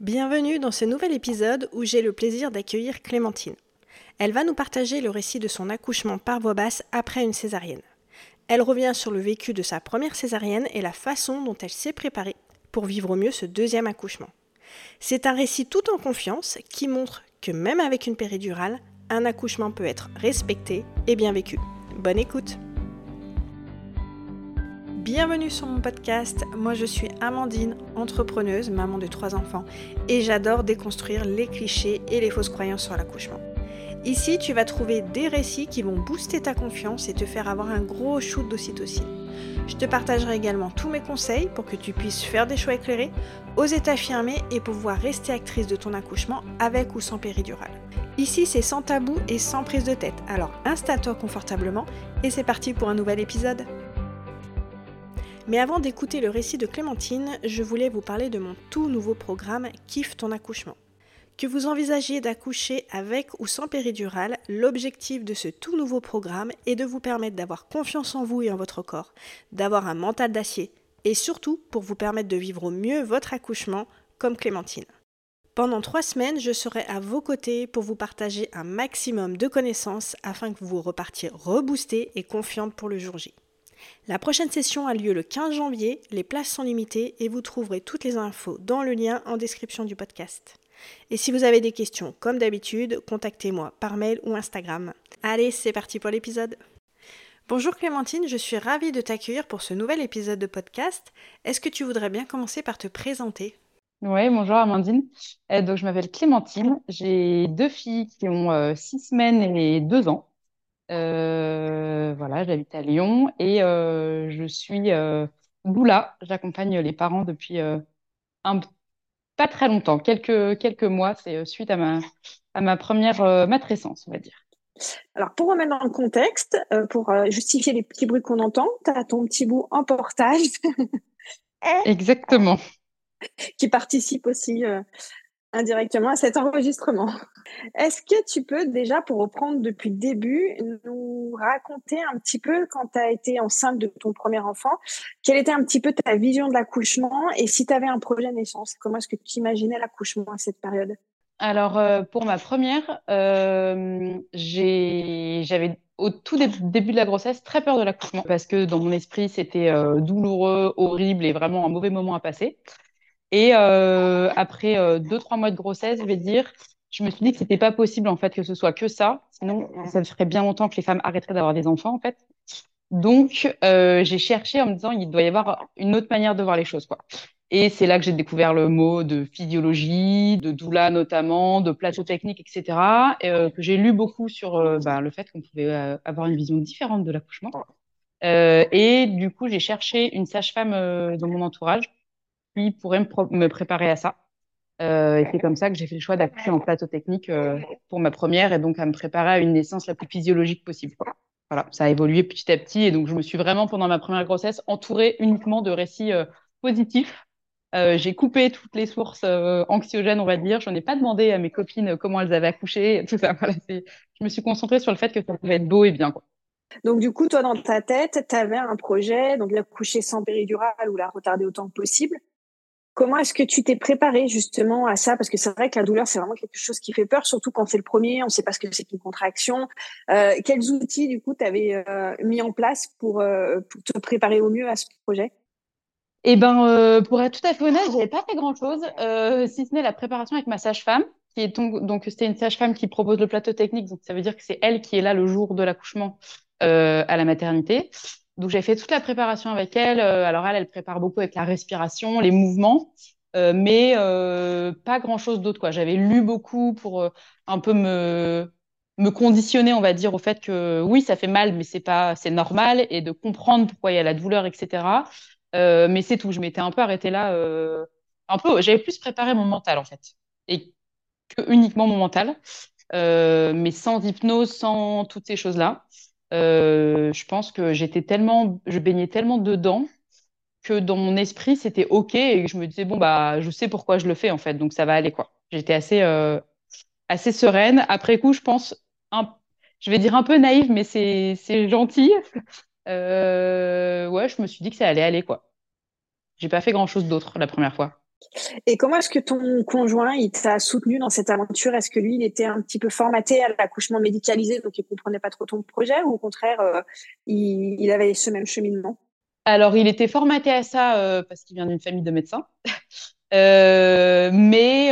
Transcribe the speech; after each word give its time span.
Bienvenue 0.00 0.58
dans 0.58 0.72
ce 0.72 0.84
nouvel 0.84 1.10
épisode 1.14 1.70
où 1.72 1.82
j'ai 1.86 2.02
le 2.02 2.12
plaisir 2.12 2.50
d'accueillir 2.50 3.00
Clémentine. 3.00 3.56
Elle 4.18 4.32
va 4.32 4.44
nous 4.44 4.52
partager 4.52 5.00
le 5.00 5.08
récit 5.08 5.38
de 5.38 5.48
son 5.48 5.70
accouchement 5.70 6.18
par 6.18 6.38
voix 6.38 6.52
basse 6.52 6.82
après 6.92 7.22
une 7.22 7.32
césarienne. 7.32 7.80
Elle 8.46 8.60
revient 8.60 8.90
sur 8.92 9.10
le 9.10 9.20
vécu 9.20 9.54
de 9.54 9.62
sa 9.62 9.80
première 9.80 10.14
césarienne 10.14 10.68
et 10.74 10.82
la 10.82 10.92
façon 10.92 11.42
dont 11.42 11.56
elle 11.62 11.70
s'est 11.70 11.94
préparée 11.94 12.36
pour 12.72 12.84
vivre 12.84 13.12
au 13.12 13.16
mieux 13.16 13.30
ce 13.30 13.46
deuxième 13.46 13.86
accouchement. 13.86 14.28
C'est 15.00 15.24
un 15.24 15.34
récit 15.34 15.64
tout 15.64 15.90
en 15.90 15.96
confiance 15.96 16.58
qui 16.68 16.88
montre 16.88 17.22
que 17.40 17.52
même 17.52 17.80
avec 17.80 18.06
une 18.06 18.16
péridurale, 18.16 18.80
un 19.08 19.24
accouchement 19.24 19.70
peut 19.70 19.86
être 19.86 20.10
respecté 20.16 20.84
et 21.06 21.16
bien 21.16 21.32
vécu. 21.32 21.58
Bonne 21.96 22.18
écoute 22.18 22.58
Bienvenue 25.06 25.50
sur 25.50 25.68
mon 25.68 25.80
podcast. 25.80 26.42
Moi, 26.56 26.74
je 26.74 26.84
suis 26.84 27.06
Amandine, 27.20 27.76
entrepreneuse, 27.94 28.70
maman 28.70 28.98
de 28.98 29.06
trois 29.06 29.36
enfants, 29.36 29.64
et 30.08 30.20
j'adore 30.20 30.64
déconstruire 30.64 31.24
les 31.24 31.46
clichés 31.46 32.00
et 32.10 32.20
les 32.20 32.28
fausses 32.28 32.48
croyances 32.48 32.82
sur 32.82 32.96
l'accouchement. 32.96 33.38
Ici, 34.04 34.36
tu 34.36 34.52
vas 34.52 34.64
trouver 34.64 35.02
des 35.14 35.28
récits 35.28 35.68
qui 35.68 35.82
vont 35.82 35.96
booster 35.96 36.40
ta 36.40 36.54
confiance 36.54 37.08
et 37.08 37.12
te 37.12 37.24
faire 37.24 37.46
avoir 37.46 37.70
un 37.70 37.82
gros 37.82 38.20
shoot 38.20 38.48
d'ocytocine. 38.48 39.06
Je 39.68 39.76
te 39.76 39.84
partagerai 39.84 40.34
également 40.34 40.70
tous 40.70 40.88
mes 40.88 41.00
conseils 41.00 41.48
pour 41.54 41.66
que 41.66 41.76
tu 41.76 41.92
puisses 41.92 42.24
faire 42.24 42.48
des 42.48 42.56
choix 42.56 42.74
éclairés, 42.74 43.12
oser 43.56 43.78
t'affirmer 43.78 44.42
et 44.50 44.58
pouvoir 44.58 44.98
rester 44.98 45.32
actrice 45.32 45.68
de 45.68 45.76
ton 45.76 45.94
accouchement 45.94 46.42
avec 46.58 46.96
ou 46.96 47.00
sans 47.00 47.18
péridurale. 47.18 47.80
Ici, 48.18 48.44
c'est 48.44 48.60
sans 48.60 48.82
tabou 48.82 49.18
et 49.28 49.38
sans 49.38 49.62
prise 49.62 49.84
de 49.84 49.94
tête. 49.94 50.20
Alors 50.26 50.50
installe-toi 50.64 51.14
confortablement 51.14 51.86
et 52.24 52.30
c'est 52.32 52.42
parti 52.42 52.74
pour 52.74 52.88
un 52.88 52.94
nouvel 52.94 53.20
épisode. 53.20 53.66
Mais 55.48 55.60
avant 55.60 55.78
d'écouter 55.78 56.20
le 56.20 56.28
récit 56.28 56.58
de 56.58 56.66
Clémentine, 56.66 57.38
je 57.44 57.62
voulais 57.62 57.88
vous 57.88 58.00
parler 58.00 58.30
de 58.30 58.40
mon 58.40 58.56
tout 58.68 58.88
nouveau 58.88 59.14
programme 59.14 59.68
Kiffe 59.86 60.16
ton 60.16 60.32
accouchement. 60.32 60.76
Que 61.36 61.46
vous 61.46 61.66
envisagiez 61.66 62.20
d'accoucher 62.20 62.84
avec 62.90 63.28
ou 63.38 63.46
sans 63.46 63.68
péridurale, 63.68 64.38
l'objectif 64.48 65.24
de 65.24 65.34
ce 65.34 65.46
tout 65.46 65.76
nouveau 65.76 66.00
programme 66.00 66.50
est 66.66 66.74
de 66.74 66.84
vous 66.84 66.98
permettre 66.98 67.36
d'avoir 67.36 67.68
confiance 67.68 68.16
en 68.16 68.24
vous 68.24 68.42
et 68.42 68.50
en 68.50 68.56
votre 68.56 68.82
corps, 68.82 69.14
d'avoir 69.52 69.86
un 69.86 69.94
mental 69.94 70.32
d'acier, 70.32 70.72
et 71.04 71.14
surtout 71.14 71.60
pour 71.70 71.82
vous 71.82 71.94
permettre 71.94 72.28
de 72.28 72.36
vivre 72.36 72.64
au 72.64 72.70
mieux 72.72 73.04
votre 73.04 73.32
accouchement 73.32 73.86
comme 74.18 74.36
Clémentine. 74.36 74.86
Pendant 75.54 75.80
trois 75.80 76.02
semaines, 76.02 76.40
je 76.40 76.52
serai 76.52 76.82
à 76.88 76.98
vos 76.98 77.20
côtés 77.20 77.68
pour 77.68 77.84
vous 77.84 77.96
partager 77.96 78.48
un 78.52 78.64
maximum 78.64 79.36
de 79.36 79.46
connaissances 79.46 80.16
afin 80.24 80.52
que 80.52 80.64
vous 80.64 80.82
repartiez 80.82 81.30
reboosté 81.32 82.10
et 82.16 82.24
confiante 82.24 82.74
pour 82.74 82.88
le 82.88 82.98
jour 82.98 83.16
J. 83.16 83.32
La 84.08 84.18
prochaine 84.18 84.50
session 84.50 84.86
a 84.86 84.94
lieu 84.94 85.12
le 85.12 85.22
15 85.22 85.54
janvier, 85.54 86.00
les 86.10 86.24
places 86.24 86.48
sont 86.48 86.62
limitées 86.62 87.14
et 87.18 87.28
vous 87.28 87.42
trouverez 87.42 87.80
toutes 87.80 88.04
les 88.04 88.16
infos 88.16 88.58
dans 88.60 88.82
le 88.82 88.92
lien 88.92 89.22
en 89.26 89.36
description 89.36 89.84
du 89.84 89.96
podcast. 89.96 90.56
Et 91.10 91.16
si 91.16 91.32
vous 91.32 91.44
avez 91.44 91.60
des 91.60 91.72
questions, 91.72 92.14
comme 92.20 92.38
d'habitude, 92.38 93.00
contactez-moi 93.08 93.72
par 93.80 93.96
mail 93.96 94.20
ou 94.24 94.34
Instagram. 94.34 94.92
Allez, 95.22 95.50
c'est 95.50 95.72
parti 95.72 95.98
pour 95.98 96.10
l'épisode. 96.10 96.56
Bonjour 97.48 97.76
Clémentine, 97.76 98.26
je 98.26 98.36
suis 98.36 98.58
ravie 98.58 98.92
de 98.92 99.00
t'accueillir 99.00 99.46
pour 99.46 99.62
ce 99.62 99.72
nouvel 99.72 100.00
épisode 100.00 100.38
de 100.38 100.46
podcast. 100.46 101.12
Est-ce 101.44 101.60
que 101.60 101.68
tu 101.68 101.84
voudrais 101.84 102.10
bien 102.10 102.24
commencer 102.24 102.62
par 102.62 102.76
te 102.76 102.88
présenter? 102.88 103.56
Oui, 104.02 104.28
bonjour 104.28 104.56
Amandine. 104.56 105.04
Euh, 105.50 105.62
donc, 105.62 105.78
je 105.78 105.84
m'appelle 105.84 106.10
Clémentine. 106.10 106.80
J'ai 106.88 107.48
deux 107.48 107.68
filles 107.68 108.08
qui 108.08 108.28
ont 108.28 108.74
6 108.74 108.96
euh, 108.96 108.98
semaines 108.98 109.56
et 109.56 109.80
2 109.80 110.08
ans. 110.08 110.28
Euh, 110.90 112.14
voilà, 112.16 112.44
j'habite 112.44 112.74
à 112.74 112.82
Lyon 112.82 113.32
et 113.38 113.62
euh, 113.62 114.30
je 114.30 114.44
suis 114.44 114.92
euh, 114.92 115.26
doula. 115.64 116.16
J'accompagne 116.22 116.78
les 116.78 116.92
parents 116.92 117.24
depuis 117.24 117.58
un, 117.58 118.60
pas 119.36 119.48
très 119.48 119.68
longtemps, 119.68 119.98
quelques, 119.98 120.58
quelques 120.58 120.84
mois. 120.84 121.14
C'est 121.14 121.44
suite 121.44 121.70
à 121.70 121.76
ma, 121.76 122.00
à 122.54 122.60
ma 122.60 122.76
première 122.76 123.20
matrescence, 123.46 124.06
on 124.06 124.12
va 124.12 124.18
dire. 124.18 124.36
Alors, 125.14 125.34
pour 125.34 125.48
remettre 125.48 125.70
dans 125.70 125.84
le 125.84 125.90
contexte, 125.90 126.58
pour 126.90 127.10
justifier 127.30 127.72
les 127.72 127.82
petits 127.82 128.06
bruits 128.06 128.22
qu'on 128.22 128.40
entend, 128.40 128.68
tu 128.84 128.90
as 128.90 129.04
ton 129.04 129.24
petit 129.24 129.46
bout 129.46 129.66
en 129.70 129.84
portage. 129.84 130.48
Exactement. 131.84 132.58
qui 133.56 133.68
participe 133.68 134.26
aussi 134.26 134.62
indirectement 135.52 136.10
à 136.10 136.16
cet 136.16 136.36
enregistrement. 136.36 137.10
Est-ce 137.74 138.02
que 138.02 138.24
tu 138.26 138.42
peux 138.42 138.66
déjà, 138.66 139.02
pour 139.02 139.18
reprendre 139.18 139.60
depuis 139.60 139.90
le 139.90 139.96
début, 139.96 140.56
nous 140.84 141.32
raconter 141.34 141.98
un 142.12 142.18
petit 142.18 142.38
peu 142.38 142.66
quand 142.70 142.88
tu 142.92 142.98
as 142.98 143.10
été 143.10 143.40
enceinte 143.40 143.78
de 143.78 143.86
ton 143.86 144.12
premier 144.12 144.40
enfant, 144.40 144.78
quelle 145.22 145.36
était 145.38 145.52
un 145.52 145.62
petit 145.62 145.80
peu 145.80 145.92
ta 145.92 146.16
vision 146.16 146.48
de 146.48 146.54
l'accouchement 146.54 147.30
et 147.36 147.46
si 147.46 147.66
tu 147.66 147.72
avais 147.72 147.88
un 147.88 147.98
projet 147.98 148.28
de 148.28 148.34
naissance, 148.34 148.74
comment 148.80 148.98
est-ce 148.98 149.08
que 149.08 149.16
tu 149.16 149.38
imaginais 149.38 149.78
l'accouchement 149.78 150.32
à 150.32 150.38
cette 150.38 150.60
période? 150.60 150.96
Alors, 151.38 151.76
euh, 151.76 152.02
pour 152.02 152.24
ma 152.24 152.38
première, 152.38 153.00
euh, 153.10 154.18
j'avais 154.32 155.78
au 155.98 156.10
tout 156.10 156.38
début 156.60 156.92
de 156.92 156.96
la 156.96 157.04
grossesse 157.04 157.42
très 157.42 157.62
peur 157.62 157.78
de 157.78 157.82
l'accouchement 157.82 158.22
parce 158.26 158.46
que 158.46 158.64
dans 158.64 158.78
mon 158.78 158.90
esprit, 158.90 159.28
c'était 159.28 159.68
euh, 159.68 160.00
douloureux, 160.00 160.72
horrible 160.76 161.24
et 161.24 161.32
vraiment 161.32 161.66
un 161.66 161.68
mauvais 161.68 161.90
moment 161.90 162.14
à 162.14 162.20
passer. 162.20 162.58
Et 163.32 163.50
euh, 163.54 164.30
après 164.36 164.76
euh, 164.78 164.98
deux, 164.98 165.18
trois 165.18 165.36
mois 165.36 165.50
de 165.50 165.56
grossesse, 165.56 166.00
je 166.00 166.06
vais 166.06 166.16
dire, 166.16 166.52
je 166.90 167.02
me 167.02 167.10
suis 167.10 167.24
dit 167.24 167.32
que 167.32 167.38
c'était 167.38 167.56
pas 167.58 167.72
possible 167.72 168.08
en 168.08 168.16
fait 168.16 168.32
que 168.34 168.42
ce 168.42 168.54
soit 168.54 168.72
que 168.72 168.88
ça. 168.88 169.22
Sinon, 169.32 169.68
ça 169.86 170.02
ferait 170.04 170.24
bien 170.24 170.42
longtemps 170.42 170.68
que 170.68 170.76
les 170.76 170.82
femmes 170.82 171.00
arrêteraient 171.04 171.34
d'avoir 171.34 171.54
des 171.54 171.66
enfants 171.66 171.94
en 171.94 171.98
fait. 171.98 172.16
Donc, 172.92 173.52
euh, 173.64 174.04
j'ai 174.04 174.18
cherché 174.18 174.60
en 174.62 174.66
me 174.66 174.74
disant 174.74 174.92
il 174.92 175.10
doit 175.10 175.22
y 175.22 175.26
avoir 175.26 175.66
une 175.76 175.96
autre 175.96 176.06
manière 176.08 176.36
de 176.36 176.42
voir 176.42 176.56
les 176.56 176.64
choses 176.64 176.86
quoi. 176.86 176.98
Et 177.50 177.68
c'est 177.68 177.86
là 177.86 177.98
que 177.98 178.04
j'ai 178.04 178.12
découvert 178.12 178.54
le 178.54 178.68
mot 178.68 179.04
de 179.04 179.24
physiologie, 179.24 180.36
de 180.36 180.50
doula 180.50 180.90
notamment, 180.90 181.60
de 181.60 181.70
plateau 181.72 182.02
technique, 182.02 182.40
etc. 182.40 183.16
Et, 183.20 183.30
euh, 183.30 183.50
que 183.50 183.62
j'ai 183.62 183.76
lu 183.76 183.92
beaucoup 183.92 184.28
sur 184.28 184.80
bah, 184.80 185.00
le 185.00 185.10
fait 185.10 185.30
qu'on 185.30 185.40
pouvait 185.42 185.98
avoir 186.04 186.26
une 186.28 186.36
vision 186.36 186.56
différente 186.56 187.04
de 187.04 187.12
l'accouchement. 187.12 187.50
et 188.22 189.06
du 189.08 189.30
coup, 189.30 189.48
j'ai 189.48 189.60
cherché 189.60 190.14
une 190.16 190.26
sage-femme 190.26 190.70
dans 191.18 191.28
mon 191.28 191.42
entourage 191.42 191.90
pourrait 192.78 193.06
me, 193.30 193.48
préparer 193.48 193.90
à 193.90 193.96
ça. 193.96 194.16
Euh, 194.82 195.18
et 195.18 195.28
c'est 195.32 195.38
comme 195.38 195.56
ça 195.56 195.70
que 195.70 195.76
j'ai 195.76 195.86
fait 195.86 195.94
le 195.94 196.00
choix 196.00 196.16
d'accoucher 196.16 196.50
en 196.50 196.60
plateau 196.60 196.86
technique 196.86 197.30
euh, 197.30 197.58
pour 197.88 197.98
ma 197.98 198.10
première 198.10 198.52
et 198.52 198.58
donc 198.58 198.78
à 198.78 198.84
me 198.84 198.92
préparer 198.92 199.30
à 199.30 199.38
une 199.38 199.54
naissance 199.54 199.86
la 199.86 199.94
plus 199.94 200.06
physiologique 200.06 200.64
possible. 200.64 200.94
Voilà, 201.50 201.66
ça 201.70 201.84
a 201.84 201.88
évolué 201.88 202.22
petit 202.24 202.50
à 202.52 202.58
petit 202.58 202.82
et 202.82 202.90
donc 202.90 203.06
je 203.06 203.14
me 203.14 203.22
suis 203.22 203.38
vraiment 203.38 203.66
pendant 203.68 203.88
ma 203.88 203.98
première 203.98 204.24
grossesse 204.24 204.60
entourée 204.66 205.16
uniquement 205.18 205.62
de 205.62 205.70
récits 205.70 206.12
euh, 206.12 206.24
positifs. 206.60 207.24
j'ai 207.72 208.14
coupé 208.14 208.50
toutes 208.50 208.74
les 208.74 208.86
sources 208.86 209.24
anxiogènes, 209.68 210.20
on 210.20 210.24
va 210.24 210.36
dire. 210.36 210.60
Je 210.60 210.70
n'en 210.70 210.76
ai 210.76 210.80
pas 210.80 210.96
demandé 210.96 211.30
à 211.30 211.38
mes 211.38 211.50
copines 211.50 211.96
comment 211.96 212.20
elles 212.20 212.32
avaient 212.32 212.48
accouché, 212.48 213.04
tout 213.08 213.18
ça. 213.18 213.34
Je 213.68 214.24
me 214.24 214.28
suis 214.28 214.42
concentrée 214.42 214.80
sur 214.80 214.92
le 214.92 214.98
fait 214.98 215.12
que 215.12 215.22
ça 215.22 215.36
pouvait 215.36 215.56
être 215.56 215.68
beau 215.68 215.84
et 215.84 215.92
bien. 215.92 216.12
Donc 216.84 217.00
du 217.00 217.12
coup, 217.12 217.28
toi, 217.28 217.42
dans 217.42 217.54
ta 217.54 217.82
tête, 217.82 218.24
tu 218.28 218.36
avais 218.36 218.56
un 218.56 218.76
projet, 218.76 219.36
donc 219.36 219.52
l'accoucher 219.52 220.02
sans 220.02 220.22
péridurale 220.22 220.90
ou 220.90 220.96
la 220.96 221.08
retarder 221.10 221.44
autant 221.44 221.68
que 221.68 221.74
possible. 221.74 222.16
Comment 222.96 223.18
est-ce 223.18 223.34
que 223.34 223.42
tu 223.42 223.62
t'es 223.62 223.76
préparé 223.76 224.26
justement 224.26 224.86
à 224.86 224.96
ça? 224.96 225.18
Parce 225.18 225.28
que 225.28 225.36
c'est 225.36 225.50
vrai 225.50 225.68
que 225.68 225.78
la 225.78 225.84
douleur, 225.84 226.08
c'est 226.08 226.18
vraiment 226.18 226.32
quelque 226.32 226.56
chose 226.56 226.80
qui 226.80 226.94
fait 226.94 227.04
peur, 227.04 227.26
surtout 227.26 227.50
quand 227.50 227.66
c'est 227.66 227.76
le 227.76 227.82
premier, 227.82 228.22
on 228.22 228.26
ne 228.26 228.30
sait 228.30 228.42
pas 228.42 228.52
ce 228.52 228.58
que 228.58 228.68
c'est 228.72 228.90
une 228.90 228.98
contraction. 228.98 229.68
Euh, 230.10 230.32
quels 230.42 230.70
outils, 230.70 231.06
du 231.06 231.20
coup, 231.20 231.34
tu 231.34 231.44
euh, 231.44 232.14
mis 232.24 232.40
en 232.40 232.52
place 232.52 232.88
pour, 232.98 233.20
euh, 233.20 233.60
pour, 233.68 233.82
te 233.82 233.98
préparer 233.98 234.40
au 234.40 234.48
mieux 234.48 234.66
à 234.66 234.76
ce 234.76 234.86
projet? 235.02 235.30
Eh 236.24 236.36
ben, 236.36 237.02
pour 237.06 237.20
être 237.20 237.38
tout 237.38 237.46
à 237.46 237.52
fait 237.52 237.64
honnête, 237.64 237.82
j'avais 237.92 238.06
pas 238.06 238.24
fait 238.26 238.34
grand-chose, 238.34 238.80
si 239.50 239.66
ce 239.66 239.74
n'est 239.74 239.82
la 239.82 239.92
préparation 239.92 240.34
avec 240.34 240.46
ma 240.46 240.56
sage-femme, 240.56 241.04
qui 241.34 241.42
est 241.42 241.54
donc, 241.54 241.84
donc 241.84 242.04
c'était 242.06 242.24
une 242.24 242.34
sage-femme 242.34 242.72
qui 242.72 242.86
propose 242.86 243.18
le 243.18 243.26
plateau 243.26 243.52
technique, 243.52 243.88
donc 243.90 244.00
ça 244.04 244.14
veut 244.14 244.22
dire 244.22 244.34
que 244.34 244.42
c'est 244.42 244.58
elle 244.62 244.80
qui 244.80 244.96
est 244.96 245.02
là 245.02 245.12
le 245.12 245.26
jour 245.26 245.54
de 245.54 245.62
l'accouchement 245.62 246.18
à 246.60 247.16
la 247.16 247.24
maternité. 247.26 247.90
Donc 248.38 248.50
j'ai 248.50 248.62
fait 248.62 248.76
toute 248.76 248.90
la 248.90 249.00
préparation 249.00 249.50
avec 249.50 249.76
elle. 249.76 250.00
Euh, 250.00 250.24
alors 250.26 250.46
elle, 250.46 250.56
elle 250.56 250.68
prépare 250.68 251.00
beaucoup 251.00 251.20
avec 251.20 251.34
la 251.34 251.44
respiration, 251.44 252.20
les 252.20 252.30
mouvements, 252.30 252.92
euh, 253.34 253.52
mais 253.54 253.94
euh, 253.96 254.72
pas 254.84 255.00
grand-chose 255.00 255.40
d'autre. 255.40 255.70
J'avais 255.70 255.94
lu 255.96 256.20
beaucoup 256.22 256.74
pour 256.74 257.10
un 257.46 257.58
peu 257.60 257.72
me 257.72 258.52
me 258.98 259.10
conditionner, 259.10 259.74
on 259.74 259.82
va 259.82 259.92
dire, 259.92 260.14
au 260.14 260.18
fait 260.18 260.40
que 260.40 260.80
oui, 260.82 261.02
ça 261.02 261.16
fait 261.16 261.26
mal, 261.26 261.52
mais 261.54 261.64
c'est 261.64 261.80
pas, 261.80 262.16
c'est 262.16 262.30
normal, 262.30 262.86
et 262.88 263.02
de 263.02 263.12
comprendre 263.12 263.66
pourquoi 263.66 263.92
il 263.92 263.96
y 263.96 263.98
a 263.98 264.02
la 264.02 264.14
douleur, 264.14 264.46
etc. 264.46 265.04
mais 265.52 266.00
c'est 266.02 266.16
tout. 266.16 266.32
Je 266.32 266.40
m'étais 266.40 266.60
un 266.62 266.70
peu 266.70 266.80
arrêtée 266.82 267.10
là, 267.10 267.30
un 268.28 268.38
peu. 268.38 268.60
J'avais 268.62 268.78
plus 268.78 268.98
préparé 268.98 269.34
mon 269.34 269.44
mental 269.44 269.76
en 269.78 269.84
fait, 269.84 270.00
et 270.48 270.74
que 271.28 271.50
uniquement 271.52 271.86
mon 271.86 271.98
mental, 271.98 272.36
mais 272.92 273.70
sans 273.72 274.04
hypnose, 274.04 274.52
sans 274.56 275.04
toutes 275.06 275.26
ces 275.26 275.36
choses-là. 275.36 275.84
Euh, 276.32 277.12
je 277.12 277.24
pense 277.26 277.52
que 277.52 277.72
j'étais 277.72 278.02
tellement, 278.02 278.60
je 278.66 278.78
baignais 278.78 279.06
tellement 279.08 279.38
dedans 279.38 279.86
que 280.62 280.78
dans 280.80 280.96
mon 280.96 281.16
esprit 281.16 281.56
c'était 281.56 281.86
ok 281.90 282.14
et 282.16 282.48
je 282.48 282.56
me 282.58 282.66
disais 282.66 282.84
bon 282.84 282.98
bah 282.98 283.40
je 283.40 283.50
sais 283.50 283.68
pourquoi 283.68 283.98
je 283.98 284.08
le 284.08 284.14
fais 284.14 284.30
en 284.32 284.38
fait 284.38 284.54
donc 284.54 284.72
ça 284.74 284.84
va 284.86 284.94
aller 284.94 285.12
quoi. 285.12 285.32
J'étais 285.52 285.74
assez 285.74 286.02
euh, 286.02 286.40
assez 287.08 287.32
sereine. 287.32 287.86
Après 287.88 288.18
coup 288.18 288.32
je 288.34 288.40
pense 288.42 288.74
un, 289.12 289.34
je 289.80 289.90
vais 289.90 289.98
dire 290.00 290.14
un 290.16 290.22
peu 290.24 290.38
naïve 290.38 290.70
mais 290.72 290.84
c'est 290.84 291.36
c'est 291.36 291.68
gentil. 291.68 292.12
Euh, 292.88 294.08
ouais 294.08 294.28
je 294.28 294.42
me 294.42 294.46
suis 294.46 294.62
dit 294.64 294.70
que 294.70 294.76
ça 294.76 294.88
allait 294.88 295.02
aller 295.02 295.22
quoi. 295.22 295.50
J'ai 296.38 296.48
pas 296.48 296.60
fait 296.62 296.72
grand 296.72 296.86
chose 296.86 297.06
d'autre 297.06 297.38
la 297.38 297.46
première 297.46 297.74
fois. 297.74 298.00
Et 298.66 298.76
comment 298.76 298.96
est-ce 298.96 299.08
que 299.08 299.18
ton 299.18 299.62
conjoint, 299.64 300.14
il 300.14 300.30
t'a 300.30 300.58
soutenu 300.58 300.98
dans 300.98 301.10
cette 301.10 301.30
aventure? 301.30 301.74
Est-ce 301.74 301.90
que 301.90 302.00
lui, 302.00 302.16
il 302.16 302.22
était 302.22 302.44
un 302.44 302.60
petit 302.62 302.78
peu 302.78 302.88
formaté 302.88 303.42
à 303.42 303.48
l'accouchement 303.58 304.00
médicalisé, 304.00 304.60
donc 304.60 304.76
il 304.78 304.84
comprenait 304.84 305.18
pas 305.18 305.30
trop 305.30 305.46
ton 305.46 305.62
projet, 305.62 306.02
ou 306.02 306.12
au 306.12 306.18
contraire, 306.18 306.60
euh, 306.60 306.80
il, 307.26 307.90
avait 307.90 308.14
ce 308.14 308.30
même 308.30 308.46
cheminement? 308.46 308.98
Alors, 309.44 309.76
il 309.76 309.86
était 309.86 310.08
formaté 310.08 310.50
à 310.50 310.62
ça 310.62 310.98
euh, 310.98 311.22
parce 311.22 311.44
qu'il 311.44 311.54
vient 311.54 311.66
d'une 311.66 311.80
famille 311.80 312.02
de 312.02 312.10
médecins, 312.10 312.46
euh, 313.34 314.30
mais 314.32 314.90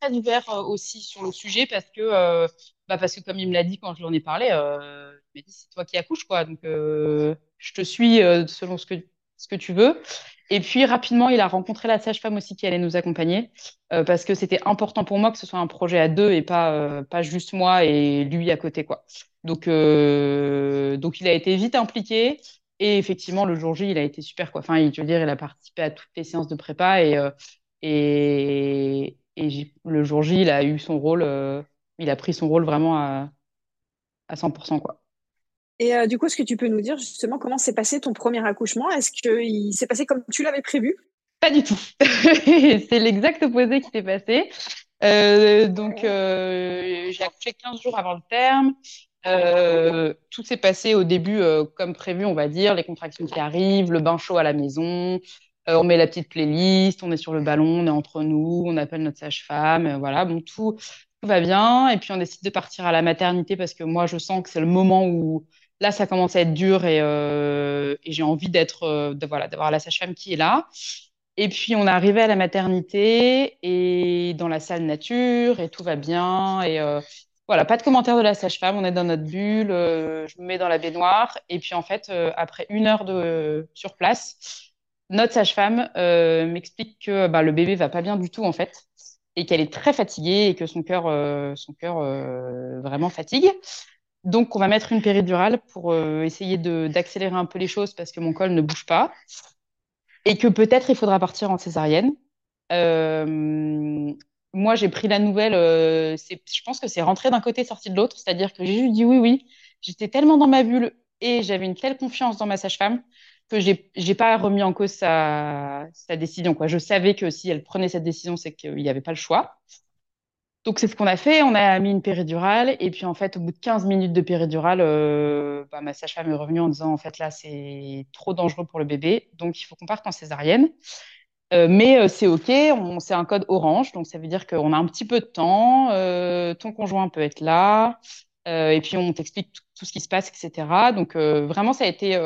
très 0.00 0.12
ouvert 0.12 0.48
aussi 0.68 1.00
sur 1.00 1.22
le 1.22 1.32
sujet 1.32 1.66
parce 1.66 1.86
que, 1.94 2.46
bah 2.88 2.98
parce 2.98 3.14
que 3.14 3.20
comme 3.20 3.38
il 3.38 3.48
me 3.48 3.52
l'a 3.52 3.64
dit 3.64 3.78
quand 3.78 3.94
je 3.94 3.98
lui 3.98 4.06
en 4.06 4.12
ai 4.12 4.20
parlé, 4.20 4.46
il 4.46 4.52
m'a 4.52 5.42
dit 5.42 5.52
c'est 5.52 5.70
toi 5.70 5.84
qui 5.84 5.96
accouches, 5.96 6.24
quoi. 6.24 6.44
Donc, 6.44 6.60
je 6.62 7.72
te 7.74 7.82
suis 7.82 8.18
selon 8.18 8.78
ce 8.78 8.86
que, 8.86 8.94
ce 9.36 9.48
que 9.48 9.56
tu 9.56 9.72
veux. 9.72 10.00
Et 10.50 10.60
puis 10.60 10.84
rapidement, 10.86 11.28
il 11.28 11.40
a 11.40 11.48
rencontré 11.48 11.88
la 11.88 11.98
sage-femme 11.98 12.36
aussi 12.36 12.56
qui 12.56 12.66
allait 12.66 12.78
nous 12.78 12.96
accompagner 12.96 13.50
euh, 13.92 14.02
parce 14.04 14.24
que 14.24 14.34
c'était 14.34 14.60
important 14.66 15.04
pour 15.04 15.18
moi 15.18 15.30
que 15.30 15.38
ce 15.38 15.46
soit 15.46 15.58
un 15.58 15.66
projet 15.66 15.98
à 15.98 16.08
deux 16.08 16.32
et 16.32 16.42
pas 16.42 16.72
euh, 16.72 17.02
pas 17.04 17.22
juste 17.22 17.52
moi 17.52 17.84
et 17.84 18.24
lui 18.24 18.50
à 18.50 18.56
côté 18.56 18.84
quoi. 18.84 19.04
Donc 19.44 19.68
euh, 19.68 20.96
donc 20.96 21.20
il 21.20 21.28
a 21.28 21.32
été 21.32 21.54
vite 21.56 21.74
impliqué 21.74 22.40
et 22.78 22.98
effectivement 22.98 23.44
le 23.44 23.56
jour 23.56 23.74
J 23.74 23.90
il 23.90 23.98
a 23.98 24.02
été 24.02 24.22
super 24.22 24.50
quoi. 24.52 24.60
Enfin 24.62 24.76
je 24.90 25.00
veux 25.00 25.06
dire 25.06 25.20
il 25.22 25.28
a 25.28 25.36
participé 25.36 25.82
à 25.82 25.90
toutes 25.90 26.08
les 26.16 26.24
séances 26.24 26.48
de 26.48 26.56
prépa 26.56 27.02
et 27.02 27.18
et, 27.82 29.18
et 29.36 29.72
le 29.84 30.04
jour 30.04 30.22
J 30.22 30.42
il 30.42 30.50
a 30.50 30.64
eu 30.64 30.78
son 30.78 30.98
rôle, 30.98 31.22
il 31.98 32.10
a 32.10 32.16
pris 32.16 32.32
son 32.34 32.48
rôle 32.48 32.64
vraiment 32.64 32.96
à 32.98 33.30
à 34.28 34.36
100% 34.36 34.80
quoi. 34.80 35.02
Et 35.78 35.94
euh, 35.94 36.06
du 36.06 36.18
coup, 36.18 36.26
est-ce 36.26 36.36
que 36.36 36.42
tu 36.42 36.56
peux 36.56 36.68
nous 36.68 36.80
dire 36.80 36.96
justement 36.98 37.38
comment 37.38 37.58
s'est 37.58 37.74
passé 37.74 38.00
ton 38.00 38.12
premier 38.12 38.44
accouchement? 38.44 38.90
Est-ce 38.90 39.12
qu'il 39.12 39.72
s'est 39.72 39.86
passé 39.86 40.06
comme 40.06 40.24
tu 40.30 40.42
l'avais 40.42 40.62
prévu? 40.62 40.96
Pas 41.40 41.50
du 41.50 41.62
tout. 41.62 41.78
c'est 42.00 42.98
l'exact 42.98 43.42
opposé 43.44 43.80
qui 43.80 43.90
s'est 43.90 44.02
passé. 44.02 44.50
Euh, 45.04 45.68
donc, 45.68 46.02
euh, 46.02 47.10
j'ai 47.12 47.22
accouché 47.22 47.52
15 47.52 47.80
jours 47.80 47.96
avant 47.96 48.14
le 48.14 48.20
terme. 48.28 48.74
Euh, 49.26 50.14
tout 50.30 50.42
s'est 50.42 50.56
passé 50.56 50.94
au 50.94 51.04
début 51.04 51.40
comme 51.76 51.94
prévu, 51.94 52.24
on 52.24 52.34
va 52.34 52.48
dire. 52.48 52.74
Les 52.74 52.84
contractions 52.84 53.26
qui 53.26 53.38
arrivent, 53.38 53.92
le 53.92 54.00
bain 54.00 54.18
chaud 54.18 54.38
à 54.38 54.42
la 54.42 54.52
maison. 54.52 55.20
on 55.68 55.84
met 55.84 55.96
la 55.96 56.06
petite 56.08 56.28
playlist, 56.28 57.02
on 57.02 57.12
est 57.12 57.16
sur 57.16 57.34
le 57.34 57.42
ballon, 57.42 57.80
on 57.80 57.86
est 57.86 57.90
entre 57.90 58.22
nous, 58.22 58.64
on 58.66 58.76
appelle 58.76 59.02
notre 59.02 59.18
sage-femme. 59.18 59.98
voilà, 59.98 60.24
bon, 60.24 60.40
tout 60.40 60.76
va 61.22 61.40
bien. 61.40 61.88
Et 61.90 61.98
puis, 61.98 62.10
on 62.12 62.16
décide 62.16 62.42
de 62.42 62.50
partir 62.50 62.86
à 62.86 62.92
la 62.92 63.02
maternité 63.02 63.56
parce 63.56 63.74
que 63.74 63.84
moi, 63.84 64.06
je 64.06 64.18
sens 64.18 64.42
que 64.42 64.50
c'est 64.50 64.60
le 64.60 64.66
moment 64.66 65.06
où 65.06 65.46
Là, 65.80 65.92
ça 65.92 66.06
commence 66.08 66.34
à 66.34 66.40
être 66.40 66.54
dur 66.54 66.84
et, 66.84 67.00
euh, 67.00 67.96
j'ai 68.04 68.22
envie 68.24 68.48
d'être, 68.48 68.82
euh, 68.84 69.14
voilà, 69.28 69.46
d'avoir 69.48 69.70
la 69.70 69.78
sage-femme 69.78 70.14
qui 70.14 70.32
est 70.32 70.36
là. 70.36 70.68
Et 71.36 71.48
puis, 71.48 71.76
on 71.76 71.86
est 71.86 71.90
arrivé 71.90 72.20
à 72.20 72.26
la 72.26 72.34
maternité 72.36 73.58
et 73.62 74.34
dans 74.34 74.48
la 74.48 74.58
salle 74.60 74.82
nature 74.82 75.60
et 75.60 75.68
tout 75.68 75.84
va 75.84 75.94
bien. 75.96 76.62
Et 76.62 76.80
euh, 76.80 77.00
voilà, 77.46 77.64
pas 77.64 77.76
de 77.76 77.82
commentaire 77.82 78.16
de 78.16 78.22
la 78.22 78.34
sage-femme. 78.34 78.76
On 78.76 78.84
est 78.84 78.90
dans 78.92 79.04
notre 79.04 79.22
bulle. 79.22 79.68
Je 79.68 80.40
me 80.40 80.46
mets 80.46 80.58
dans 80.58 80.66
la 80.68 80.78
baignoire. 80.78 81.38
Et 81.48 81.60
puis, 81.60 81.74
en 81.74 81.82
fait, 81.82 82.10
après 82.36 82.66
une 82.70 82.86
heure 82.88 83.04
de 83.04 83.68
sur 83.74 83.94
place, 83.96 84.72
notre 85.10 85.32
sage-femme 85.32 85.88
m'explique 85.94 86.98
que 87.06 87.28
bah, 87.28 87.42
le 87.42 87.52
bébé 87.52 87.76
va 87.76 87.88
pas 87.88 88.02
bien 88.02 88.16
du 88.16 88.30
tout, 88.30 88.44
en 88.44 88.52
fait, 88.52 88.88
et 89.36 89.46
qu'elle 89.46 89.60
est 89.60 89.72
très 89.72 89.92
fatiguée 89.92 90.48
et 90.48 90.54
que 90.56 90.66
son 90.66 90.82
cœur 90.82 91.04
vraiment 92.82 93.10
fatigue. 93.10 93.48
Donc, 94.24 94.54
on 94.56 94.58
va 94.58 94.68
mettre 94.68 94.92
une 94.92 95.02
péridurale 95.02 95.60
pour 95.72 95.92
euh, 95.92 96.22
essayer 96.24 96.58
d'accélérer 96.58 97.34
un 97.36 97.46
peu 97.46 97.58
les 97.58 97.68
choses 97.68 97.94
parce 97.94 98.12
que 98.12 98.20
mon 98.20 98.32
col 98.32 98.50
ne 98.52 98.60
bouge 98.60 98.84
pas. 98.86 99.12
Et 100.24 100.36
que 100.36 100.48
peut-être 100.48 100.90
il 100.90 100.96
faudra 100.96 101.18
partir 101.18 101.50
en 101.50 101.58
césarienne. 101.58 102.12
Euh, 102.72 104.12
moi, 104.52 104.74
j'ai 104.74 104.88
pris 104.88 105.08
la 105.08 105.18
nouvelle, 105.18 105.54
euh, 105.54 106.16
je 106.16 106.62
pense 106.64 106.80
que 106.80 106.88
c'est 106.88 107.02
rentré 107.02 107.30
d'un 107.30 107.40
côté, 107.40 107.64
sorti 107.64 107.90
de 107.90 107.96
l'autre. 107.96 108.16
C'est-à-dire 108.18 108.52
que 108.52 108.64
j'ai 108.64 108.78
juste 108.80 108.94
dit 108.94 109.04
oui, 109.04 109.18
oui. 109.18 109.46
J'étais 109.80 110.08
tellement 110.08 110.36
dans 110.36 110.48
ma 110.48 110.62
bulle 110.64 110.92
et 111.20 111.42
j'avais 111.42 111.66
une 111.66 111.74
telle 111.74 111.96
confiance 111.96 112.36
dans 112.38 112.46
ma 112.46 112.56
sage-femme 112.56 113.02
que 113.48 113.60
j'ai 113.60 113.90
n'ai 113.96 114.14
pas 114.14 114.36
remis 114.36 114.62
en 114.62 114.72
cause 114.72 114.92
sa, 114.92 115.86
sa 115.92 116.16
décision. 116.16 116.54
Quoi. 116.54 116.66
Je 116.66 116.78
savais 116.78 117.14
que 117.14 117.30
si 117.30 117.48
elle 117.50 117.62
prenait 117.64 117.88
cette 117.88 118.04
décision, 118.04 118.36
c'est 118.36 118.52
qu'il 118.54 118.74
n'y 118.76 118.88
avait 118.88 119.00
pas 119.00 119.12
le 119.12 119.16
choix. 119.16 119.58
Donc, 120.64 120.78
c'est 120.78 120.88
ce 120.88 120.96
qu'on 120.96 121.06
a 121.06 121.16
fait. 121.16 121.42
On 121.42 121.54
a 121.54 121.78
mis 121.78 121.90
une 121.90 122.02
péridurale. 122.02 122.76
Et 122.80 122.90
puis, 122.90 123.06
en 123.06 123.14
fait, 123.14 123.36
au 123.36 123.40
bout 123.40 123.52
de 123.52 123.58
15 123.58 123.86
minutes 123.86 124.12
de 124.12 124.20
péridurale, 124.20 124.80
euh, 124.80 125.64
bah, 125.70 125.80
ma 125.80 125.94
sage-femme 125.94 126.30
est 126.30 126.34
revenue 126.34 126.60
en 126.60 126.68
disant, 126.68 126.92
en 126.92 126.98
fait, 126.98 127.18
là, 127.18 127.30
c'est 127.30 128.06
trop 128.12 128.34
dangereux 128.34 128.66
pour 128.66 128.78
le 128.78 128.84
bébé. 128.84 129.30
Donc, 129.34 129.60
il 129.60 129.64
faut 129.64 129.76
qu'on 129.76 129.86
parte 129.86 130.06
en 130.06 130.12
césarienne. 130.12 130.68
Euh, 131.54 131.68
mais 131.70 131.98
euh, 131.98 132.08
c'est 132.08 132.26
OK. 132.26 132.50
C'est 133.00 133.14
un 133.14 133.24
code 133.24 133.46
orange. 133.48 133.92
Donc, 133.92 134.06
ça 134.06 134.18
veut 134.18 134.28
dire 134.28 134.46
qu'on 134.46 134.72
a 134.72 134.76
un 134.76 134.86
petit 134.86 135.06
peu 135.06 135.20
de 135.20 135.24
temps. 135.26 135.88
ton 136.56 136.72
conjoint 136.72 137.08
peut 137.08 137.22
être 137.22 137.40
là. 137.40 138.00
et 138.46 138.80
puis, 138.82 138.96
on 138.96 139.12
t'explique 139.12 139.52
tout, 139.74 139.84
ce 139.86 139.92
qui 139.92 140.00
se 140.00 140.08
passe, 140.08 140.28
etc. 140.28 140.92
Donc, 140.94 141.16
vraiment, 141.16 141.72
ça 141.72 141.84
a 141.84 141.86
été 141.86 142.16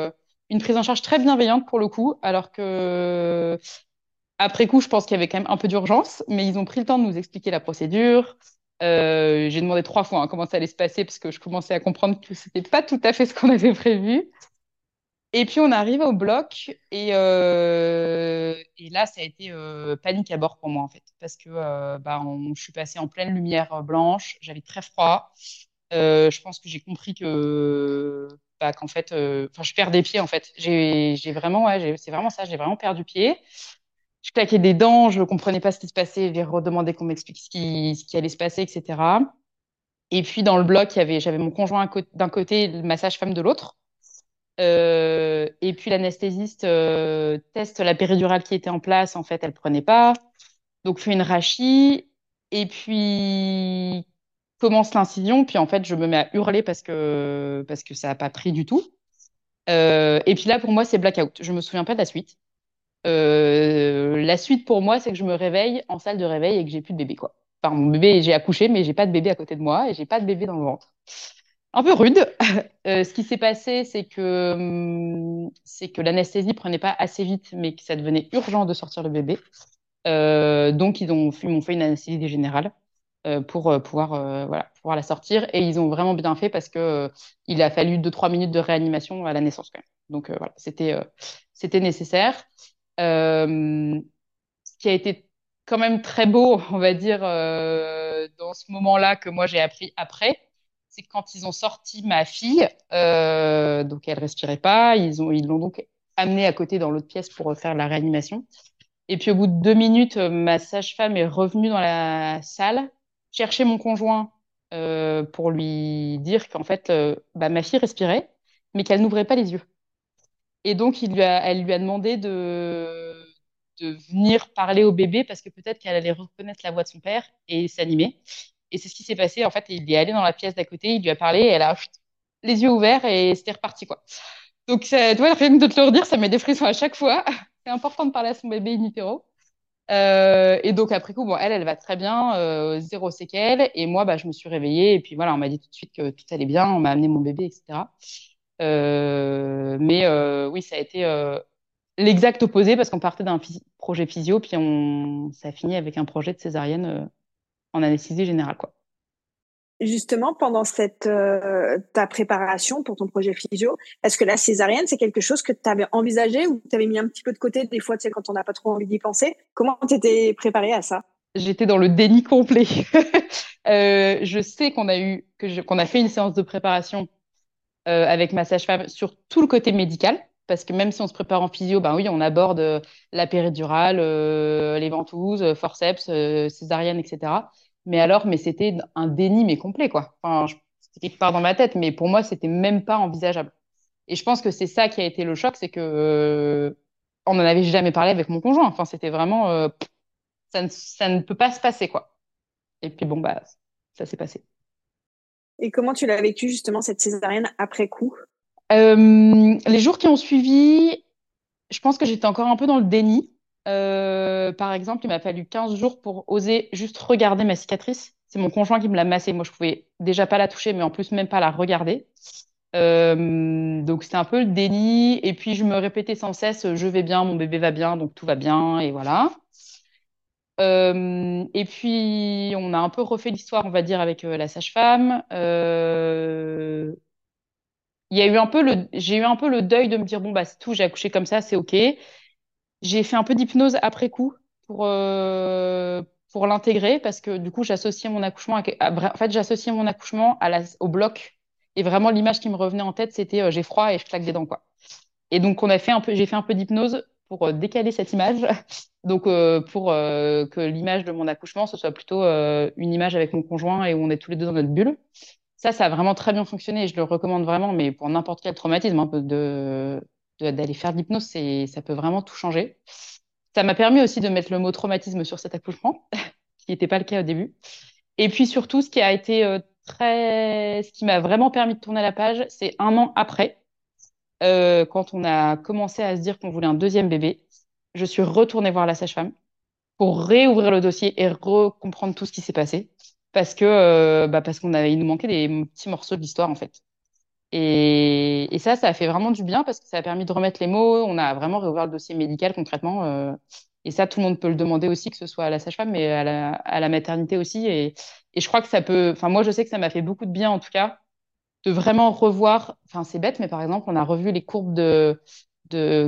une 0.49 0.59
prise 0.59 0.77
en 0.77 0.83
charge 0.83 1.01
très 1.01 1.19
bienveillante 1.19 1.65
pour 1.67 1.79
le 1.79 1.87
coup. 1.87 2.15
Alors 2.21 2.51
que 2.51 3.57
après 4.43 4.67
coup, 4.67 4.81
je 4.81 4.87
pense 4.87 5.05
qu'il 5.05 5.15
y 5.15 5.17
avait 5.17 5.27
quand 5.27 5.39
même 5.39 5.49
un 5.49 5.57
peu 5.57 5.67
d'urgence, 5.67 6.23
mais 6.27 6.45
ils 6.47 6.57
ont 6.57 6.65
pris 6.65 6.81
le 6.81 6.85
temps 6.85 6.99
de 6.99 7.05
nous 7.05 7.17
expliquer 7.17 7.51
la 7.51 7.59
procédure. 7.59 8.37
Euh, 8.81 9.49
j'ai 9.49 9.61
demandé 9.61 9.83
trois 9.83 10.03
fois 10.03 10.21
hein, 10.21 10.27
comment 10.27 10.45
ça 10.45 10.57
allait 10.57 10.67
se 10.67 10.75
passer 10.75 11.05
parce 11.05 11.19
que 11.19 11.31
je 11.31 11.39
commençais 11.39 11.73
à 11.73 11.79
comprendre 11.79 12.19
que 12.19 12.33
c'était 12.33 12.61
pas 12.61 12.81
tout 12.81 12.99
à 13.03 13.13
fait 13.13 13.25
ce 13.25 13.33
qu'on 13.33 13.49
avait 13.49 13.73
prévu. 13.73 14.29
Et 15.31 15.45
puis 15.45 15.59
on 15.61 15.71
arrive 15.71 16.01
au 16.01 16.13
bloc 16.13 16.71
et, 16.91 17.09
euh, 17.15 18.55
là 18.91 19.05
ça 19.07 19.21
a 19.21 19.23
été 19.23 19.49
euh, 19.49 19.95
panique 19.95 20.29
à 20.31 20.37
bord 20.37 20.57
pour 20.57 20.69
moi 20.69 20.83
en 20.83 20.87
fait 20.87 21.03
parce 21.19 21.37
que 21.37 21.49
bah, 21.97 22.21
je 22.55 22.61
suis 22.61 22.73
passée 22.73 22.99
en 22.99 23.07
pleine 23.07 23.33
lumière 23.33 23.81
blanche, 23.83 24.37
j'avais 24.41 24.61
très 24.61 24.81
froid. 24.81 25.31
je 25.91 26.41
pense 26.41 26.59
que 26.59 26.69
j'ai 26.69 26.81
compris 26.81 27.15
que 27.15 28.27
bah, 28.59 28.71
fait, 28.87 29.09
je 29.11 29.73
perds 29.73 29.91
des 29.91 30.03
pieds 30.03 30.19
en 30.19 30.27
fait. 30.27 30.51
C'est 30.57 31.31
vraiment 32.11 32.29
ça, 32.29 32.45
j'ai 32.45 32.57
vraiment 32.57 32.77
perdu 32.77 33.03
pied 33.03 33.37
je 34.23 34.31
claquais 34.31 34.59
des 34.59 34.73
dents, 34.73 35.09
je 35.11 35.19
ne 35.19 35.25
comprenais 35.25 35.59
pas 35.59 35.71
ce 35.71 35.79
qui 35.79 35.87
se 35.87 35.93
passait, 35.93 36.33
j'ai 36.33 36.43
redemandé 36.43 36.93
qu'on 36.93 37.05
m'explique 37.05 37.37
ce 37.37 37.49
qui, 37.49 38.17
allait 38.17 38.29
se 38.29 38.37
passer, 38.37 38.63
etc. 38.63 39.19
Et 40.11 40.23
puis 40.23 40.43
dans 40.43 40.57
le 40.57 40.63
bloc, 40.63 40.91
j'avais 40.95 41.37
mon 41.37 41.51
conjoint 41.51 41.89
d'un 42.13 42.29
côté 42.29 42.69
ma 42.83 42.97
sage-femme 42.97 43.33
de 43.33 43.41
l'autre. 43.41 43.77
Euh, 44.59 45.49
et 45.61 45.73
puis 45.73 45.89
l'anesthésiste 45.89 46.63
euh, 46.63 47.39
teste 47.53 47.79
la 47.79 47.95
péridurale 47.95 48.43
qui 48.43 48.55
était 48.55 48.69
en 48.69 48.79
place, 48.79 49.15
en 49.15 49.23
fait, 49.23 49.43
elle 49.43 49.53
prenait 49.53 49.81
pas. 49.81 50.13
Donc 50.85 50.99
fait 50.99 51.13
une 51.13 51.21
rachie 51.21 52.09
et 52.51 52.65
puis 52.67 54.05
commence 54.59 54.93
l'incision. 54.93 55.45
Puis 55.45 55.57
en 55.57 55.67
fait, 55.67 55.85
je 55.85 55.95
me 55.95 56.07
mets 56.07 56.17
à 56.17 56.35
hurler 56.35 56.63
parce 56.63 56.81
que 56.81 57.65
parce 57.67 57.83
que 57.83 57.93
ça 57.95 58.09
n'a 58.09 58.15
pas 58.15 58.29
pris 58.29 58.51
du 58.53 58.65
tout. 58.65 58.83
Euh, 59.69 60.19
et 60.25 60.35
puis 60.35 60.45
là, 60.45 60.59
pour 60.59 60.71
moi, 60.71 60.85
c'est 60.85 60.97
blackout. 60.97 61.39
Je 61.41 61.51
me 61.53 61.61
souviens 61.61 61.83
pas 61.85 61.93
de 61.93 61.99
la 61.99 62.05
suite. 62.05 62.37
Euh, 63.05 64.17
la 64.23 64.37
suite 64.37 64.65
pour 64.65 64.81
moi, 64.81 64.99
c'est 64.99 65.11
que 65.11 65.17
je 65.17 65.23
me 65.23 65.33
réveille 65.35 65.83
en 65.89 65.99
salle 65.99 66.17
de 66.17 66.25
réveil 66.25 66.59
et 66.59 66.65
que 66.65 66.71
j'ai 66.71 66.81
plus 66.81 66.93
de 66.93 66.97
bébé, 66.97 67.15
quoi. 67.15 67.35
Enfin, 67.63 67.75
mon 67.75 67.87
bébé, 67.89 68.21
j'ai 68.21 68.33
accouché, 68.33 68.67
mais 68.69 68.83
j'ai 68.83 68.93
pas 68.93 69.05
de 69.05 69.11
bébé 69.11 69.29
à 69.29 69.35
côté 69.35 69.55
de 69.55 69.61
moi 69.61 69.89
et 69.89 69.93
j'ai 69.93 70.05
pas 70.05 70.19
de 70.19 70.25
bébé 70.25 70.45
dans 70.45 70.55
le 70.57 70.63
ventre. 70.63 70.93
Un 71.73 71.83
peu 71.83 71.93
rude. 71.93 72.27
Euh, 72.87 73.03
ce 73.05 73.13
qui 73.13 73.23
s'est 73.23 73.37
passé, 73.37 73.85
c'est 73.85 74.03
que 74.05 74.53
hum, 74.55 75.51
c'est 75.63 75.89
que 75.89 76.01
l'anesthésie 76.01 76.53
prenait 76.53 76.79
pas 76.79 76.93
assez 76.99 77.23
vite, 77.23 77.53
mais 77.53 77.75
que 77.75 77.81
ça 77.83 77.95
devenait 77.95 78.27
urgent 78.33 78.65
de 78.65 78.73
sortir 78.73 79.03
le 79.03 79.09
bébé. 79.09 79.39
Euh, 80.07 80.71
donc 80.73 81.01
ils 81.01 81.11
ont 81.11 81.31
m'ont 81.43 81.61
fait 81.61 81.73
une 81.73 81.81
anesthésie 81.81 82.27
générale 82.27 82.73
pour 83.47 83.81
pouvoir 83.83 84.09
voilà 84.47 84.69
pouvoir 84.81 84.95
la 84.97 85.03
sortir 85.03 85.47
et 85.53 85.61
ils 85.61 85.79
ont 85.79 85.89
vraiment 85.89 86.13
bien 86.13 86.35
fait 86.35 86.49
parce 86.49 86.69
que 86.69 87.09
il 87.47 87.61
a 87.61 87.71
fallu 87.71 87.97
2-3 87.99 88.29
minutes 88.29 88.51
de 88.51 88.59
réanimation 88.59 89.25
à 89.25 89.33
la 89.33 89.41
naissance 89.41 89.69
quand 89.71 89.79
même. 89.79 89.85
Donc 90.09 90.29
voilà, 90.29 90.53
c'était 90.57 90.95
c'était 91.53 91.79
nécessaire. 91.79 92.35
Euh, 92.99 94.01
ce 94.63 94.77
qui 94.79 94.89
a 94.89 94.93
été 94.93 95.29
quand 95.65 95.77
même 95.77 96.01
très 96.01 96.25
beau, 96.25 96.61
on 96.71 96.79
va 96.79 96.93
dire, 96.93 97.19
euh, 97.23 98.27
dans 98.37 98.53
ce 98.53 98.71
moment-là 98.71 99.15
que 99.15 99.29
moi 99.29 99.47
j'ai 99.47 99.59
appris 99.61 99.93
après, 99.97 100.37
c'est 100.89 101.03
quand 101.03 101.33
ils 101.35 101.45
ont 101.47 101.51
sorti 101.51 102.03
ma 102.05 102.25
fille, 102.25 102.67
euh, 102.93 103.83
donc 103.83 104.07
elle 104.07 104.19
respirait 104.19 104.57
pas, 104.57 104.95
ils 104.97 105.21
ont 105.21 105.31
ils 105.31 105.47
l'ont 105.47 105.59
donc 105.59 105.85
amenée 106.17 106.45
à 106.45 106.53
côté 106.53 106.79
dans 106.79 106.91
l'autre 106.91 107.07
pièce 107.07 107.29
pour 107.29 107.55
faire 107.57 107.73
la 107.75 107.87
réanimation. 107.87 108.45
Et 109.09 109.17
puis 109.17 109.31
au 109.31 109.35
bout 109.35 109.47
de 109.47 109.61
deux 109.61 109.73
minutes, 109.73 110.17
ma 110.17 110.59
sage-femme 110.59 111.17
est 111.17 111.27
revenue 111.27 111.69
dans 111.69 111.79
la 111.81 112.41
salle 112.43 112.91
chercher 113.31 113.65
mon 113.65 113.77
conjoint 113.77 114.31
pour 115.33 115.51
lui 115.51 116.19
dire 116.19 116.49
qu'en 116.49 116.63
fait, 116.63 116.91
bah, 117.35 117.49
ma 117.49 117.63
fille 117.63 117.79
respirait, 117.79 118.29
mais 118.73 118.83
qu'elle 118.83 119.01
n'ouvrait 119.01 119.25
pas 119.25 119.35
les 119.35 119.51
yeux. 119.53 119.61
Et 120.63 120.75
donc, 120.75 121.03
elle 121.03 121.63
lui 121.63 121.73
a 121.73 121.79
demandé 121.79 122.17
de, 122.17 123.13
venir 123.81 124.53
parler 124.53 124.83
au 124.83 124.91
bébé 124.91 125.23
parce 125.23 125.41
que 125.41 125.49
peut-être 125.49 125.79
qu'elle 125.79 125.95
allait 125.95 126.11
reconnaître 126.11 126.61
la 126.63 126.71
voix 126.71 126.83
de 126.83 126.87
son 126.87 126.99
père 126.99 127.23
et 127.47 127.67
s'animer. 127.67 128.21
Et 128.71 128.77
c'est 128.77 128.89
ce 128.89 128.95
qui 128.95 129.03
s'est 129.03 129.15
passé. 129.15 129.45
En 129.45 129.51
fait, 129.51 129.65
il 129.69 129.91
est 129.91 129.97
allé 129.97 130.13
dans 130.13 130.21
la 130.23 130.33
pièce 130.33 130.55
d'à 130.55 130.65
côté, 130.65 130.95
il 130.95 131.03
lui 131.03 131.09
a 131.09 131.15
parlé 131.15 131.41
elle 131.41 131.61
a 131.61 131.75
les 132.43 132.61
yeux 132.63 132.69
ouverts 132.71 133.05
et 133.05 133.35
c'était 133.35 133.53
reparti, 133.53 133.85
quoi. 133.85 134.03
Donc, 134.67 134.81
tu 134.83 134.95
vois, 135.17 135.33
rien 135.33 135.57
que 135.57 135.59
de 135.59 135.67
te 135.67 135.79
le 135.79 135.87
redire, 135.87 136.05
ça 136.05 136.17
met 136.17 136.29
des 136.29 136.39
frissons 136.39 136.65
à 136.65 136.73
chaque 136.73 136.95
fois. 136.95 137.25
C'est 137.65 137.71
important 137.71 138.05
de 138.05 138.11
parler 138.11 138.29
à 138.29 138.33
son 138.33 138.47
bébé 138.49 138.75
in 138.75 138.83
utero. 138.85 139.25
et 139.89 140.73
donc 140.73 140.91
après 140.91 141.13
coup, 141.13 141.25
bon, 141.25 141.37
elle, 141.37 141.51
elle 141.51 141.65
va 141.65 141.75
très 141.75 141.95
bien, 141.97 142.79
zéro 142.81 143.11
séquelle. 143.11 143.69
Et 143.75 143.85
moi, 143.87 144.05
bah, 144.05 144.17
je 144.17 144.27
me 144.27 144.33
suis 144.33 144.49
réveillée 144.49 144.95
et 144.95 144.99
puis 145.01 145.15
voilà, 145.15 145.33
on 145.33 145.37
m'a 145.37 145.49
dit 145.49 145.59
tout 145.59 145.69
de 145.69 145.75
suite 145.75 145.93
que 145.95 146.09
tout 146.11 146.25
allait 146.31 146.45
bien, 146.45 146.67
on 146.69 146.79
m'a 146.79 146.91
amené 146.91 147.07
mon 147.07 147.21
bébé, 147.21 147.45
etc. 147.45 147.89
mais 148.59 150.47
oui, 150.47 150.61
ça 150.61 150.75
a 150.75 150.79
été 150.79 151.03
l'exact 151.97 152.43
opposé 152.43 152.75
parce 152.75 152.89
qu'on 152.89 152.99
partait 152.99 153.23
d'un 153.23 153.39
projet 153.77 154.05
physio, 154.05 154.39
puis 154.39 154.57
on... 154.57 155.31
ça 155.33 155.49
a 155.49 155.51
fini 155.51 155.75
avec 155.75 155.97
un 155.97 156.05
projet 156.05 156.33
de 156.33 156.39
césarienne 156.39 157.09
en 157.73 157.83
anesthésie 157.83 158.25
générale, 158.25 158.57
quoi. 158.57 158.73
Justement, 159.81 160.33
pendant 160.33 160.63
cette 160.63 161.07
euh, 161.07 161.77
ta 161.93 162.07
préparation 162.07 162.83
pour 162.83 162.95
ton 162.95 163.07
projet 163.07 163.33
physio, 163.33 163.75
est-ce 164.03 164.17
que 164.17 164.23
la 164.23 164.37
césarienne, 164.37 164.85
c'est 164.85 164.97
quelque 164.97 165.19
chose 165.19 165.41
que 165.41 165.51
tu 165.51 165.69
avais 165.69 165.87
envisagé 165.91 166.47
ou 166.47 166.61
tu 166.69 166.75
avais 166.75 166.85
mis 166.85 166.99
un 166.99 167.07
petit 167.07 167.23
peu 167.23 167.33
de 167.33 167.39
côté 167.39 167.65
des 167.65 167.79
fois, 167.79 167.97
tu 167.97 168.03
sais, 168.03 168.11
quand 168.11 168.29
on 168.29 168.33
n'a 168.33 168.43
pas 168.43 168.53
trop 168.53 168.71
envie 168.71 168.85
d'y 168.85 168.99
penser? 168.99 169.35
Comment 169.53 169.77
tu 169.87 169.95
étais 169.95 170.33
préparée 170.35 170.73
à 170.73 170.81
ça? 170.81 171.03
J'étais 171.35 171.65
dans 171.65 171.77
le 171.77 171.89
déni 171.89 172.23
complet. 172.23 172.67
euh, 173.67 174.19
je 174.21 174.39
sais 174.41 174.71
qu'on 174.71 174.87
a 174.87 174.97
eu 174.97 175.25
qu'on 175.65 175.79
a 175.79 175.85
fait 175.85 175.99
une 175.99 176.07
séance 176.07 176.33
de 176.33 176.43
préparation 176.43 177.07
euh, 177.87 178.07
avec 178.07 178.33
ma 178.33 178.45
sage-femme 178.45 178.87
sur 178.87 179.15
tout 179.29 179.41
le 179.41 179.47
côté 179.47 179.71
médical, 179.71 180.19
parce 180.47 180.63
que 180.65 180.73
même 180.73 180.91
si 180.91 181.01
on 181.01 181.07
se 181.07 181.13
prépare 181.13 181.41
en 181.41 181.47
physio, 181.49 181.79
ben 181.81 181.95
oui, 181.95 182.07
on 182.09 182.21
aborde 182.21 182.59
euh, 182.59 182.79
la 183.11 183.27
péridurale, 183.27 183.97
euh, 183.99 184.79
les 184.79 184.89
ventouses, 184.89 185.53
forceps, 185.55 186.05
césarienne, 186.49 186.99
etc. 186.99 187.51
Mais 187.85 187.99
alors, 187.99 188.25
mais 188.27 188.37
c'était 188.37 188.77
un 188.95 189.07
déni, 189.07 189.45
mais 189.45 189.57
complet, 189.57 189.89
quoi. 189.89 190.15
C'était 190.81 191.09
quelque 191.09 191.19
part 191.19 191.33
dans 191.33 191.41
ma 191.41 191.55
tête, 191.55 191.75
mais 191.75 191.91
pour 191.91 192.07
moi, 192.09 192.23
c'était 192.23 192.47
même 192.47 192.85
pas 192.85 192.97
envisageable. 192.97 193.51
Et 194.07 194.15
je 194.15 194.23
pense 194.23 194.41
que 194.41 194.51
c'est 194.51 194.67
ça 194.67 194.89
qui 194.89 195.01
a 195.01 195.05
été 195.05 195.23
le 195.25 195.35
choc, 195.35 195.55
c'est 195.57 195.69
que 195.69 196.77
on 197.25 197.35
n'en 197.35 197.43
avait 197.45 197.63
jamais 197.63 197.91
parlé 197.93 198.11
avec 198.11 198.29
mon 198.29 198.41
conjoint. 198.41 198.67
Enfin, 198.67 198.85
c'était 198.85 199.09
vraiment, 199.11 199.69
ça, 200.51 200.61
ne, 200.61 200.67
ça 200.69 201.09
ne 201.09 201.21
peut 201.21 201.35
pas 201.35 201.51
se 201.51 201.59
passer, 201.59 201.87
quoi. 201.89 202.15
Et 202.81 202.89
puis 202.89 203.05
bon, 203.07 203.19
bah, 203.21 203.43
ça 203.95 204.05
s'est 204.07 204.17
passé. 204.17 204.45
Et 205.59 205.71
comment 205.71 205.93
tu 205.93 206.05
l'as 206.05 206.21
vécu 206.21 206.49
justement 206.49 206.81
cette 206.81 207.01
césarienne 207.01 207.49
après 207.57 207.87
coup? 207.87 208.13
Euh, 208.71 209.57
Les 209.65 209.79
jours 209.79 209.97
qui 209.97 210.07
ont 210.07 210.15
suivi, 210.15 211.03
je 211.71 211.79
pense 211.79 211.97
que 211.97 212.05
j'étais 212.05 212.25
encore 212.25 212.47
un 212.47 212.55
peu 212.55 212.67
dans 212.67 212.77
le 212.79 212.85
déni. 212.85 213.31
Euh, 213.67 214.51
par 214.53 214.73
exemple, 214.73 215.05
il 215.05 215.09
m'a 215.09 215.19
fallu 215.19 215.45
15 215.45 215.75
jours 215.75 216.01
pour 216.01 216.25
oser 216.27 216.69
juste 216.73 216.97
regarder 216.97 217.43
ma 217.43 217.55
cicatrice. 217.55 218.15
C'est 218.27 218.39
mon 218.39 218.49
conjoint 218.49 218.79
qui 218.79 218.89
me 218.89 218.95
l'a 218.95 219.05
massée. 219.05 219.33
Moi, 219.33 219.45
je 219.45 219.51
pouvais 219.51 219.87
déjà 219.99 220.27
pas 220.27 220.37
la 220.37 220.47
toucher, 220.47 220.73
mais 220.73 220.83
en 220.83 220.89
plus 220.91 221.11
même 221.11 221.27
pas 221.27 221.39
la 221.39 221.51
regarder. 221.51 222.07
Euh, 222.75 223.81
donc 223.83 224.03
c'était 224.03 224.17
un 224.17 224.25
peu 224.25 224.39
le 224.39 224.45
déni. 224.47 225.19
Et 225.23 225.33
puis 225.33 225.55
je 225.55 225.63
me 225.63 225.75
répétais 225.75 226.15
sans 226.15 226.33
cesse, 226.33 226.73
je 226.75 226.87
vais 226.87 227.03
bien, 227.03 227.23
mon 227.25 227.35
bébé 227.35 227.59
va 227.59 227.71
bien, 227.71 227.97
donc 227.97 228.15
tout 228.15 228.25
va 228.25 228.35
bien, 228.35 228.79
et 228.79 228.91
voilà. 228.91 229.31
Euh, 230.59 231.45
et 231.53 231.65
puis 231.65 232.53
on 232.57 232.73
a 232.73 232.77
un 232.77 232.89
peu 232.89 233.01
refait 233.01 233.31
l'histoire, 233.31 233.65
on 233.65 233.69
va 233.71 233.81
dire, 233.81 233.99
avec 234.01 234.21
la 234.23 234.47
sage-femme. 234.47 235.23
Il 238.11 238.17
y 238.17 238.21
a 238.21 238.27
eu 238.27 238.37
un 238.37 238.47
peu 238.47 238.61
le, 238.61 238.87
j'ai 238.93 239.17
eu 239.17 239.23
un 239.23 239.35
peu 239.35 239.49
le 239.49 239.61
deuil 239.61 239.89
de 239.89 239.97
me 239.97 240.03
dire 240.05 240.21
bon 240.21 240.31
bah 240.31 240.45
c'est 240.45 240.59
tout, 240.59 240.73
j'ai 240.73 240.83
accouché 240.83 241.09
comme 241.09 241.25
ça, 241.25 241.41
c'est 241.41 241.55
ok. 241.55 241.75
J'ai 242.81 243.03
fait 243.03 243.15
un 243.15 243.23
peu 243.23 243.35
d'hypnose 243.35 243.77
après 243.81 244.09
coup 244.09 244.33
pour, 244.67 244.85
euh, 244.85 246.01
pour 246.31 246.47
l'intégrer 246.47 246.99
parce 246.99 247.21
que 247.21 247.37
du 247.37 247.51
coup, 247.51 247.63
j'associais 247.63 248.09
mon 248.09 248.23
accouchement 248.23 248.57
en 248.81 249.17
fait, 249.17 249.31
j'associais 249.31 249.71
mon 249.71 249.87
accouchement 249.87 250.39
au 250.79 250.87
bloc. 250.87 251.37
Et 251.75 251.83
vraiment, 251.83 252.09
l'image 252.11 252.39
qui 252.39 252.49
me 252.49 252.55
revenait 252.55 252.83
en 252.83 252.93
tête, 252.93 253.13
c'était 253.13 253.41
euh, 253.41 253.51
j'ai 253.51 253.63
froid 253.63 253.93
et 253.93 253.97
je 253.99 254.05
claque 254.05 254.23
des 254.25 254.33
dents, 254.33 254.45
quoi. 254.45 254.63
Et 255.31 255.39
donc, 255.39 255.63
on 255.63 255.69
a 255.69 255.79
fait 255.79 255.91
un 255.91 256.01
peu, 256.01 256.15
j'ai 256.15 256.25
fait 256.27 256.35
un 256.37 256.41
peu 256.43 256.53
d'hypnose 256.55 257.05
pour 257.37 257.47
euh, 257.47 257.51
décaler 257.53 257.91
cette 257.91 258.13
image. 258.13 258.45
donc, 259.03 259.23
pour 259.23 259.87
que 259.87 260.61
l'image 260.61 261.03
de 261.03 261.11
mon 261.11 261.27
accouchement, 261.27 261.67
ce 261.67 261.75
soit 261.75 261.91
plutôt 261.91 262.21
une 262.23 262.93
image 262.93 263.15
avec 263.15 263.33
mon 263.33 263.43
conjoint 263.43 263.83
et 263.83 263.93
où 263.93 264.01
on 264.01 264.09
est 264.09 264.17
tous 264.17 264.31
les 264.31 264.37
deux 264.37 264.45
dans 264.45 264.53
notre 264.53 264.69
bulle. 264.69 264.97
Ça, 265.57 265.71
ça 265.71 265.85
a 265.85 265.89
vraiment 265.89 266.13
très 266.13 266.33
bien 266.33 266.45
fonctionné 266.45 266.83
et 266.83 266.87
je 266.87 266.95
le 266.95 267.03
recommande 267.03 267.43
vraiment, 267.43 267.73
mais 267.73 267.91
pour 267.91 268.09
n'importe 268.09 268.41
quel 268.41 268.53
traumatisme, 268.53 269.09
peu 269.09 269.21
de, 269.21 270.01
d'aller 270.39 270.73
faire 270.73 270.93
de 270.93 270.97
l'hypnose, 270.97 271.25
ça 271.67 271.81
peut 271.81 271.93
vraiment 271.93 272.21
tout 272.21 272.35
changer. 272.35 272.77
Ça 273.55 273.63
m'a 273.63 273.75
permis 273.75 274.01
aussi 274.01 274.19
de 274.19 274.29
mettre 274.29 274.51
le 274.51 274.59
mot 274.59 274.71
traumatisme 274.71 275.23
sur 275.23 275.39
cet 275.39 275.55
accouchement, 275.55 276.07
qui 276.57 276.71
n'était 276.71 276.87
pas 276.87 276.97
le 276.97 277.05
cas 277.05 277.21
au 277.21 277.23
début. 277.23 277.55
Et 278.17 278.29
puis 278.29 278.47
surtout, 278.47 278.81
ce 278.81 278.89
qui 278.89 279.01
a 279.01 279.11
été 279.11 279.43
euh, 279.43 279.59
très, 279.85 280.83
ce 280.83 280.91
qui 280.91 281.05
m'a 281.05 281.19
vraiment 281.19 281.51
permis 281.51 281.75
de 281.75 281.79
tourner 281.79 282.01
la 282.01 282.11
page, 282.11 282.45
c'est 282.49 282.75
un 282.79 282.97
an 282.97 283.13
après, 283.15 283.62
euh, 284.43 284.85
quand 284.85 285.13
on 285.13 285.23
a 285.23 285.57
commencé 285.57 286.03
à 286.03 286.15
se 286.15 286.21
dire 286.21 286.39
qu'on 286.39 286.49
voulait 286.51 286.67
un 286.67 286.73
deuxième 286.73 287.09
bébé, 287.09 287.45
je 287.95 288.05
suis 288.05 288.23
retournée 288.23 288.71
voir 288.71 288.85
la 288.85 288.95
sage-femme 288.95 289.33
pour 289.97 290.23
réouvrir 290.25 290.71
le 290.71 290.81
dossier 290.81 291.21
et 291.21 291.29
recomprendre 291.29 292.15
tout 292.15 292.25
ce 292.25 292.31
qui 292.33 292.41
s'est 292.41 292.53
passé, 292.53 292.91
parce 293.33 293.55
que 293.55 293.65
euh, 293.65 294.27
bah 294.27 294.41
parce 294.41 294.59
qu'on 294.59 294.73
avait, 294.73 294.93
il 294.93 294.99
nous 294.99 295.05
manquait 295.05 295.27
des 295.27 295.47
petits 295.65 295.89
morceaux 295.89 296.15
de 296.15 296.21
l'histoire 296.21 296.49
en 296.49 296.55
fait. 296.55 296.81
Et, 297.53 298.57
ça, 298.59 298.75
ça 298.75 298.87
a 298.87 298.93
fait 298.93 299.07
vraiment 299.07 299.31
du 299.31 299.43
bien 299.43 299.63
parce 299.63 299.79
que 299.79 299.87
ça 299.87 299.97
a 299.97 300.01
permis 300.01 300.25
de 300.25 300.33
remettre 300.33 300.59
les 300.59 300.67
mots. 300.67 301.03
On 301.05 301.17
a 301.19 301.33
vraiment 301.35 301.59
réouvert 301.59 301.85
le 301.85 301.91
dossier 301.91 302.15
médical 302.15 302.53
concrètement. 302.53 303.05
Euh, 303.05 303.33
et 303.85 303.91
ça, 303.91 304.07
tout 304.07 304.19
le 304.19 304.25
monde 304.25 304.39
peut 304.39 304.49
le 304.49 304.55
demander 304.55 304.87
aussi, 304.87 305.09
que 305.11 305.17
ce 305.17 305.27
soit 305.27 305.45
à 305.45 305.49
la 305.51 305.59
sage-femme, 305.59 305.91
mais 305.91 306.07
à 306.11 306.23
la, 306.79 306.89
maternité 306.89 307.37
aussi. 307.37 307.67
Et, 307.67 307.93
je 308.35 308.47
crois 308.47 308.61
que 308.61 308.67
ça 308.67 308.81
peut. 308.81 309.11
Enfin, 309.13 309.29
moi, 309.29 309.43
je 309.43 309.51
sais 309.51 309.63
que 309.63 309.69
ça 309.69 309.77
m'a 309.77 309.89
fait 309.91 310.01
beaucoup 310.01 310.25
de 310.25 310.31
bien, 310.31 310.49
en 310.49 310.59
tout 310.59 310.71
cas, 310.71 310.99
de 311.65 311.71
vraiment 311.71 312.11
revoir. 312.11 312.77
Enfin, 312.85 313.03
c'est 313.03 313.19
bête, 313.19 313.39
mais 313.39 313.47
par 313.47 313.61
exemple, 313.61 313.85
on 313.89 313.95
a 313.95 314.03
revu 314.03 314.31
les 314.31 314.43
courbes 314.43 314.73
de, 314.73 315.19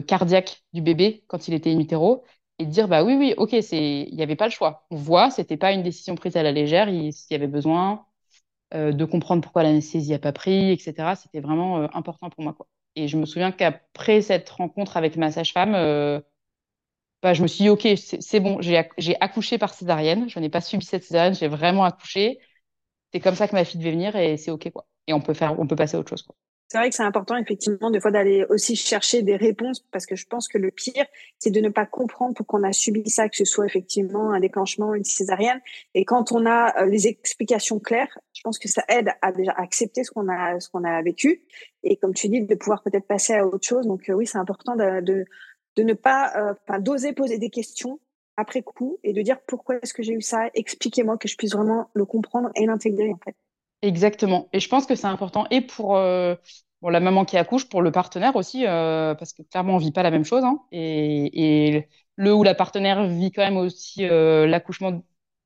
cardiaque 0.07 0.63
du 0.73 0.81
bébé 0.81 1.23
quand 1.27 1.47
il 1.47 1.53
était 1.55 1.71
in 1.71 1.79
utero 1.79 2.23
et 2.59 2.65
de 2.65 2.71
dire 2.71 2.87
bah 2.87 3.03
oui, 3.03 3.15
oui, 3.15 3.33
ok, 3.37 3.53
il 3.53 4.15
n'y 4.15 4.21
avait 4.21 4.35
pas 4.35 4.45
le 4.45 4.51
choix. 4.51 4.85
On 4.91 4.95
voit, 4.95 5.31
c'était 5.31 5.57
pas 5.57 5.71
une 5.71 5.83
décision 5.83 6.15
prise 6.15 6.37
à 6.37 6.43
la 6.43 6.51
légère. 6.51 6.87
S'il 6.87 7.31
y 7.31 7.35
avait 7.35 7.47
besoin, 7.47 8.05
euh, 8.73 8.91
de 8.91 9.05
comprendre 9.05 9.41
pourquoi 9.41 9.63
l'anesthésie 9.63 10.11
n'a 10.11 10.19
pas 10.19 10.33
pris, 10.33 10.71
etc. 10.71 11.15
C'était 11.15 11.39
vraiment 11.39 11.79
euh, 11.83 11.87
important 11.93 12.29
pour 12.29 12.43
moi. 12.43 12.53
Quoi. 12.53 12.67
Et 12.95 13.07
je 13.07 13.17
me 13.17 13.25
souviens 13.25 13.51
qu'après 13.51 14.21
cette 14.21 14.49
rencontre 14.49 14.97
avec 14.97 15.17
ma 15.17 15.31
sage-femme, 15.31 15.75
euh, 15.75 16.19
bah, 17.21 17.33
je 17.33 17.41
me 17.41 17.47
suis 17.47 17.63
dit, 17.63 17.69
OK, 17.69 17.87
c'est 17.95 18.39
bon, 18.39 18.61
j'ai 18.61 18.77
accouché 19.21 19.57
par 19.57 19.73
césarienne. 19.73 20.29
Je 20.29 20.39
n'ai 20.39 20.49
pas 20.49 20.61
subi 20.61 20.85
cette 20.85 21.03
césarienne, 21.03 21.35
j'ai 21.35 21.47
vraiment 21.47 21.83
accouché. 21.83 22.39
C'est 23.13 23.19
comme 23.19 23.35
ça 23.35 23.47
que 23.47 23.55
ma 23.55 23.65
fille 23.65 23.79
devait 23.79 23.91
venir 23.91 24.15
et 24.15 24.37
c'est 24.37 24.51
OK. 24.51 24.69
Quoi. 24.71 24.85
Et 25.07 25.13
on 25.13 25.21
peut, 25.21 25.33
faire, 25.33 25.59
on 25.59 25.67
peut 25.67 25.75
passer 25.75 25.97
à 25.97 25.99
autre 25.99 26.09
chose. 26.09 26.27
C'est 26.67 26.79
vrai 26.79 26.89
que 26.89 26.95
c'est 26.95 27.03
important 27.03 27.37
effectivement 27.37 27.91
des 27.91 27.99
fois 27.99 28.09
d'aller 28.09 28.43
aussi 28.49 28.75
chercher 28.75 29.21
des 29.21 29.35
réponses 29.35 29.81
parce 29.91 30.07
que 30.07 30.15
je 30.15 30.25
pense 30.25 30.47
que 30.47 30.57
le 30.57 30.71
pire 30.71 31.05
c'est 31.37 31.51
de 31.51 31.61
ne 31.61 31.69
pas 31.69 31.85
comprendre 31.85 32.33
pourquoi 32.33 32.59
on 32.59 32.63
a 32.63 32.73
subi 32.73 33.07
ça, 33.07 33.29
que 33.29 33.37
ce 33.37 33.45
soit 33.45 33.67
effectivement 33.67 34.31
un 34.31 34.39
déclenchement, 34.39 34.95
une 34.95 35.03
césarienne. 35.03 35.61
Et 35.93 36.05
quand 36.05 36.31
on 36.31 36.47
a 36.47 36.81
euh, 36.81 36.87
les 36.87 37.07
explications 37.07 37.79
claires, 37.79 38.17
je 38.33 38.41
pense 38.41 38.57
que 38.57 38.67
ça 38.67 38.83
aide 38.87 39.11
à 39.21 39.31
déjà 39.31 39.51
accepter 39.51 40.03
ce 40.03 40.09
qu'on 40.09 40.27
a 40.27 40.59
ce 40.59 40.69
qu'on 40.69 40.83
a 40.83 41.01
vécu 41.03 41.43
et 41.83 41.97
comme 41.97 42.15
tu 42.15 42.29
dis 42.29 42.41
de 42.41 42.55
pouvoir 42.55 42.81
peut-être 42.81 43.05
passer 43.05 43.35
à 43.35 43.45
autre 43.45 43.67
chose. 43.67 43.85
Donc 43.85 44.09
euh, 44.09 44.13
oui, 44.13 44.25
c'est 44.25 44.39
important 44.39 44.75
de, 44.75 45.01
de, 45.01 45.83
ne 45.83 45.93
pas 45.93 46.33
euh, 46.35 46.79
d'oser 46.79 47.13
poser 47.13 47.37
des 47.37 47.51
questions 47.51 47.99
après 48.37 48.63
coup 48.63 48.97
et 49.03 49.13
de 49.13 49.21
dire 49.21 49.39
pourquoi 49.47 49.75
est-ce 49.83 49.93
que 49.93 50.01
j'ai 50.01 50.13
eu 50.13 50.21
ça, 50.21 50.49
expliquez-moi 50.55 51.17
que 51.17 51.27
je 51.27 51.37
puisse 51.37 51.53
vraiment 51.53 51.91
le 51.93 52.05
comprendre 52.05 52.49
et 52.55 52.65
l'intégrer 52.65 53.13
en 53.13 53.19
fait. 53.23 53.35
Exactement. 53.85 54.49
Et 54.51 54.59
je 54.59 54.67
pense 54.67 54.87
que 54.87 54.95
c'est 54.95 55.05
important 55.05 55.45
et 55.51 55.61
pour, 55.61 55.95
euh, 55.95 56.35
la 56.81 56.99
maman 56.99 57.23
qui 57.23 57.37
accouche, 57.37 57.69
pour 57.69 57.81
le 57.83 57.91
partenaire 57.91 58.35
aussi, 58.35 58.65
euh, 58.65 59.13
parce 59.13 59.31
que 59.33 59.43
clairement, 59.43 59.75
on 59.75 59.77
vit 59.77 59.91
pas 59.91 60.01
la 60.03 60.09
même 60.11 60.25
chose. 60.25 60.43
Hein. 60.43 60.59
et, 60.71 61.87
le 62.17 62.33
ou 62.33 62.43
la 62.43 62.55
partenaire 62.55 63.05
vit 63.07 63.31
quand 63.31 63.43
même 63.43 63.57
aussi 63.57 64.05
euh, 64.05 64.47
l'accouchement 64.47 65.03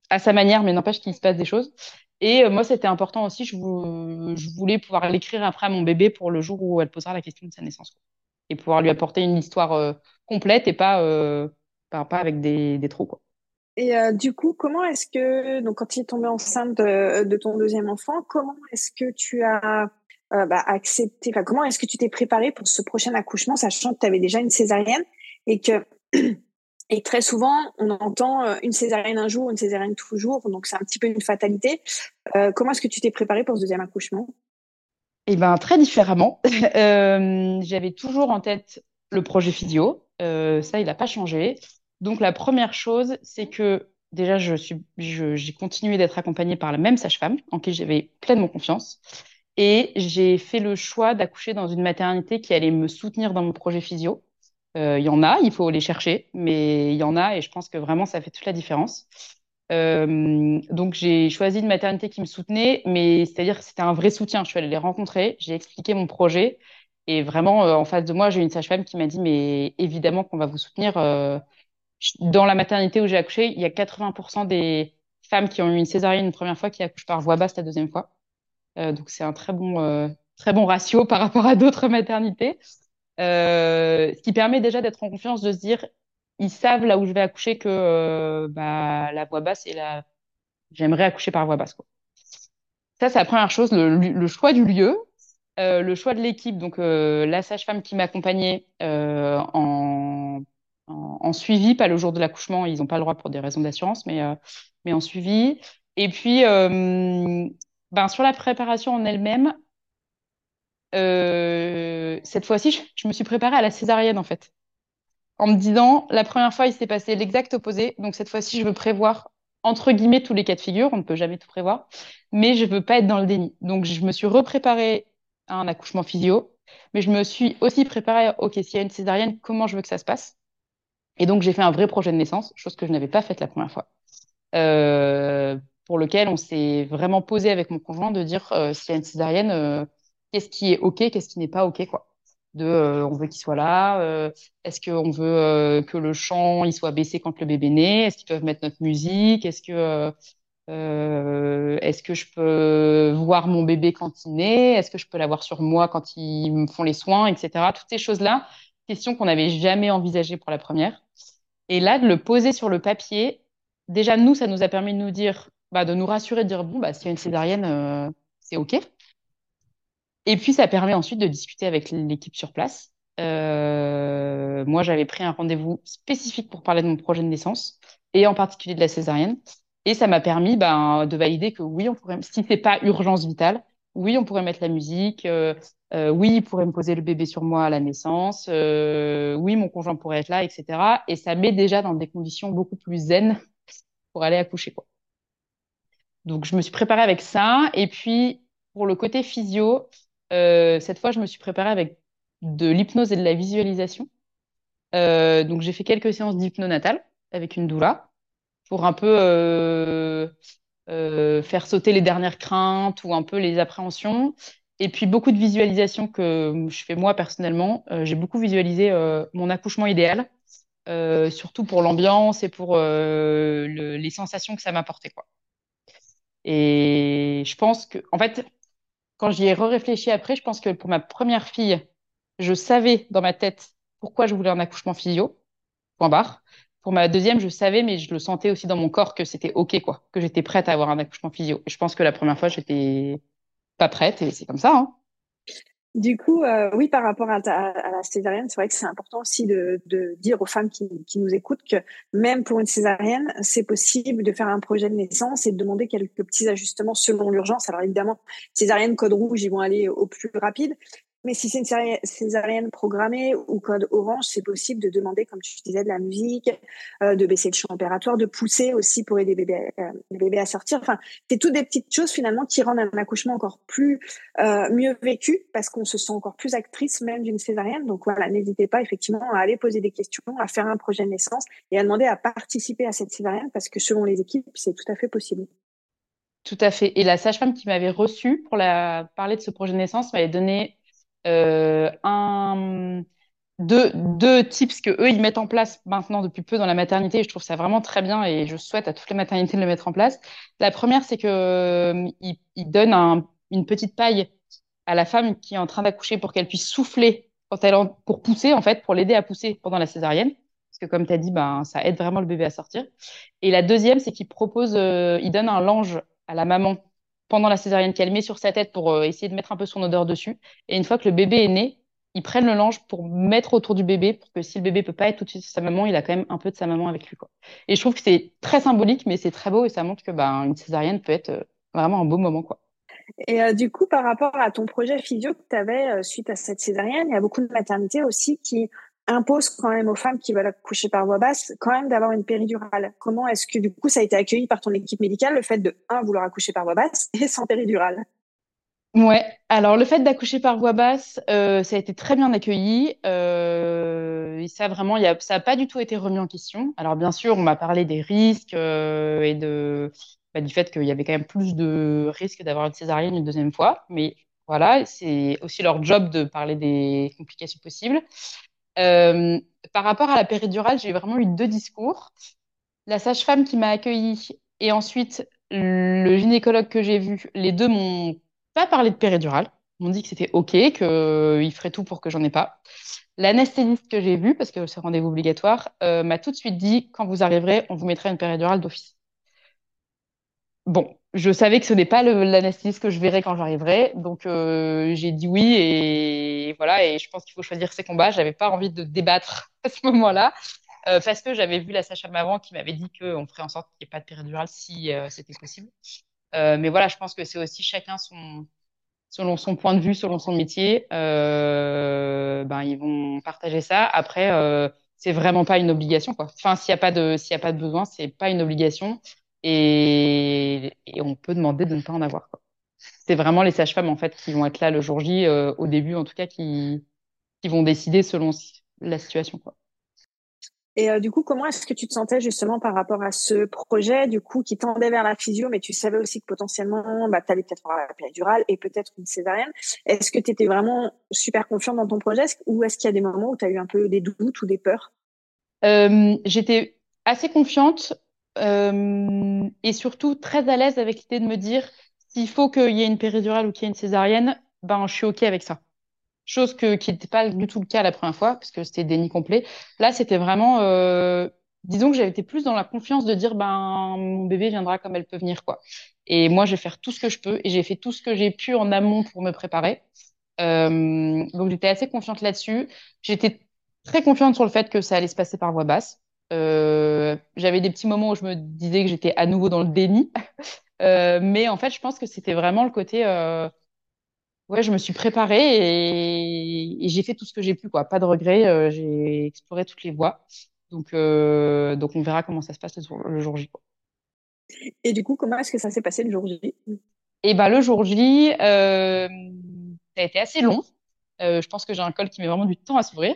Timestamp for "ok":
128.39-128.53, 140.79-140.97, 141.65-141.85, 168.57-168.75, 239.53-239.79, 380.33-380.51, 455.05-455.23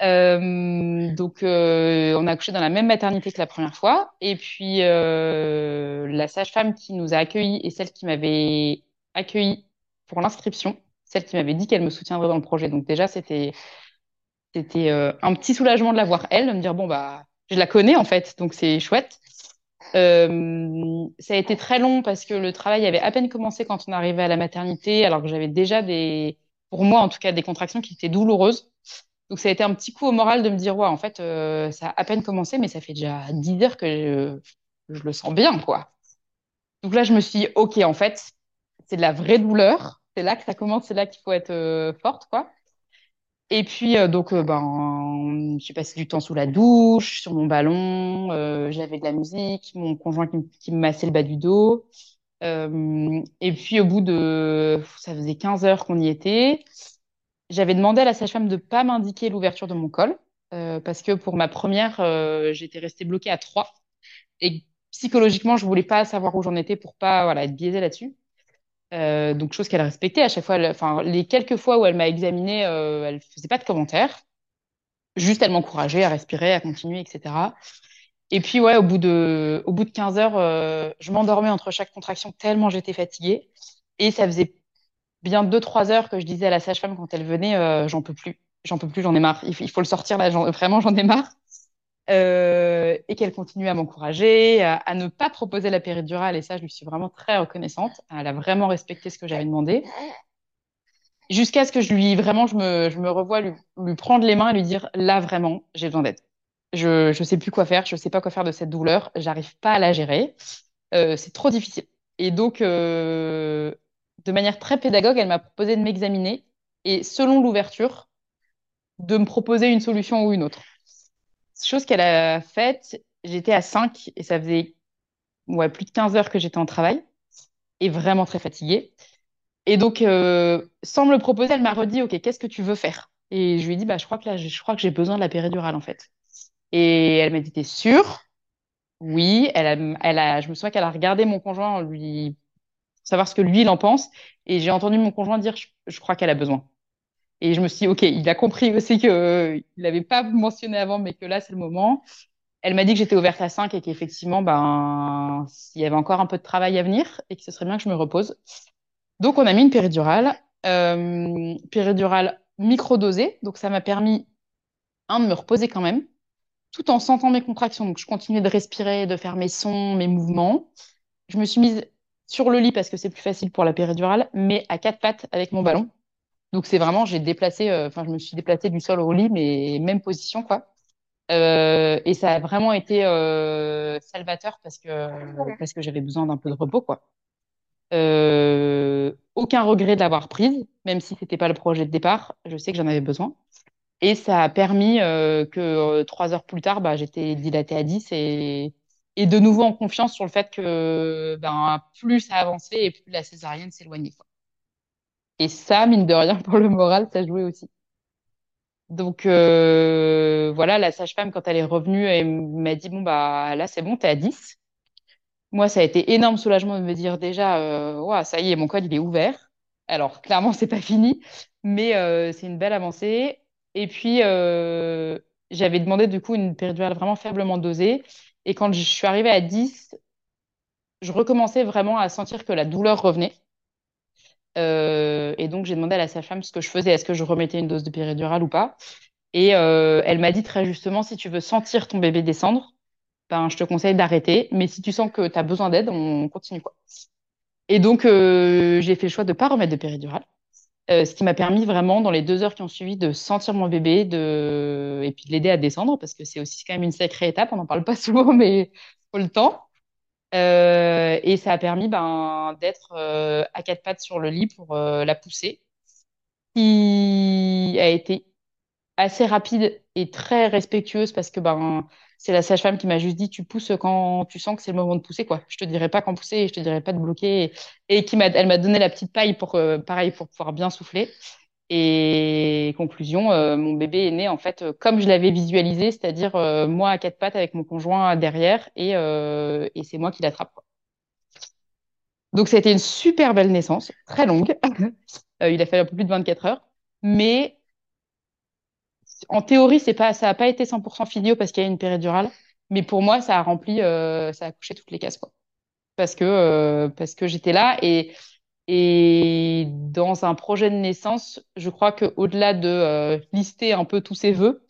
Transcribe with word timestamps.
Donc, 0.00 1.38
on 1.42 2.26
a 2.26 2.30
accouché 2.32 2.52
dans 2.52 2.60
la 2.60 2.68
même 2.70 2.86
maternité 2.86 3.32
que 3.32 3.38
la 3.38 3.46
première 3.46 3.74
fois. 3.74 4.14
Et 4.20 4.36
puis, 4.36 4.78
la 4.78 6.28
sage-femme 6.28 6.74
qui 6.74 6.92
nous 6.94 7.14
a 7.14 7.18
accueillis 7.18 7.60
et 7.64 7.70
celle 7.70 7.92
qui 7.92 8.06
m'avait 8.06 8.82
accueilli 9.14 9.66
pour 10.06 10.20
l'inscription, 10.20 10.76
celle 11.04 11.24
qui 11.24 11.36
m'avait 11.36 11.54
dit 11.54 11.66
qu'elle 11.66 11.82
me 11.82 11.90
soutiendrait 11.90 12.28
dans 12.28 12.36
le 12.36 12.42
projet. 12.42 12.68
Donc 12.68 12.86
déjà, 12.86 13.06
c'était 13.08 13.52
c'était 14.54 14.90
euh, 14.90 15.12
un 15.22 15.34
petit 15.34 15.54
soulagement 15.54 15.92
de 15.92 15.96
la 15.96 16.04
voir 16.04 16.26
elle, 16.30 16.46
de 16.46 16.52
me 16.52 16.60
dire 16.60 16.74
bon 16.74 16.86
bah 16.86 17.24
je 17.50 17.56
la 17.56 17.66
connais 17.66 17.96
en 17.96 18.04
fait, 18.04 18.34
donc 18.38 18.54
c'est 18.54 18.80
chouette. 18.80 19.18
Euh, 19.94 21.06
ça 21.18 21.34
a 21.34 21.36
été 21.36 21.56
très 21.56 21.78
long 21.78 22.02
parce 22.02 22.24
que 22.24 22.34
le 22.34 22.52
travail 22.52 22.86
avait 22.86 23.00
à 23.00 23.10
peine 23.12 23.28
commencé 23.28 23.64
quand 23.64 23.84
on 23.88 23.92
arrivait 23.92 24.22
à 24.24 24.28
la 24.28 24.36
maternité, 24.36 25.04
alors 25.04 25.22
que 25.22 25.28
j'avais 25.28 25.48
déjà 25.48 25.82
des, 25.82 26.38
pour 26.70 26.84
moi 26.84 27.00
en 27.00 27.08
tout 27.08 27.18
cas, 27.18 27.32
des 27.32 27.42
contractions 27.42 27.80
qui 27.80 27.94
étaient 27.94 28.08
douloureuses. 28.08 28.70
Donc 29.30 29.38
ça 29.38 29.48
a 29.48 29.52
été 29.52 29.62
un 29.62 29.74
petit 29.74 29.92
coup 29.92 30.06
au 30.06 30.12
moral 30.12 30.42
de 30.42 30.48
me 30.50 30.56
dire 30.56 30.76
ouais 30.76 30.86
en 30.86 30.96
fait 30.96 31.20
euh, 31.20 31.70
ça 31.70 31.88
a 31.88 32.00
à 32.00 32.04
peine 32.04 32.22
commencé, 32.22 32.58
mais 32.58 32.68
ça 32.68 32.80
fait 32.80 32.94
déjà 32.94 33.30
10 33.32 33.62
heures 33.62 33.76
que 33.76 34.40
je, 34.88 35.02
le 35.02 35.12
sens 35.12 35.34
bien 35.34 35.58
quoi. 35.58 35.92
Donc 36.82 36.94
là 36.94 37.04
je 37.04 37.12
me 37.12 37.20
suis 37.20 37.40
dit 37.40 37.48
ok 37.54 37.78
en 37.78 37.94
fait 37.94 38.30
c'est 38.86 38.96
de 38.96 39.02
la 39.02 39.12
vraie 39.12 39.38
douleur 39.38 40.00
c'est 40.16 40.24
là 40.24 40.34
que 40.36 40.44
ça 40.44 40.54
commence, 40.54 40.86
c'est 40.86 40.94
là 40.94 41.06
qu'il 41.06 41.22
faut 41.22 41.30
être 41.32 41.50
euh, 41.50 41.92
forte, 42.02 42.26
quoi. 42.28 42.50
Et 43.50 43.64
puis, 43.64 43.96
euh, 43.96 44.08
donc, 44.08 44.34
ben, 44.34 45.56
j'ai 45.60 45.72
passé 45.72 45.98
du 46.00 46.08
temps 46.08 46.20
sous 46.20 46.34
la 46.34 46.46
douche, 46.46 47.22
sur 47.22 47.34
mon 47.34 47.46
ballon, 47.46 48.28
j'avais 48.72 48.98
de 48.98 49.04
la 49.04 49.12
musique, 49.12 49.72
mon 49.74 49.96
conjoint 49.96 50.26
qui, 50.60 50.72
me 50.72 50.78
massait 50.78 51.06
le 51.06 51.12
bas 51.12 51.22
du 51.22 51.36
dos. 51.36 51.86
et 52.42 53.52
puis, 53.52 53.80
au 53.80 53.84
bout 53.84 54.00
de, 54.00 54.82
ça 54.98 55.14
faisait 55.14 55.36
15 55.36 55.64
heures 55.64 55.84
qu'on 55.86 56.00
y 56.00 56.08
était, 56.08 56.64
j'avais 57.50 57.74
demandé 57.74 58.00
à 58.02 58.04
la 58.04 58.14
sage-femme 58.14 58.48
de 58.48 58.56
ne 58.56 58.60
pas 58.60 58.84
m'indiquer 58.84 59.28
l'ouverture 59.30 59.66
de 59.68 59.74
mon 59.74 59.88
col, 59.88 60.18
parce 60.50 61.02
que 61.02 61.12
pour 61.12 61.36
ma 61.36 61.48
première, 61.48 61.96
j'étais 62.52 62.78
restée 62.78 63.04
bloquée 63.04 63.30
à 63.30 63.38
3. 63.38 63.72
Et 64.40 64.64
psychologiquement, 64.92 65.56
je 65.56 65.66
voulais 65.66 65.82
pas 65.82 66.04
savoir 66.04 66.34
où 66.34 66.42
j'en 66.42 66.56
étais 66.56 66.76
pour 66.76 66.94
pas 66.94 67.24
voilà, 67.24 67.44
être 67.44 67.56
biaisée 67.56 67.80
là-dessus. 67.80 68.16
Euh, 68.94 69.34
donc, 69.34 69.52
chose 69.52 69.68
qu'elle 69.68 69.82
respectait 69.82 70.22
à 70.22 70.28
chaque 70.28 70.44
fois. 70.44 70.58
enfin, 70.70 71.02
les 71.02 71.26
quelques 71.26 71.56
fois 71.56 71.78
où 71.78 71.86
elle 71.86 71.96
m'a 71.96 72.08
examinée, 72.08 72.64
euh, 72.66 73.08
elle 73.08 73.20
faisait 73.20 73.48
pas 73.48 73.58
de 73.58 73.64
commentaires. 73.64 74.20
Juste, 75.16 75.42
elle 75.42 75.50
m'encourageait 75.52 76.04
à 76.04 76.08
respirer, 76.08 76.52
à 76.54 76.60
continuer, 76.60 77.00
etc. 77.00 77.56
Et 78.30 78.40
puis, 78.40 78.60
ouais, 78.60 78.76
au 78.76 78.82
bout 78.82 78.98
de, 78.98 79.62
au 79.66 79.72
bout 79.72 79.84
de 79.84 79.90
15 79.90 80.18
heures, 80.18 80.36
euh, 80.38 80.90
je 81.00 81.12
m'endormais 81.12 81.50
entre 81.50 81.70
chaque 81.70 81.92
contraction 81.92 82.32
tellement 82.32 82.70
j'étais 82.70 82.92
fatiguée. 82.92 83.50
Et 83.98 84.10
ça 84.12 84.26
faisait 84.26 84.54
bien 85.22 85.44
2-3 85.44 85.90
heures 85.90 86.08
que 86.08 86.20
je 86.20 86.26
disais 86.26 86.46
à 86.46 86.50
la 86.50 86.60
sage-femme 86.60 86.96
quand 86.96 87.12
elle 87.14 87.24
venait, 87.24 87.56
euh, 87.56 87.88
j'en 87.88 88.02
peux 88.02 88.14
plus, 88.14 88.40
j'en 88.64 88.78
peux 88.78 88.88
plus, 88.88 89.02
j'en 89.02 89.14
ai 89.14 89.20
marre. 89.20 89.42
Il, 89.44 89.70
faut 89.70 89.80
le 89.80 89.86
sortir 89.86 90.18
là, 90.18 90.30
vraiment, 90.30 90.80
j'en 90.80 90.94
ai 90.96 91.02
marre. 91.02 91.28
Euh, 92.10 92.96
et 93.08 93.16
qu'elle 93.16 93.32
continue 93.32 93.68
à 93.68 93.74
m'encourager, 93.74 94.62
à, 94.62 94.94
ne 94.94 95.08
pas 95.08 95.28
proposer 95.28 95.68
la 95.68 95.78
péridurale. 95.78 96.36
Et 96.36 96.42
ça, 96.42 96.56
je 96.56 96.62
lui 96.62 96.70
suis 96.70 96.86
vraiment 96.86 97.10
très 97.10 97.36
reconnaissante. 97.36 98.00
Elle 98.10 98.26
a 98.26 98.32
vraiment 98.32 98.66
respecté 98.66 99.10
ce 99.10 99.18
que 99.18 99.28
j'avais 99.28 99.44
demandé. 99.44 99.84
Jusqu'à 101.28 101.66
ce 101.66 101.72
que 101.72 101.82
je 101.82 101.92
lui, 101.92 102.14
vraiment, 102.16 102.46
je 102.46 102.56
me, 102.56 102.88
je 102.88 102.98
me 102.98 103.10
revois 103.10 103.42
lui, 103.42 103.52
prendre 103.96 104.26
les 104.26 104.34
mains 104.34 104.48
et 104.50 104.54
lui 104.54 104.62
dire, 104.62 104.88
là, 104.94 105.20
vraiment, 105.20 105.64
j'ai 105.74 105.88
besoin 105.88 106.02
d'aide. 106.02 106.18
Je 106.72 107.08
ne 107.08 107.24
sais 107.24 107.36
plus 107.36 107.50
quoi 107.50 107.66
faire, 107.66 107.84
je 107.84 107.94
ne 107.94 107.98
sais 107.98 108.08
pas 108.10 108.22
quoi 108.22 108.30
faire 108.30 108.44
de 108.44 108.52
cette 108.52 108.70
douleur, 108.70 109.10
j'arrive 109.14 109.56
pas 109.58 109.72
à 109.72 109.78
la 109.78 109.92
gérer. 109.92 110.34
Euh, 110.94 111.16
c'est 111.16 111.32
trop 111.32 111.50
difficile. 111.50 111.84
Et 112.18 112.30
donc, 112.30 112.62
de 114.28 114.32
manière 114.32 114.58
très 114.60 114.78
pédagogue, 114.78 115.18
elle 115.18 115.28
m'a 115.28 115.40
proposé 115.40 115.76
de 115.76 115.82
m'examiner 115.82 116.44
et 116.84 117.02
selon 117.02 117.42
l'ouverture, 117.42 118.10
de 119.00 119.18
me 119.18 119.24
proposer 119.26 119.68
une 119.72 119.80
solution 119.80 120.26
ou 120.26 120.32
une 120.34 120.42
autre 120.44 120.62
chose 121.62 121.84
qu'elle 121.84 122.00
a 122.00 122.40
faite, 122.40 123.02
j'étais 123.24 123.52
à 123.52 123.62
5 123.62 124.10
et 124.16 124.22
ça 124.22 124.40
faisait 124.40 124.74
plus 125.72 125.84
de 125.84 125.90
15 125.90 126.16
heures 126.16 126.30
que 126.30 126.38
j'étais 126.38 126.58
en 126.58 126.66
travail 126.66 127.04
et 127.80 127.90
vraiment 127.90 128.26
très 128.26 128.38
fatiguée. 128.40 128.92
Et 129.66 129.76
donc, 129.78 130.02
euh, 130.02 130.66
sans 130.84 131.06
me 131.06 131.12
le 131.12 131.18
proposer, 131.18 131.54
elle 131.54 131.62
m'a 131.62 131.74
redit, 131.74 132.02
OK, 132.02 132.20
qu'est-ce 132.20 132.38
que 132.40 132.46
tu 132.48 132.62
veux 132.62 132.74
faire? 132.76 133.10
Et 133.30 133.58
je 133.58 133.66
lui 133.66 133.74
ai 133.74 133.76
dit, 133.76 133.86
bah, 133.86 133.98
je 133.98 134.06
crois 134.06 134.18
que 134.18 134.28
là, 134.28 134.36
je 134.36 134.60
crois 134.62 134.76
que 134.76 134.82
j'ai 134.82 134.90
besoin 134.92 135.16
de 135.16 135.20
la 135.20 135.28
péridurale, 135.28 135.76
en 135.76 135.80
fait. 135.82 136.08
Et 136.72 137.18
elle 137.18 137.32
m'a 137.32 137.40
dit, 137.40 137.52
t'es 137.52 137.64
sûre? 137.64 138.20
Oui, 139.00 139.50
elle 139.54 139.66
a, 139.66 139.98
elle 140.02 140.18
a, 140.18 140.40
je 140.40 140.48
me 140.48 140.54
souviens 140.54 140.70
qu'elle 140.70 140.84
a 140.84 140.90
regardé 140.90 141.24
mon 141.24 141.40
conjoint 141.40 141.68
en 141.70 141.80
lui 141.82 142.36
savoir 143.08 143.26
ce 143.28 143.34
que 143.34 143.42
lui, 143.42 143.62
il 143.62 143.68
en 143.68 143.76
pense. 143.76 144.08
Et 144.46 144.60
j'ai 144.60 144.70
entendu 144.70 144.98
mon 144.98 145.10
conjoint 145.10 145.38
dire, 145.38 145.54
je, 145.86 146.00
crois 146.00 146.16
qu'elle 146.16 146.30
a 146.30 146.34
besoin. 146.34 146.64
Et 147.40 147.54
je 147.54 147.60
me 147.60 147.68
suis 147.68 147.80
dit, 147.80 147.88
OK, 147.88 148.02
il 148.02 148.28
a 148.28 148.34
compris 148.34 148.74
aussi 148.74 148.98
qu'il 148.98 149.10
euh, 149.10 149.60
n'avait 149.76 150.02
pas 150.02 150.22
mentionné 150.22 150.78
avant, 150.78 150.98
mais 150.98 151.14
que 151.14 151.24
là, 151.26 151.40
c'est 151.40 151.52
le 151.52 151.58
moment. 151.58 152.02
Elle 152.62 152.74
m'a 152.74 152.84
dit 152.84 152.92
que 152.92 152.98
j'étais 152.98 153.16
ouverte 153.16 153.40
à 153.40 153.48
5 153.48 153.72
et 153.74 153.80
qu'effectivement, 153.80 154.42
ben, 154.42 155.46
s'il 155.48 155.82
y 155.82 155.86
avait 155.86 155.96
encore 155.96 156.20
un 156.20 156.26
peu 156.26 156.38
de 156.38 156.42
travail 156.42 156.78
à 156.78 156.82
venir 156.82 157.20
et 157.30 157.36
que 157.36 157.42
ce 157.42 157.50
serait 157.52 157.64
bien 157.64 157.76
que 157.76 157.82
je 157.84 157.88
me 157.88 157.94
repose. 157.94 158.36
Donc, 159.20 159.38
on 159.38 159.46
a 159.46 159.52
mis 159.52 159.62
une 159.62 159.70
péridurale, 159.70 160.34
euh, 160.66 161.54
péridurale 161.70 162.40
microdosée. 162.58 163.38
Donc, 163.42 163.58
ça 163.58 163.70
m'a 163.70 163.80
permis, 163.80 164.26
un, 165.08 165.20
de 165.20 165.26
me 165.26 165.34
reposer 165.34 165.68
quand 165.68 165.80
même, 165.80 166.04
tout 166.72 166.90
en 166.90 166.98
sentant 167.00 167.30
mes 167.30 167.42
contractions. 167.42 167.86
Donc, 167.86 167.98
je 167.98 168.06
continuais 168.06 168.40
de 168.40 168.48
respirer, 168.48 169.06
de 169.06 169.16
faire 169.16 169.36
mes 169.36 169.48
sons, 169.48 169.94
mes 169.96 170.08
mouvements. 170.08 170.70
Je 171.28 171.38
me 171.38 171.44
suis 171.44 171.60
mise 171.60 171.84
sur 172.28 172.50
le 172.50 172.60
lit 172.60 172.72
parce 172.72 172.90
que 172.90 172.96
c'est 172.96 173.10
plus 173.10 173.22
facile 173.22 173.50
pour 173.50 173.64
la 173.64 173.72
péridurale, 173.72 174.28
mais 174.34 174.64
à 174.68 174.78
quatre 174.78 175.00
pattes 175.00 175.26
avec 175.32 175.50
mon 175.50 175.62
ballon. 175.62 175.88
Donc, 176.52 176.66
c'est 176.66 176.78
vraiment, 176.78 177.04
j'ai 177.04 177.18
déplacé, 177.18 177.70
euh, 177.70 177.88
enfin, 177.88 178.04
je 178.04 178.10
me 178.10 178.18
suis 178.18 178.36
déplacée 178.36 178.70
du 178.70 178.80
sol 178.80 179.00
au 179.00 179.12
lit, 179.12 179.28
mais 179.30 179.78
même 179.80 180.00
position, 180.00 180.42
quoi. 180.42 180.66
Euh, 181.30 182.00
et 182.06 182.14
ça 182.14 182.32
a 182.34 182.40
vraiment 182.40 182.72
été 182.72 183.04
euh, 183.04 184.00
salvateur 184.00 184.58
parce 184.62 184.78
que, 184.78 184.88
parce 185.58 185.74
que 185.74 185.82
j'avais 185.82 186.00
besoin 186.00 186.26
d'un 186.26 186.38
peu 186.38 186.50
de 186.50 186.54
repos, 186.54 186.80
quoi. 186.82 187.02
aucun 189.34 189.62
regret 189.62 189.96
de 189.96 190.00
l'avoir 190.00 190.28
prise, 190.28 190.66
même 190.84 191.00
si 191.00 191.14
c'était 191.16 191.36
pas 191.36 191.48
le 191.48 191.54
projet 191.54 191.86
de 191.86 191.90
départ. 191.90 192.34
Je 192.46 192.56
sais 192.56 192.72
que 192.72 192.78
j'en 192.78 192.86
avais 192.86 193.00
besoin. 193.00 193.34
Et 194.00 194.14
ça 194.14 194.42
a 194.42 194.48
permis 194.48 194.98
que 194.98 196.02
trois 196.04 196.32
heures 196.34 196.44
plus 196.44 196.62
tard, 196.62 196.80
bah, 196.80 196.96
j'étais 196.96 197.34
dilatée 197.34 197.76
à 197.76 197.82
10 197.82 198.08
et, 198.12 198.72
et 199.18 199.26
de 199.26 199.38
nouveau 199.40 199.64
en 199.64 199.72
confiance 199.74 200.14
sur 200.14 200.24
le 200.24 200.30
fait 200.30 200.50
que 200.50 201.36
ben, 201.42 201.82
plus 202.00 202.20
ça 202.22 202.36
avançait 202.36 202.86
et 202.86 202.90
plus 202.92 203.10
la 203.12 203.22
césarienne 203.24 203.72
s'éloignait. 203.72 204.12
Et 205.40 205.48
ça, 205.48 205.84
mine 205.86 206.06
de 206.06 206.14
rien, 206.14 206.36
pour 206.44 206.58
le 206.58 206.68
moral, 206.68 207.08
ça 207.12 207.26
jouait 207.26 207.42
aussi. 207.42 207.68
Donc 208.90 209.26
euh, 209.26 210.52
voilà, 210.54 210.78
la 210.78 210.92
sage-femme, 210.92 211.30
quand 211.30 211.46
elle 211.46 211.56
est 211.56 211.64
revenue, 211.64 212.04
elle 212.06 212.26
m'a 212.30 212.74
dit, 212.74 212.88
bon, 212.88 213.02
bah 213.02 213.54
là, 213.56 213.66
c'est 213.66 213.82
bon, 213.82 213.96
t'es 213.96 214.08
à 214.08 214.14
10. 214.16 214.56
Moi, 215.52 215.68
ça 215.68 215.80
a 215.80 215.84
été 215.84 216.12
énorme 216.14 216.38
soulagement 216.38 216.78
de 216.80 216.84
me 216.84 216.94
dire 216.94 217.18
déjà, 217.18 217.58
euh, 217.60 218.24
ça 218.24 218.40
y 218.40 218.52
est, 218.52 218.56
mon 218.56 218.68
code, 218.68 218.86
il 218.86 218.94
est 218.94 218.98
ouvert. 219.00 219.50
Alors, 219.88 220.22
clairement, 220.22 220.52
c'est 220.54 220.66
pas 220.68 220.80
fini, 220.82 221.22
mais 221.64 221.96
euh, 221.96 222.32
c'est 222.32 222.46
une 222.48 222.58
belle 222.58 222.72
avancée. 222.74 223.40
Et 223.74 223.86
puis, 223.88 224.20
j'avais 225.50 225.80
demandé 225.80 226.06
du 226.06 226.20
coup 226.20 226.34
une 226.34 226.54
péridurale 226.56 226.94
vraiment 226.94 227.16
faiblement 227.16 227.58
dosée. 227.58 228.02
Et 228.48 228.54
quand 228.54 228.72
je 228.72 228.80
suis 228.82 229.06
arrivée 229.06 229.30
à 229.30 229.40
10, 229.40 229.94
je 231.02 231.10
recommençais 231.10 231.64
vraiment 231.64 231.98
à 231.98 232.08
sentir 232.08 232.44
que 232.44 232.52
la 232.52 232.64
douleur 232.64 233.02
revenait. 233.02 233.34
Euh, 234.56 235.34
et 235.38 235.48
donc, 235.48 235.66
j'ai 235.66 235.74
demandé 235.74 235.94
à 235.94 235.98
la 235.98 236.08
sage-femme 236.08 236.42
ce 236.42 236.52
que 236.52 236.60
je 236.60 236.68
faisais. 236.68 236.90
Est-ce 236.92 237.04
que 237.04 237.14
je 237.14 237.24
remettais 237.24 237.58
une 237.58 237.68
dose 237.68 237.84
de 237.84 237.90
péridurale 237.90 238.42
ou 238.42 238.48
pas? 238.48 238.76
Et 239.34 239.54
euh, 239.54 240.02
elle 240.06 240.18
m'a 240.18 240.32
dit 240.32 240.42
très 240.42 240.64
justement, 240.64 241.02
si 241.02 241.16
tu 241.16 241.28
veux 241.28 241.40
sentir 241.40 241.88
ton 241.88 241.98
bébé 241.98 242.22
descendre, 242.22 242.72
ben, 243.30 243.48
je 243.50 243.56
te 243.56 243.64
conseille 243.64 243.94
d'arrêter. 243.94 244.48
Mais 244.52 244.68
si 244.68 244.82
tu 244.82 244.92
sens 244.92 245.10
que 245.12 245.28
tu 245.28 245.38
as 245.38 245.42
besoin 245.44 245.70
d'aide, 245.70 245.88
on 245.90 246.28
continue. 246.28 246.62
Quoi. 246.62 246.74
Et 247.68 247.78
donc, 247.80 248.02
j'ai 248.04 248.94
fait 248.96 249.04
le 249.04 249.08
choix 249.10 249.24
de 249.24 249.32
ne 249.32 249.38
pas 249.38 249.48
remettre 249.48 249.72
de 249.72 249.76
péridurale. 249.76 250.24
Euh, 250.90 251.04
ce 251.04 251.14
qui 251.14 251.22
m'a 251.24 251.34
permis 251.34 251.66
vraiment, 251.66 252.00
dans 252.00 252.10
les 252.10 252.22
deux 252.22 252.42
heures 252.42 252.54
qui 252.54 252.62
ont 252.62 252.68
suivi, 252.68 252.96
de 252.96 253.12
sentir 253.12 253.52
mon 253.54 253.68
bébé 253.68 254.04
de... 254.06 255.02
et 255.04 255.12
puis 255.12 255.26
de 255.26 255.32
l'aider 255.32 255.50
à 255.50 255.58
descendre, 255.58 255.98
parce 255.98 256.14
que 256.14 256.24
c'est 256.24 256.40
aussi 256.40 256.64
quand 256.64 256.72
même 256.74 256.82
une 256.82 256.92
sacrée 256.92 257.28
étape, 257.28 257.50
on 257.52 257.56
n'en 257.56 257.66
parle 257.66 257.84
pas 257.84 257.94
souvent, 257.96 258.32
mais 258.32 258.72
faut 259.12 259.18
le 259.18 259.28
temps. 259.28 259.64
Euh, 260.34 261.20
et 261.22 261.36
ça 261.38 261.52
a 261.52 261.58
permis 261.58 261.88
ben, 261.88 262.56
d'être 262.60 262.92
euh, 262.94 263.44
à 263.54 263.62
quatre 263.62 263.82
pattes 263.82 264.00
sur 264.02 264.18
le 264.20 264.30
lit 264.30 264.48
pour 264.48 264.74
la 264.76 265.14
pousser, 265.16 265.62
qui 266.54 267.76
a 267.80 267.88
été 267.88 268.26
assez 268.96 269.26
rapide 269.26 269.82
et 269.96 270.10
très 270.10 270.48
respectueuse 270.48 271.12
parce 271.12 271.30
que 271.30 271.40
ben, 271.40 271.88
c'est 272.18 272.32
la 272.32 272.42
sage-femme 272.42 272.78
qui 272.78 272.86
m'a 272.88 272.98
juste 272.98 273.16
dit 273.16 273.30
tu 273.30 273.44
pousses 273.44 273.72
quand 273.80 274.24
tu 274.26 274.38
sens 274.40 274.56
que 274.56 274.62
c'est 274.62 274.72
le 274.72 274.76
moment 274.76 274.96
de 274.96 275.00
pousser 275.00 275.24
quoi. 275.24 275.40
Je 275.48 275.56
te 275.56 275.64
dirai 275.64 275.88
pas 275.88 276.02
quand 276.02 276.14
pousser, 276.14 276.48
je 276.48 276.52
te 276.52 276.60
dirai 276.60 276.80
pas 276.80 276.92
de 276.92 276.98
bloquer 276.98 277.52
et, 277.88 278.04
qui 278.04 278.16
m'a 278.16 278.26
elle 278.26 278.48
m'a 278.48 278.58
donné 278.58 278.78
la 278.78 278.90
petite 278.90 279.12
paille 279.12 279.34
pour 279.34 279.54
euh, 279.54 279.78
pareil 279.78 280.10
pour 280.10 280.28
pouvoir 280.28 280.52
bien 280.52 280.68
souffler. 280.70 281.10
Et 281.70 282.74
conclusion, 282.78 283.32
euh, 283.32 283.56
mon 283.56 283.74
bébé 283.74 284.06
est 284.08 284.10
né 284.10 284.28
en 284.28 284.38
fait 284.38 284.62
euh, 284.62 284.72
comme 284.72 285.00
je 285.00 285.08
l'avais 285.08 285.30
visualisé, 285.30 285.92
c'est-à-dire 285.92 286.32
moi 286.68 286.90
à 286.90 286.98
quatre 286.98 287.18
pattes 287.18 287.36
avec 287.36 287.54
mon 287.54 287.64
conjoint 287.64 288.16
derrière 288.16 288.68
et, 288.76 288.90
et 288.92 289.84
c'est 289.84 289.98
moi 289.98 290.10
qui 290.12 290.22
l'attrape. 290.22 290.52
Donc 292.32 292.48
ça 292.48 292.56
a 292.56 292.60
été 292.60 292.72
une 292.72 292.78
super 292.78 293.34
belle 293.34 293.50
naissance, 293.52 293.92
très 294.06 294.26
longue. 294.26 294.56
il 295.40 295.62
a 295.62 295.66
fallu 295.66 295.82
un 295.82 295.84
peu 295.86 295.96
plus 295.96 296.04
de 296.04 296.10
24 296.10 296.46
heures, 296.46 296.62
mais 297.02 297.57
en 299.28 299.42
théorie, 299.42 299.80
c'est 299.80 299.94
pas, 299.94 300.14
ça 300.14 300.26
n'a 300.26 300.34
pas 300.34 300.48
été 300.48 300.64
100% 300.64 301.06
filio 301.06 301.36
parce 301.36 301.52
qu'il 301.52 301.62
y 301.62 301.66
a 301.66 301.68
une 301.68 301.78
péridurale, 301.78 302.30
mais 302.70 302.82
pour 302.82 303.02
moi, 303.02 303.20
ça 303.20 303.38
a 303.38 303.42
rempli, 303.42 303.80
euh, 303.82 304.32
ça 304.32 304.46
a 304.46 304.52
couché 304.52 304.74
toutes 304.74 304.90
les 304.90 304.98
cases, 304.98 305.18
quoi. 305.18 305.30
Parce 305.96 306.14
que, 306.14 306.24
euh, 306.24 306.88
j'étais 307.28 307.52
là 307.52 307.78
et, 307.82 308.14
et 308.68 309.66
dans 309.70 310.24
un 310.24 310.34
projet 310.34 310.70
de 310.70 310.76
naissance, 310.76 311.40
je 311.56 311.70
crois 311.70 311.92
qu'au-delà 311.92 312.54
de 312.54 312.68
euh, 312.68 313.18
lister 313.32 313.72
un 313.74 313.84
peu 313.84 314.00
tous 314.02 314.14
ses 314.14 314.32
vœux, 314.32 314.64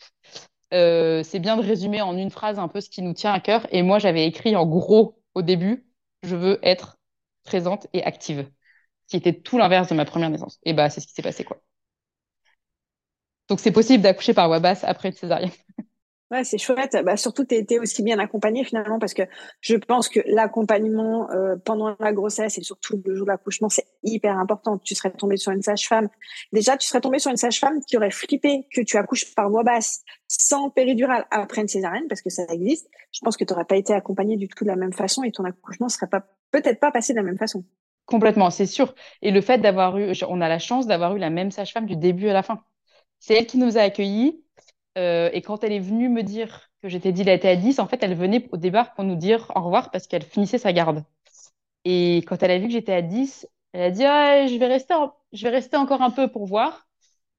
c'est 0.72 1.38
bien 1.40 1.56
de 1.56 1.62
résumer 1.62 2.00
en 2.02 2.16
une 2.16 2.30
phrase 2.30 2.58
un 2.58 2.68
peu 2.68 2.80
ce 2.80 2.90
qui 2.90 3.02
nous 3.02 3.14
tient 3.14 3.32
à 3.32 3.40
cœur. 3.40 3.66
Et 3.72 3.82
moi, 3.82 3.98
j'avais 3.98 4.26
écrit 4.26 4.56
en 4.56 4.66
gros 4.66 5.20
au 5.34 5.42
début, 5.42 5.86
je 6.22 6.36
veux 6.36 6.58
être 6.62 6.98
présente 7.44 7.86
et 7.92 8.04
active, 8.04 8.50
qui 9.08 9.16
était 9.18 9.34
tout 9.40 9.58
l'inverse 9.58 9.88
de 9.90 9.94
ma 9.96 10.04
première 10.06 10.30
naissance. 10.30 10.58
Et 10.64 10.74
bah, 10.74 10.90
c'est 10.90 11.00
ce 11.00 11.06
qui 11.08 11.14
s'est 11.14 11.22
passé, 11.22 11.44
quoi. 11.44 11.60
Donc, 13.48 13.60
c'est 13.60 13.72
possible 13.72 14.02
d'accoucher 14.02 14.34
par 14.34 14.48
voie 14.48 14.60
basse 14.60 14.84
après 14.84 15.08
une 15.08 15.14
césarienne. 15.14 15.50
Ouais, 16.30 16.44
c'est 16.44 16.58
chouette. 16.58 16.94
Bah, 17.06 17.16
surtout, 17.16 17.46
tu 17.46 17.54
été 17.54 17.78
aussi 17.78 18.02
bien 18.02 18.18
accompagnée 18.18 18.62
finalement 18.62 18.98
parce 18.98 19.14
que 19.14 19.22
je 19.62 19.76
pense 19.76 20.10
que 20.10 20.20
l'accompagnement 20.26 21.30
euh, 21.30 21.56
pendant 21.64 21.96
la 21.98 22.12
grossesse 22.12 22.58
et 22.58 22.62
surtout 22.62 23.00
le 23.02 23.14
jour 23.14 23.24
de 23.24 23.30
l'accouchement, 23.30 23.70
c'est 23.70 23.86
hyper 24.02 24.36
important. 24.38 24.76
Tu 24.76 24.94
serais 24.94 25.10
tombée 25.10 25.38
sur 25.38 25.52
une 25.52 25.62
sage-femme. 25.62 26.10
Déjà, 26.52 26.76
tu 26.76 26.86
serais 26.86 27.00
tombée 27.00 27.18
sur 27.18 27.30
une 27.30 27.38
sage-femme 27.38 27.80
qui 27.86 27.96
aurait 27.96 28.10
flippé 28.10 28.66
que 28.74 28.82
tu 28.82 28.98
accouches 28.98 29.34
par 29.34 29.48
voie 29.48 29.62
basse 29.62 30.02
sans 30.26 30.68
péridurale 30.68 31.24
après 31.30 31.62
une 31.62 31.68
césarienne 31.68 32.08
parce 32.10 32.20
que 32.20 32.28
ça 32.28 32.44
existe. 32.50 32.90
Je 33.10 33.20
pense 33.20 33.38
que 33.38 33.44
tu 33.44 33.54
n'aurais 33.54 33.64
pas 33.64 33.76
été 33.76 33.94
accompagnée 33.94 34.36
du 34.36 34.48
tout 34.48 34.64
de 34.64 34.68
la 34.68 34.76
même 34.76 34.92
façon 34.92 35.22
et 35.22 35.32
ton 35.32 35.44
accouchement 35.44 35.88
serait 35.88 36.08
pas 36.08 36.26
peut-être 36.50 36.78
pas 36.78 36.90
passé 36.90 37.14
de 37.14 37.18
la 37.18 37.24
même 37.24 37.38
façon. 37.38 37.64
Complètement, 38.04 38.50
c'est 38.50 38.66
sûr. 38.66 38.94
Et 39.22 39.30
le 39.30 39.40
fait 39.40 39.58
d'avoir 39.58 39.96
eu, 39.96 40.12
on 40.28 40.42
a 40.42 40.48
la 40.48 40.58
chance 40.58 40.86
d'avoir 40.86 41.16
eu 41.16 41.18
la 41.18 41.30
même 41.30 41.50
sage-femme 41.50 41.86
du 41.86 41.96
début 41.96 42.28
à 42.28 42.34
la 42.34 42.42
fin. 42.42 42.62
C'est 43.20 43.34
elle 43.34 43.46
qui 43.46 43.58
nous 43.58 43.78
a 43.78 43.82
accueillis. 43.82 44.44
Euh, 44.98 45.30
et 45.32 45.42
quand 45.42 45.64
elle 45.64 45.72
est 45.72 45.80
venue 45.80 46.08
me 46.08 46.22
dire 46.22 46.70
que 46.82 46.88
j'étais 46.88 47.12
dilatée 47.12 47.48
à 47.48 47.56
10, 47.56 47.78
en 47.80 47.86
fait, 47.86 48.02
elle 48.02 48.14
venait 48.14 48.48
au 48.52 48.56
départ 48.56 48.94
pour 48.94 49.04
nous 49.04 49.16
dire 49.16 49.50
au 49.54 49.60
revoir 49.62 49.90
parce 49.90 50.06
qu'elle 50.06 50.24
finissait 50.24 50.58
sa 50.58 50.72
garde. 50.72 51.04
Et 51.84 52.18
quand 52.26 52.42
elle 52.42 52.50
a 52.50 52.58
vu 52.58 52.66
que 52.66 52.72
j'étais 52.72 52.92
à 52.92 53.02
10, 53.02 53.48
elle 53.72 53.82
a 53.82 53.90
dit 53.90 54.04
ah, 54.04 54.46
je, 54.46 54.56
vais 54.56 54.66
rester 54.66 54.94
je 55.32 55.42
vais 55.44 55.50
rester 55.50 55.76
encore 55.76 56.02
un 56.02 56.10
peu 56.10 56.28
pour 56.30 56.46
voir. 56.46 56.88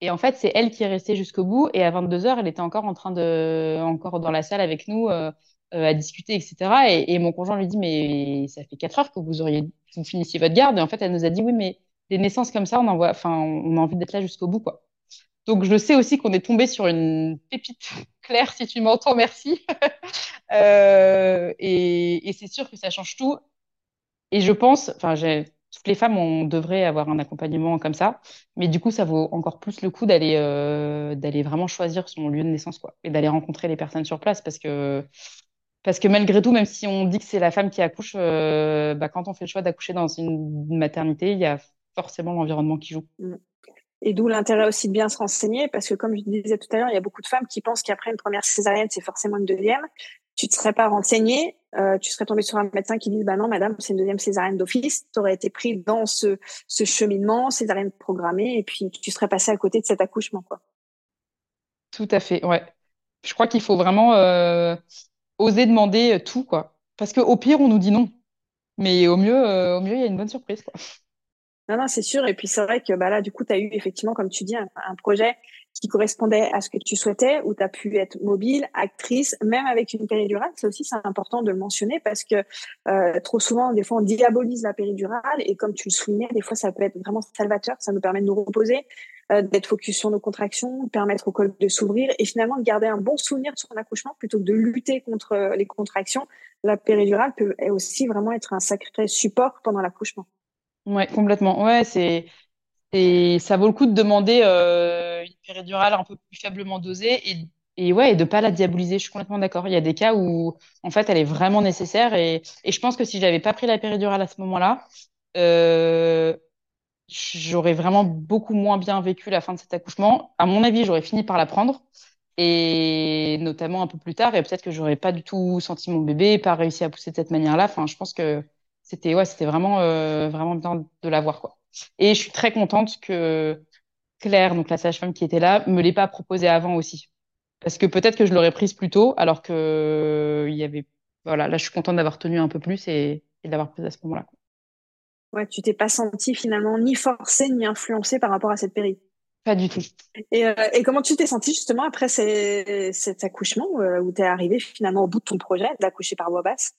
Et 0.01 0.09
en 0.09 0.17
fait, 0.17 0.35
c'est 0.37 0.51
elle 0.55 0.71
qui 0.71 0.83
est 0.83 0.87
restée 0.87 1.15
jusqu'au 1.15 1.43
bout. 1.45 1.69
Et 1.73 1.83
à 1.83 1.91
22 1.91 2.25
heures, 2.25 2.39
elle 2.39 2.47
était 2.47 2.61
encore 2.61 2.85
en 2.85 2.93
train 2.93 3.11
de, 3.11 3.79
encore 3.81 4.19
dans 4.19 4.31
la 4.31 4.43
salle 4.43 4.61
avec 4.61 4.87
nous 4.87 5.09
euh, 5.09 5.31
euh, 5.73 5.85
à 5.89 5.93
discuter, 5.93 6.35
etc. 6.35 6.55
Et, 6.89 7.19
mon 7.19 7.31
conjoint 7.33 7.57
lui 7.57 7.67
dit 7.67 7.77
mais 7.77 8.47
ça 8.47 8.63
fait 8.63 8.77
4 8.77 8.99
heures 8.99 9.11
que 9.11 9.19
vous 9.19 9.41
auriez, 9.41 9.69
vous 9.95 10.03
finissiez 10.03 10.39
votre 10.39 10.53
garde. 10.53 10.77
Et 10.77 10.81
en 10.81 10.87
fait, 10.87 11.01
elle 11.01 11.11
nous 11.11 11.25
a 11.25 11.29
dit 11.29 11.41
oui, 11.41 11.53
mais 11.53 11.79
des 12.09 12.17
naissances 12.17 12.51
comme 12.51 12.65
ça, 12.65 12.79
on 12.79 12.87
en 12.87 12.99
enfin, 13.09 13.29
on 13.31 13.77
a 13.77 13.81
envie 13.81 13.95
d'être 13.97 14.13
là 14.13 14.21
jusqu'au 14.21 14.47
bout, 14.47 14.59
quoi. 14.61 14.83
Donc, 15.49 15.63
je 15.63 15.77
sais 15.79 15.95
aussi 15.95 16.19
qu'on 16.19 16.31
est 16.31 16.45
tombé 16.45 16.67
sur 16.67 16.85
une 16.85 17.39
pépite 17.49 17.89
claire, 18.21 18.53
si 18.53 18.67
tu 18.67 18.81
m'entends, 18.81 19.15
merci. 19.15 19.65
Euh, 20.51 21.53
et, 21.59 22.33
c'est 22.33 22.47
sûr 22.47 22.67
que 22.71 22.75
ça 22.75 22.89
change 22.89 23.15
tout. 23.15 23.37
Et 24.31 24.41
je 24.41 24.51
pense, 24.51 24.89
enfin, 24.95 25.13
toutes 25.13 25.85
les 25.87 25.93
femmes, 25.93 26.17
on 26.17 26.43
devrait 26.45 26.85
avoir 26.85 27.07
un 27.07 27.19
accompagnement 27.19 27.77
comme 27.77 27.93
ça. 27.93 28.19
Mais 28.55 28.67
du 28.67 28.79
coup, 28.79 28.89
ça 28.89 29.05
vaut 29.05 29.29
encore 29.31 29.59
plus 29.59 29.81
le 29.83 29.91
coup 29.91 30.07
d'aller 30.07 30.33
euh, 30.37 31.13
d'aller 31.13 31.43
vraiment 31.43 31.67
choisir 31.67 32.09
son 32.09 32.29
lieu 32.29 32.43
de 32.43 32.49
naissance, 32.49 32.79
quoi, 32.79 32.95
et 33.03 33.11
d'aller 33.11 33.27
rencontrer 33.27 33.67
les 33.67 33.75
personnes 33.75 34.05
sur 34.05 34.19
place, 34.19 34.41
parce 34.41 34.57
que 34.57 35.05
parce 35.83 35.99
que 35.99 36.07
malgré 36.07 36.41
tout, 36.41 36.51
même 36.51 36.65
si 36.65 36.87
on 36.87 37.05
dit 37.05 37.19
que 37.19 37.25
c'est 37.25 37.39
la 37.39 37.51
femme 37.51 37.69
qui 37.69 37.83
accouche, 37.83 38.15
euh, 38.15 38.95
bah, 38.95 39.07
quand 39.09 39.27
on 39.27 39.35
fait 39.35 39.45
le 39.45 39.49
choix 39.49 39.61
d'accoucher 39.61 39.93
dans 39.93 40.07
une 40.07 40.75
maternité, 40.75 41.33
il 41.33 41.39
y 41.39 41.45
a 41.45 41.59
forcément 41.93 42.33
l'environnement 42.33 42.77
qui 42.79 42.93
joue. 42.95 43.05
Et 44.01 44.13
d'où 44.13 44.27
l'intérêt 44.27 44.65
aussi 44.67 44.87
de 44.87 44.93
bien 44.93 45.09
se 45.09 45.17
renseigner, 45.17 45.67
parce 45.67 45.87
que 45.87 45.93
comme 45.93 46.15
je 46.15 46.23
disais 46.23 46.57
tout 46.57 46.67
à 46.71 46.77
l'heure, 46.77 46.89
il 46.89 46.93
y 46.93 46.97
a 46.97 47.01
beaucoup 47.01 47.21
de 47.21 47.27
femmes 47.27 47.47
qui 47.47 47.61
pensent 47.61 47.81
qu'après 47.81 48.11
une 48.11 48.17
première 48.17 48.45
césarienne, 48.45 48.87
c'est 48.89 49.01
forcément 49.01 49.37
une 49.37 49.45
deuxième. 49.45 49.81
Tu 50.35 50.45
ne 50.45 50.51
serais 50.51 50.71
pas 50.71 50.87
renseigné, 50.87 51.57
euh, 51.77 51.97
tu 51.97 52.11
serais 52.11 52.25
tombé 52.25 52.41
sur 52.41 52.57
un 52.57 52.69
médecin 52.73 52.97
qui 52.97 53.09
dit 53.09 53.25
bah 53.25 53.35
non, 53.35 53.49
madame, 53.49 53.75
c'est 53.79 53.91
une 53.91 53.97
deuxième 53.99 54.19
césarienne 54.19 54.55
d'office. 54.57 55.05
Tu 55.13 55.19
aurais 55.19 55.33
été 55.33 55.49
pris 55.49 55.75
dans 55.77 56.05
ce, 56.05 56.37
ce 56.67 56.85
cheminement, 56.85 57.49
césarienne 57.49 57.91
programmée, 57.91 58.57
et 58.57 58.63
puis 58.63 58.89
tu 58.89 59.11
serais 59.11 59.27
passé 59.27 59.51
à 59.51 59.57
côté 59.57 59.81
de 59.81 59.85
cet 59.85 59.99
accouchement, 59.99 60.41
quoi. 60.41 60.61
Tout 61.91 62.07
à 62.11 62.19
fait, 62.19 62.43
ouais. 62.45 62.63
Je 63.25 63.33
crois 63.33 63.47
qu'il 63.47 63.61
faut 63.61 63.75
vraiment 63.75 64.13
euh, 64.13 64.75
oser 65.39 65.65
demander 65.65 66.23
tout, 66.23 66.45
quoi. 66.45 66.79
Parce 66.95 67.11
qu'au 67.11 67.35
pire, 67.35 67.59
on 67.59 67.67
nous 67.67 67.79
dit 67.79 67.91
non. 67.91 68.09
Mais 68.77 69.07
au 69.07 69.17
mieux, 69.17 69.35
au 69.75 69.81
mieux, 69.81 69.95
il 69.95 69.99
y 69.99 70.03
a 70.03 70.07
une 70.07 70.17
bonne 70.17 70.29
surprise, 70.29 70.61
quoi. 70.61 70.73
Non, 71.69 71.77
non, 71.77 71.87
c'est 71.87 72.01
sûr. 72.01 72.25
Et 72.27 72.33
puis 72.33 72.47
c'est 72.47 72.63
vrai 72.63 72.81
que 72.81 72.93
bah, 72.93 73.11
là, 73.11 73.21
du 73.21 73.31
coup, 73.31 73.43
tu 73.45 73.53
as 73.53 73.59
eu 73.59 73.69
effectivement, 73.71 74.15
comme 74.15 74.29
tu 74.29 74.43
dis, 74.43 74.55
un, 74.55 74.95
projet 74.95 75.37
qui 75.79 75.87
correspondait 75.87 76.49
à 76.51 76.61
ce 76.61 76.69
que 76.69 76.79
tu 76.79 76.95
souhaitais, 76.95 77.41
où 77.45 77.53
tu 77.53 77.61
as 77.61 77.69
pu 77.69 77.95
être 77.97 78.19
mobile, 78.23 78.67
actrice, 78.73 79.37
même 79.43 79.67
avec 79.67 79.93
une 79.93 80.07
péridurale. 80.07 80.49
C'est 80.55 80.65
aussi 80.65 80.83
c'est 80.83 80.95
important 81.03 81.43
de 81.43 81.51
le 81.51 81.57
mentionner 81.57 81.99
parce 82.03 82.23
que 82.23 82.43
euh, 82.87 83.19
trop 83.19 83.39
souvent, 83.39 83.71
des 83.71 83.83
fois, 83.83 83.99
on 83.99 84.01
diabolise 84.01 84.63
la 84.63 84.73
péridurale. 84.73 85.21
Et 85.45 85.55
comme 85.55 85.75
tu 85.75 85.89
le 85.89 85.91
soulignais, 85.91 86.27
des 86.33 86.41
fois, 86.41 86.55
ça 86.55 86.71
peut 86.71 86.81
être 86.81 86.97
vraiment 86.97 87.21
salvateur. 87.21 87.75
Ça 87.77 87.91
nous 87.91 88.01
permet 88.01 88.21
de 88.21 88.25
nous 88.25 88.43
reposer, 88.43 88.87
euh, 89.31 89.43
d'être 89.43 89.67
focus 89.67 89.95
sur 89.95 90.09
nos 90.09 90.19
contractions, 90.19 90.87
permettre 90.87 91.27
au 91.27 91.31
col 91.31 91.53
de 91.59 91.67
s'ouvrir 91.67 92.09
et 92.17 92.25
finalement 92.25 92.57
de 92.57 92.63
garder 92.63 92.87
un 92.87 92.97
bon 92.97 93.15
souvenir 93.15 93.53
de 93.53 93.59
son 93.59 93.69
accouchement 93.75 94.15
plutôt 94.17 94.39
que 94.39 94.43
de 94.43 94.53
lutter 94.53 95.01
contre 95.01 95.53
les 95.55 95.67
contractions. 95.67 96.27
La 96.63 96.77
péridurale 96.77 97.33
peut 97.37 97.53
aussi 97.69 98.07
vraiment 98.07 98.31
être 98.31 98.53
un 98.53 98.59
sacré 98.59 99.07
support 99.07 99.59
pendant 99.63 99.81
l'accouchement. 99.81 100.25
Ouais, 100.85 101.07
complètement. 101.07 101.63
Ouais, 101.63 101.83
c'est, 101.83 102.25
et 102.93 103.39
ça 103.39 103.57
vaut 103.57 103.67
le 103.67 103.73
coup 103.73 103.87
de 103.87 103.93
demander 103.93 104.41
euh, 104.43 105.23
une 105.25 105.33
péridurale 105.45 105.93
un 105.93 106.03
peu 106.05 106.15
plus 106.17 106.39
faiblement 106.39 106.79
dosée 106.79 107.21
et, 107.31 107.47
et 107.77 107.93
ouais, 107.93 108.13
et 108.13 108.15
de 108.17 108.25
pas 108.25 108.41
la 108.41 108.51
diaboliser. 108.51 108.99
Je 108.99 109.03
suis 109.05 109.11
complètement 109.11 109.39
d'accord. 109.39 109.67
Il 109.67 109.73
y 109.73 109.77
a 109.77 109.81
des 109.81 109.95
cas 109.95 110.15
où, 110.15 110.57
en 110.83 110.91
fait, 110.91 111.09
elle 111.09 111.17
est 111.17 111.25
vraiment 111.25 111.61
nécessaire 111.61 112.13
et, 112.15 112.43
et 112.65 112.71
je 112.71 112.79
pense 112.81 112.97
que 112.97 113.05
si 113.05 113.19
j'avais 113.21 113.39
pas 113.41 113.53
pris 113.53 113.67
la 113.67 113.79
péridurale 113.79 114.21
à 114.21 114.27
ce 114.27 114.41
moment-là, 114.41 114.85
euh, 115.37 116.37
j'aurais 117.07 117.73
vraiment 117.73 118.03
beaucoup 118.03 118.53
moins 118.53 118.77
bien 118.77 119.01
vécu 119.01 119.29
la 119.29 119.41
fin 119.41 119.53
de 119.53 119.59
cet 119.59 119.73
accouchement. 119.73 120.35
À 120.37 120.45
mon 120.45 120.63
avis, 120.63 120.85
j'aurais 120.85 121.01
fini 121.01 121.23
par 121.23 121.37
la 121.37 121.45
prendre 121.45 121.81
et 122.37 123.37
notamment 123.41 123.81
un 123.81 123.87
peu 123.87 123.97
plus 123.97 124.15
tard 124.15 124.35
et 124.35 124.43
peut-être 124.43 124.61
que 124.61 124.71
j'aurais 124.71 124.95
pas 124.95 125.11
du 125.11 125.23
tout 125.23 125.59
senti 125.59 125.91
mon 125.91 125.99
bébé, 126.01 126.37
pas 126.37 126.55
réussi 126.55 126.83
à 126.83 126.89
pousser 126.89 127.11
de 127.11 127.15
cette 127.15 127.31
manière-là. 127.31 127.65
Enfin, 127.65 127.87
je 127.87 127.95
pense 127.97 128.13
que 128.13 128.43
c'était 128.89 129.15
ouais, 129.15 129.25
c'était 129.25 129.45
vraiment 129.45 129.79
euh, 129.81 130.29
vraiment 130.29 130.55
bien 130.55 130.85
de 131.03 131.09
l'avoir 131.09 131.41
quoi. 131.41 131.57
Et 131.99 132.15
je 132.15 132.19
suis 132.19 132.31
très 132.31 132.51
contente 132.51 132.99
que 132.99 133.61
Claire, 134.19 134.55
donc 134.55 134.69
la 134.69 134.77
sage-femme 134.77 135.13
qui 135.13 135.23
était 135.23 135.39
là, 135.39 135.63
me 135.67 135.81
l'ait 135.81 135.93
pas 135.93 136.07
proposé 136.07 136.47
avant 136.47 136.75
aussi, 136.75 137.09
parce 137.59 137.77
que 137.77 137.85
peut-être 137.85 138.17
que 138.17 138.25
je 138.25 138.33
l'aurais 138.33 138.51
prise 138.51 138.73
plus 138.73 138.89
tôt, 138.89 139.13
alors 139.17 139.41
que 139.41 140.47
il 140.49 140.55
y 140.55 140.63
avait 140.63 140.85
voilà, 141.25 141.47
là 141.47 141.57
je 141.57 141.63
suis 141.63 141.73
contente 141.73 141.95
d'avoir 141.95 142.17
tenu 142.17 142.39
un 142.39 142.47
peu 142.47 142.59
plus 142.59 142.87
et, 142.87 143.23
et 143.43 143.49
d'avoir 143.49 143.71
prise 143.71 143.85
à 143.85 143.91
ce 143.91 143.97
moment-là. 144.03 144.25
Ouais, 145.31 145.45
tu 145.47 145.61
t'es 145.61 145.73
pas 145.73 145.89
sentie 145.89 146.33
finalement 146.33 146.79
ni 146.79 146.95
forcée 146.95 147.49
ni 147.49 147.65
influencée 147.65 148.17
par 148.17 148.31
rapport 148.31 148.51
à 148.51 148.57
cette 148.57 148.73
péri. 148.73 148.99
Pas 149.43 149.55
du 149.55 149.69
tout. 149.69 149.81
Et, 150.31 150.45
euh, 150.45 150.53
et 150.73 150.83
comment 150.83 151.01
tu 151.01 151.15
t'es 151.15 151.27
sentie 151.27 151.53
justement 151.53 151.83
après 151.83 152.09
cet 152.09 153.23
accouchement 153.23 153.67
euh, 153.79 153.99
où 153.99 154.11
tu 154.11 154.21
es 154.21 154.25
arrivée 154.25 154.59
finalement 154.59 155.03
au 155.03 155.07
bout 155.07 155.19
de 155.19 155.25
ton 155.25 155.37
projet 155.37 155.69
d'accoucher 155.79 156.15
par 156.15 156.29
voie 156.29 156.41
basse? 156.41 156.73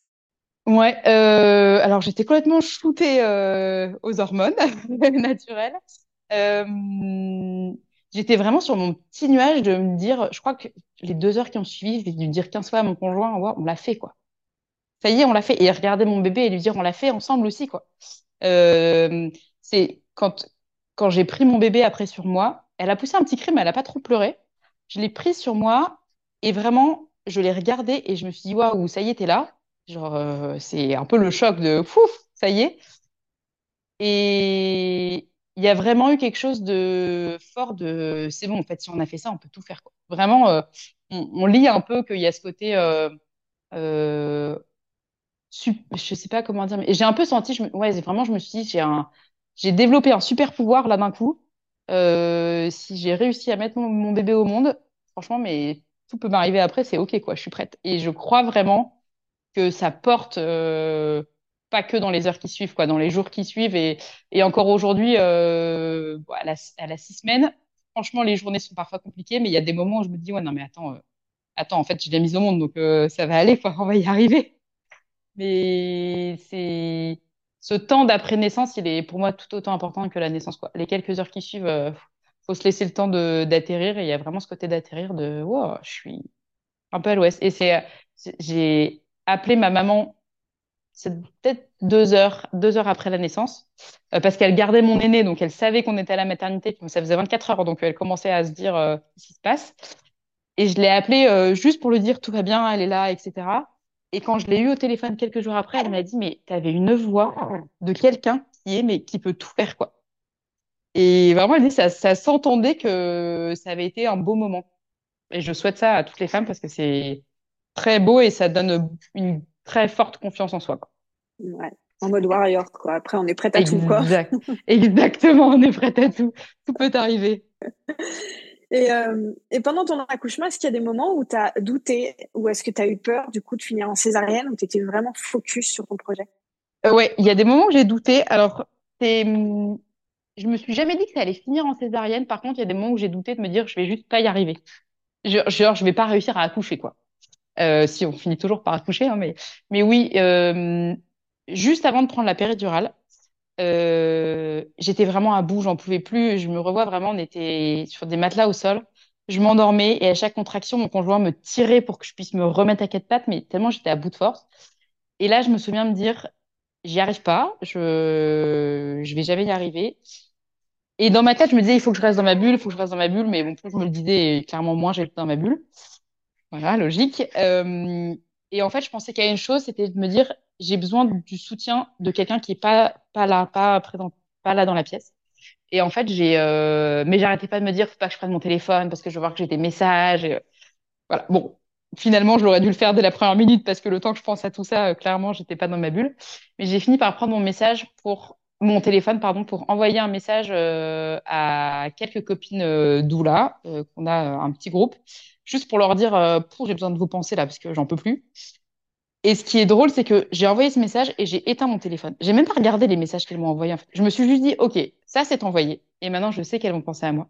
Ouais, 0.70 0.96
euh, 1.08 1.80
alors 1.82 2.00
j'étais 2.00 2.24
complètement 2.24 2.60
shootée 2.60 3.22
euh, 3.24 3.92
aux 4.02 4.20
hormones 4.20 4.54
naturelles. 5.12 5.74
Euh, 6.32 7.72
j'étais 8.14 8.36
vraiment 8.36 8.60
sur 8.60 8.76
mon 8.76 8.94
petit 8.94 9.28
nuage 9.28 9.62
de 9.62 9.76
me 9.76 9.96
dire, 9.98 10.28
je 10.32 10.40
crois 10.40 10.54
que 10.54 10.68
les 11.00 11.14
deux 11.14 11.38
heures 11.38 11.50
qui 11.50 11.58
ont 11.58 11.64
suivi, 11.64 12.02
vais 12.04 12.12
lui 12.12 12.28
dire 12.28 12.50
15 12.50 12.70
fois 12.70 12.80
à 12.80 12.82
mon 12.84 12.94
conjoint, 12.94 13.34
on 13.56 13.64
l'a 13.64 13.76
fait, 13.76 13.96
quoi. 13.96 14.16
Ça 15.02 15.10
y 15.10 15.20
est, 15.20 15.26
on 15.26 15.32
l'a 15.34 15.42
fait. 15.42 15.62
Et 15.62 15.70
regarder 15.72 16.04
mon 16.06 16.20
bébé 16.20 16.42
et 16.46 16.50
lui 16.50 16.60
dire, 16.60 16.76
on 16.76 16.82
l'a 16.82 16.92
fait 16.94 17.10
ensemble 17.10 17.46
aussi, 17.46 17.68
quoi. 17.68 17.86
C'est 19.62 20.02
quand, 20.14 20.46
quand 20.94 21.10
j'ai 21.10 21.24
pris 21.24 21.44
mon 21.44 21.58
bébé 21.58 21.82
après 21.82 22.06
sur 22.06 22.26
moi, 22.26 22.68
elle 22.78 22.90
a 22.90 22.96
poussé 22.96 23.16
un 23.16 23.24
petit 23.24 23.36
cri, 23.36 23.52
mais 23.52 23.62
elle 23.62 23.68
a 23.68 23.72
pas 23.72 23.82
trop 23.82 24.00
pleuré. 24.00 24.38
Je 24.88 25.00
l'ai 25.00 25.08
pris 25.08 25.34
sur 25.34 25.54
moi 25.54 26.00
et 26.42 26.52
vraiment, 26.52 27.10
je 27.26 27.40
l'ai 27.40 27.52
regardé 27.52 28.02
et 28.06 28.16
je 28.16 28.26
me 28.26 28.30
suis 28.30 28.48
dit, 28.50 28.54
waouh, 28.54 28.88
ça 28.88 29.00
y 29.00 29.10
est, 29.10 29.14
t'es 29.16 29.26
là. 29.26 29.54
Genre, 29.90 30.14
euh, 30.16 30.58
c'est 30.58 30.94
un 30.94 31.04
peu 31.04 31.16
le 31.18 31.30
choc 31.30 31.60
de 31.60 31.82
pouf, 31.82 32.10
ça 32.34 32.48
y 32.48 32.62
est. 32.62 32.78
Et 33.98 35.28
il 35.56 35.62
y 35.64 35.68
a 35.68 35.74
vraiment 35.74 36.10
eu 36.10 36.16
quelque 36.18 36.36
chose 36.38 36.62
de 36.62 37.36
fort 37.54 37.74
de 37.74 38.28
c'est 38.30 38.48
bon, 38.48 38.58
en 38.58 38.62
fait, 38.62 38.80
si 38.80 38.90
on 38.90 38.98
a 39.00 39.06
fait 39.06 39.18
ça, 39.18 39.30
on 39.30 39.38
peut 39.38 39.48
tout 39.50 39.62
faire. 39.62 39.82
Vraiment, 40.08 40.48
euh, 40.48 40.62
on, 41.10 41.46
lit 41.46 41.68
un 41.68 41.80
peu 41.80 42.02
qu'il 42.02 42.18
y 42.18 42.26
a 42.26 42.32
ce 42.32 42.40
côté. 42.40 42.76
Euh, 42.76 43.10
euh, 43.74 44.58
je 45.94 46.14
sais 46.14 46.28
pas 46.28 46.42
comment 46.42 46.66
dire, 46.66 46.78
mais 46.78 46.94
j'ai 46.94 47.04
un 47.04 47.12
peu 47.12 47.24
senti, 47.24 47.60
ouais, 47.72 47.92
vraiment, 48.00 48.24
je 48.24 48.32
me 48.32 48.38
suis 48.38 48.60
dit, 48.62 48.68
j'ai 48.68 48.80
un, 48.80 49.10
j'ai 49.56 49.72
développé 49.72 50.12
un 50.12 50.20
super 50.20 50.52
pouvoir 50.54 50.88
là 50.88 50.96
d'un 50.96 51.10
coup. 51.10 51.42
si 51.88 52.96
j'ai 52.96 53.14
réussi 53.14 53.50
à 53.52 53.56
mettre 53.56 53.78
mon, 53.78 53.88
mon, 53.88 54.12
bébé 54.12 54.32
au 54.34 54.44
monde, 54.44 54.78
franchement, 55.12 55.38
mais 55.38 55.82
tout 56.08 56.18
peut 56.18 56.28
m'arriver 56.28 56.60
après, 56.60 56.84
c'est 56.84 56.98
ok, 56.98 57.20
quoi, 57.20 57.34
je 57.34 57.42
suis 57.42 57.50
prête. 57.50 57.78
Et 57.84 57.98
je 57.98 58.10
crois 58.10 58.42
vraiment 58.44 58.99
que 59.54 59.70
ça 59.70 59.90
porte 59.90 60.38
euh, 60.38 61.22
pas 61.70 61.82
que 61.82 61.96
dans 61.96 62.10
les 62.10 62.26
heures 62.26 62.38
qui 62.38 62.48
suivent, 62.48 62.74
quoi, 62.74 62.86
dans 62.86 62.98
les 62.98 63.10
jours 63.10 63.30
qui 63.30 63.44
suivent. 63.44 63.76
Et, 63.76 63.98
et 64.32 64.42
encore 64.42 64.68
aujourd'hui, 64.68 65.16
euh, 65.18 66.18
à, 66.34 66.44
la, 66.44 66.54
à 66.78 66.86
la 66.86 66.96
six 66.96 67.14
semaines, 67.14 67.54
franchement, 67.92 68.22
les 68.22 68.36
journées 68.36 68.58
sont 68.58 68.74
parfois 68.74 68.98
compliquées, 68.98 69.40
mais 69.40 69.48
il 69.48 69.52
y 69.52 69.56
a 69.56 69.60
des 69.60 69.72
moments 69.72 70.00
où 70.00 70.04
je 70.04 70.08
me 70.08 70.16
dis, 70.18 70.32
ouais, 70.32 70.42
non, 70.42 70.52
mais 70.52 70.62
attends, 70.62 70.94
euh, 70.94 70.98
attends, 71.56 71.78
en 71.80 71.84
fait, 71.84 72.02
je 72.04 72.10
l'ai 72.10 72.20
mise 72.20 72.36
au 72.36 72.40
monde, 72.40 72.60
donc 72.60 72.74
ça 73.10 73.26
va 73.26 73.38
aller, 73.38 73.58
quoi, 73.60 73.74
on 73.80 73.86
va 73.86 73.96
y 73.96 74.06
arriver. 74.06 74.56
Mais 75.36 76.36
c'est 76.48 77.20
ce 77.60 77.74
temps 77.74 78.04
d'après 78.04 78.36
naissance, 78.36 78.76
il 78.76 78.86
est 78.86 79.02
pour 79.02 79.18
moi 79.18 79.32
tout 79.32 79.54
autant 79.54 79.72
important 79.74 80.08
que 80.08 80.18
la 80.18 80.28
naissance, 80.30 80.56
quoi. 80.56 80.70
Les 80.74 80.86
quelques 80.86 81.18
heures 81.20 81.30
qui 81.30 81.42
suivent, 81.42 81.66
euh, 81.66 81.92
faut 82.42 82.54
se 82.54 82.64
laisser 82.64 82.84
le 82.84 82.92
temps 82.92 83.08
d'atterrir, 83.08 83.98
et 83.98 84.02
il 84.04 84.08
y 84.08 84.12
a 84.12 84.18
vraiment 84.18 84.40
ce 84.40 84.48
côté 84.48 84.66
d'atterrir 84.68 85.14
de, 85.14 85.42
wow, 85.42 85.76
je 85.82 85.90
suis 85.90 86.22
un 86.92 87.00
peu 87.00 87.10
à 87.10 87.14
l'ouest. 87.16 87.38
Et 87.42 87.50
c'est, 87.50 87.86
j'ai 88.40 89.04
appeler 89.30 89.56
ma 89.56 89.70
maman, 89.70 90.14
c'est 90.92 91.20
peut-être 91.42 91.70
deux 91.80 92.14
heures, 92.14 92.46
deux 92.52 92.76
heures 92.76 92.88
après 92.88 93.10
la 93.10 93.18
naissance, 93.18 93.68
euh, 94.14 94.20
parce 94.20 94.36
qu'elle 94.36 94.54
gardait 94.54 94.82
mon 94.82 95.00
aîné, 95.00 95.24
donc 95.24 95.40
elle 95.42 95.50
savait 95.50 95.82
qu'on 95.82 95.96
était 95.98 96.12
à 96.12 96.16
la 96.16 96.24
maternité, 96.24 96.76
ça 96.88 97.00
faisait 97.00 97.16
24 97.16 97.50
heures, 97.50 97.64
donc 97.64 97.82
elle 97.82 97.94
commençait 97.94 98.30
à 98.30 98.44
se 98.44 98.50
dire 98.52 98.76
euh, 98.76 98.96
ce 99.16 99.28
qui 99.28 99.34
se 99.34 99.40
passe. 99.40 99.74
Et 100.56 100.68
je 100.68 100.76
l'ai 100.80 100.88
appelée 100.88 101.26
euh, 101.26 101.54
juste 101.54 101.80
pour 101.80 101.90
lui 101.90 102.00
dire 102.00 102.20
tout 102.20 102.32
va 102.32 102.42
bien, 102.42 102.70
elle 102.70 102.82
est 102.82 102.86
là, 102.86 103.10
etc. 103.10 103.32
Et 104.12 104.20
quand 104.20 104.38
je 104.38 104.48
l'ai 104.48 104.58
eu 104.60 104.70
au 104.70 104.74
téléphone 104.76 105.16
quelques 105.16 105.40
jours 105.40 105.54
après, 105.54 105.78
elle 105.80 105.90
m'a 105.90 106.02
dit 106.02 106.16
mais 106.16 106.40
tu 106.46 106.52
avais 106.52 106.72
une 106.72 106.94
voix 106.94 107.34
de 107.80 107.92
quelqu'un 107.92 108.44
qui 108.66 108.78
est 108.78 108.82
mais 108.82 109.04
qui 109.04 109.18
peut 109.18 109.34
tout 109.34 109.48
faire 109.56 109.76
quoi. 109.76 109.94
Et 110.94 111.34
vraiment 111.34 111.54
elle 111.54 111.62
dit 111.62 111.70
ça, 111.70 111.88
ça 111.88 112.14
s'entendait 112.14 112.76
que 112.76 113.54
ça 113.56 113.70
avait 113.70 113.86
été 113.86 114.06
un 114.06 114.16
beau 114.16 114.34
moment. 114.34 114.64
Et 115.30 115.40
je 115.40 115.52
souhaite 115.52 115.78
ça 115.78 115.94
à 115.94 116.04
toutes 116.04 116.20
les 116.20 116.28
femmes 116.28 116.46
parce 116.46 116.60
que 116.60 116.68
c'est 116.68 117.24
très 117.74 118.00
beau 118.00 118.20
et 118.20 118.30
ça 118.30 118.48
donne 118.48 118.90
une 119.14 119.42
très 119.64 119.88
forte 119.88 120.18
confiance 120.18 120.52
en 120.52 120.60
soi. 120.60 120.76
Quoi. 120.76 120.90
Ouais. 121.38 121.70
En 122.02 122.08
mode 122.08 122.24
warrior, 122.26 122.70
quoi. 122.72 122.94
Après, 122.94 123.18
on 123.18 123.26
est 123.26 123.34
prête 123.34 123.56
à 123.56 123.62
tout, 123.62 123.78
quoi. 123.86 124.02
Exactement, 124.66 125.48
on 125.48 125.62
est 125.62 125.72
prête 125.72 125.98
à 125.98 126.08
tout. 126.08 126.32
Tout 126.66 126.72
peut 126.72 126.90
arriver. 126.94 127.44
Et, 128.72 128.92
euh, 128.92 129.32
et 129.50 129.58
pendant 129.58 129.84
ton 129.84 129.98
accouchement, 129.98 130.46
est-ce 130.46 130.60
qu'il 130.60 130.68
y 130.68 130.72
a 130.74 130.78
des 130.78 130.84
moments 130.84 131.16
où 131.16 131.24
tu 131.24 131.34
as 131.34 131.52
douté 131.60 132.14
ou 132.34 132.48
est-ce 132.48 132.62
que 132.62 132.70
tu 132.70 132.80
as 132.80 132.86
eu 132.86 132.96
peur 132.96 133.28
du 133.32 133.42
coup 133.42 133.56
de 133.56 133.62
finir 133.62 133.90
en 133.90 133.96
césarienne 133.96 134.48
ou 134.48 134.54
tu 134.54 134.64
étais 134.64 134.80
vraiment 134.80 135.12
focus 135.16 135.66
sur 135.72 135.86
ton 135.88 135.96
projet? 135.96 136.28
Euh, 136.86 136.94
Ouais, 136.94 137.12
il 137.18 137.24
y 137.24 137.30
a 137.30 137.34
des 137.34 137.42
moments 137.42 137.66
où 137.66 137.72
j'ai 137.72 137.84
douté. 137.84 138.22
Alors, 138.28 138.66
c'est 139.00 139.24
je 140.36 140.46
me 140.46 140.56
suis 140.56 140.72
jamais 140.72 140.96
dit 140.96 141.04
que 141.06 141.12
ça 141.12 141.20
allait 141.20 141.34
finir 141.34 141.66
en 141.66 141.74
césarienne. 141.74 142.26
Par 142.26 142.40
contre, 142.40 142.58
il 142.58 142.60
y 142.60 142.64
a 142.64 142.66
des 142.66 142.74
moments 142.74 142.92
où 142.92 142.96
j'ai 142.96 143.08
douté 143.08 143.34
de 143.34 143.40
me 143.40 143.48
dire 143.48 143.66
je 143.66 143.74
vais 143.74 143.86
juste 143.86 144.08
pas 144.08 144.20
y 144.20 144.26
arriver. 144.26 144.56
Genre, 145.24 145.74
je 145.74 145.84
vais 145.84 145.92
pas 145.92 146.06
réussir 146.06 146.36
à 146.36 146.42
accoucher, 146.42 146.78
quoi. 146.78 146.96
Euh, 147.60 147.86
si 147.86 148.06
on 148.06 148.12
finit 148.12 148.38
toujours 148.38 148.62
par 148.62 148.74
accoucher, 148.74 149.06
hein, 149.06 149.16
mais, 149.16 149.82
oui, 149.82 150.10
euh, 150.16 150.94
juste 151.48 151.84
avant 151.84 152.02
de 152.02 152.08
prendre 152.08 152.26
la 152.26 152.34
péridurale, 152.34 152.94
euh, 153.60 154.64
j'étais 154.78 155.04
vraiment 155.04 155.34
à 155.34 155.42
bout, 155.42 155.62
j'en 155.62 155.76
pouvais 155.76 156.00
plus. 156.00 156.38
Je 156.38 156.48
me 156.48 156.60
revois 156.60 156.84
vraiment, 156.86 157.10
on 157.10 157.18
était 157.18 157.84
sur 157.88 158.06
des 158.06 158.16
matelas 158.16 158.48
au 158.48 158.52
sol. 158.54 158.84
Je 159.28 159.40
m'endormais 159.40 159.98
et 160.00 160.08
à 160.08 160.14
chaque 160.14 160.34
contraction, 160.34 160.78
mon 160.78 160.88
conjoint 160.88 161.18
me 161.20 161.32
tirait 161.32 161.82
pour 161.82 161.98
que 161.98 162.06
je 162.06 162.14
puisse 162.14 162.34
me 162.34 162.44
remettre 162.46 162.82
à 162.82 162.88
quatre 162.88 163.08
pattes, 163.08 163.28
mais 163.28 163.42
tellement 163.42 163.70
j'étais 163.70 163.90
à 163.90 163.96
bout 163.96 164.10
de 164.10 164.16
force. 164.16 164.46
Et 165.20 165.28
là, 165.28 165.42
je 165.42 165.50
me 165.50 165.58
souviens 165.58 165.84
me 165.86 165.94
dire, 165.94 166.28
j'y 166.84 167.00
arrive 167.00 167.22
pas, 167.22 167.56
je 167.62 169.00
je 169.04 169.14
vais 169.16 169.22
jamais 169.24 169.46
y 169.46 169.50
arriver. 169.52 169.98
Et 170.98 171.10
dans 171.10 171.22
ma 171.22 171.34
tête, 171.34 171.50
je 171.50 171.56
me 171.56 171.60
disais, 171.62 171.74
il 171.76 171.80
faut 171.80 171.92
que 171.92 171.96
je 171.98 172.02
reste 172.02 172.16
dans 172.18 172.22
ma 172.22 172.34
bulle, 172.34 172.50
il 172.52 172.58
faut 172.58 172.68
que 172.68 172.74
je 172.74 172.78
reste 172.78 172.90
dans 172.92 172.98
ma 172.98 173.08
bulle, 173.08 173.26
mais 173.26 173.42
bon, 173.42 173.54
plus 173.54 173.70
je 173.70 173.76
me 173.76 173.84
le 173.84 173.90
disais, 173.90 174.44
clairement, 174.46 174.74
moins 174.76 174.92
j'étais 174.92 175.12
dans 175.16 175.26
ma 175.26 175.36
bulle. 175.36 175.62
Voilà, 176.50 176.76
logique. 176.76 177.22
Euh, 177.36 178.14
et 178.50 178.62
en 178.62 178.70
fait, 178.70 178.80
je 178.82 178.90
pensais 178.90 179.12
qu'il 179.12 179.24
y 179.24 179.26
a 179.28 179.30
une 179.30 179.36
chose, 179.36 179.64
c'était 179.64 179.88
de 179.88 179.98
me 179.98 180.08
dire, 180.08 180.32
j'ai 180.58 180.76
besoin 180.76 181.04
du 181.04 181.38
soutien 181.38 181.88
de 182.00 182.10
quelqu'un 182.10 182.40
qui 182.40 182.52
est 182.52 182.54
pas 182.60 182.94
pas 183.12 183.26
là, 183.26 183.46
pas 183.46 183.80
présent, 183.80 184.12
pas 184.42 184.54
là 184.54 184.66
dans 184.66 184.74
la 184.74 184.82
pièce. 184.82 185.12
Et 185.72 185.82
en 185.82 185.90
fait, 185.90 186.08
j'ai, 186.08 186.38
euh, 186.38 187.04
mais 187.06 187.18
j'arrêtais 187.18 187.48
pas 187.48 187.60
de 187.60 187.64
me 187.66 187.72
dire, 187.72 187.88
faut 187.88 187.98
pas 187.98 188.08
que 188.08 188.14
je 188.14 188.18
prenne 188.18 188.32
mon 188.32 188.40
téléphone 188.40 188.88
parce 188.90 189.02
que 189.02 189.10
je 189.10 189.16
veux 189.16 189.20
voir 189.20 189.32
que 189.34 189.38
j'ai 189.38 189.46
des 189.48 189.56
messages. 189.58 190.24
Et, 190.24 190.40
voilà. 191.08 191.26
Bon, 191.30 191.58
finalement, 191.98 192.38
j'aurais 192.38 192.60
dû 192.60 192.68
le 192.68 192.72
faire 192.74 192.94
dès 192.94 193.02
la 193.02 193.10
première 193.12 193.36
minute 193.36 193.64
parce 193.64 193.80
que 193.80 193.88
le 193.88 194.00
temps 194.00 194.12
que 194.12 194.18
je 194.18 194.24
pense 194.24 194.44
à 194.44 194.50
tout 194.50 194.64
ça, 194.64 194.88
euh, 194.88 194.94
clairement, 194.94 195.32
j'étais 195.32 195.56
pas 195.56 195.68
dans 195.68 195.78
ma 195.78 195.90
bulle. 195.90 196.16
Mais 196.58 196.66
j'ai 196.66 196.80
fini 196.80 196.98
par 196.98 197.16
prendre 197.16 197.32
mon 197.34 197.40
message 197.40 197.86
pour 198.02 198.38
mon 198.60 198.80
téléphone, 198.80 199.20
pardon, 199.20 199.44
pour 199.44 199.68
envoyer 199.70 199.98
un 199.98 200.08
message 200.08 200.48
euh, 200.50 201.18
à 201.24 201.88
quelques 201.96 202.24
copines 202.24 202.60
euh, 202.62 203.02
d'Oula, 203.02 203.58
euh, 203.66 203.84
qu'on 203.94 204.06
a 204.06 204.12
un 204.14 204.52
petit 204.52 204.70
groupe, 204.70 204.96
juste 205.50 205.68
pour 205.68 205.78
leur 205.78 205.94
dire, 205.96 206.14
euh, 206.14 206.40
j'ai 206.66 206.74
besoin 206.74 206.90
de 206.90 206.98
vos 206.98 207.06
pensées 207.08 207.36
là, 207.36 207.46
parce 207.46 207.58
que 207.58 207.74
j'en 207.74 207.86
peux 207.86 207.96
plus. 207.96 208.24
Et 209.22 209.34
ce 209.34 209.44
qui 209.44 209.58
est 209.58 209.66
drôle, 209.66 209.90
c'est 209.90 210.04
que 210.04 210.28
j'ai 210.32 210.46
envoyé 210.46 210.70
ce 210.70 210.78
message 210.78 211.12
et 211.18 211.26
j'ai 211.26 211.48
éteint 211.50 211.66
mon 211.66 211.78
téléphone. 211.78 212.16
J'ai 212.20 212.32
même 212.32 212.46
pas 212.46 212.54
regardé 212.54 212.86
les 212.86 212.96
messages 212.96 213.26
qu'elles 213.26 213.38
m'ont 213.38 213.48
envoyés. 213.48 213.74
Je 213.92 214.02
me 214.02 214.08
suis 214.10 214.26
juste 214.26 214.42
dit, 214.42 214.54
OK, 214.58 214.78
ça 215.06 215.24
c'est 215.24 215.42
envoyé. 215.44 215.82
Et 216.00 216.08
maintenant, 216.08 216.30
je 216.30 216.42
sais 216.42 216.58
qu'elles 216.58 216.72
vont 216.72 216.80
penser 216.80 217.04
à 217.06 217.12
moi. 217.12 217.28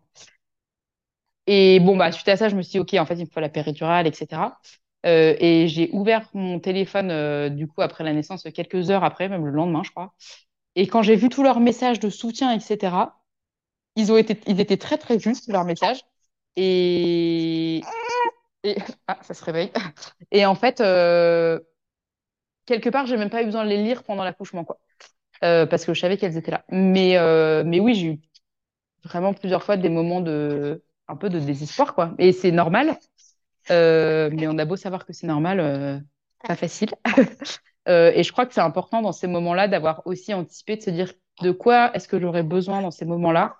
Et 1.46 1.80
bon, 1.80 1.96
bah, 1.96 2.12
suite 2.12 2.28
à 2.28 2.36
ça, 2.36 2.48
je 2.48 2.54
me 2.56 2.62
suis 2.62 2.72
dit, 2.72 2.78
OK, 2.78 2.94
en 2.94 3.06
fait, 3.06 3.14
il 3.14 3.24
me 3.24 3.30
faut 3.30 3.40
la 3.40 3.48
péridurale, 3.48 4.06
etc. 4.06 4.60
Euh, 5.06 5.34
et 5.40 5.66
j'ai 5.66 5.90
ouvert 5.92 6.28
mon 6.34 6.60
téléphone, 6.60 7.10
euh, 7.10 7.48
du 7.48 7.66
coup, 7.66 7.80
après 7.82 8.04
la 8.04 8.12
naissance, 8.12 8.46
quelques 8.54 8.90
heures 8.90 9.02
après, 9.02 9.28
même 9.28 9.44
le 9.44 9.50
lendemain, 9.50 9.82
je 9.82 9.90
crois. 9.90 10.14
Et 10.76 10.86
quand 10.86 11.02
j'ai 11.02 11.16
vu 11.16 11.28
tous 11.28 11.42
leurs 11.42 11.60
messages 11.60 11.98
de 11.98 12.10
soutien, 12.10 12.52
etc., 12.52 12.94
ils 13.96 14.12
ont 14.12 14.16
été, 14.16 14.38
ils 14.46 14.60
étaient 14.60 14.76
très, 14.76 14.98
très 14.98 15.18
justes, 15.18 15.48
leurs 15.48 15.64
messages. 15.64 16.02
Et, 16.56 17.80
et... 18.64 18.76
ah, 19.08 19.18
ça 19.22 19.34
se 19.34 19.44
réveille. 19.44 19.70
Et 20.30 20.46
en 20.46 20.54
fait, 20.54 20.80
euh, 20.80 21.60
quelque 22.66 22.90
part, 22.90 23.06
j'ai 23.06 23.16
même 23.16 23.30
pas 23.30 23.42
eu 23.42 23.46
besoin 23.46 23.64
de 23.64 23.70
les 23.70 23.82
lire 23.82 24.02
pendant 24.02 24.24
l'accouchement, 24.24 24.64
quoi. 24.64 24.78
Euh, 25.42 25.66
parce 25.66 25.84
que 25.84 25.94
je 25.94 26.00
savais 26.00 26.16
qu'elles 26.18 26.36
étaient 26.36 26.50
là. 26.50 26.64
Mais, 26.70 27.16
euh, 27.16 27.62
mais 27.64 27.80
oui, 27.80 27.94
j'ai 27.94 28.06
eu 28.06 28.20
vraiment 29.04 29.32
plusieurs 29.32 29.62
fois 29.62 29.76
des 29.76 29.88
moments 29.88 30.20
de 30.20 30.84
un 31.08 31.16
peu 31.16 31.30
de 31.30 31.40
désespoir, 31.40 31.94
quoi. 31.94 32.14
Et 32.18 32.32
c'est 32.32 32.52
normal. 32.52 32.96
Mais 33.68 34.46
on 34.48 34.58
a 34.58 34.64
beau 34.64 34.76
savoir 34.76 35.06
que 35.06 35.12
c'est 35.12 35.26
normal, 35.26 36.04
pas 36.46 36.56
facile. 36.56 36.90
Et 37.86 38.22
je 38.22 38.30
crois 38.32 38.46
que 38.46 38.54
c'est 38.54 38.60
important 38.60 39.02
dans 39.02 39.12
ces 39.12 39.26
moments-là 39.26 39.66
d'avoir 39.66 40.06
aussi 40.06 40.34
anticipé, 40.34 40.76
de 40.76 40.82
se 40.82 40.90
dire 40.90 41.12
de 41.40 41.50
quoi 41.50 41.90
est-ce 41.94 42.06
que 42.06 42.20
j'aurais 42.20 42.42
besoin 42.42 42.82
dans 42.82 42.90
ces 42.90 43.04
moments-là 43.04 43.56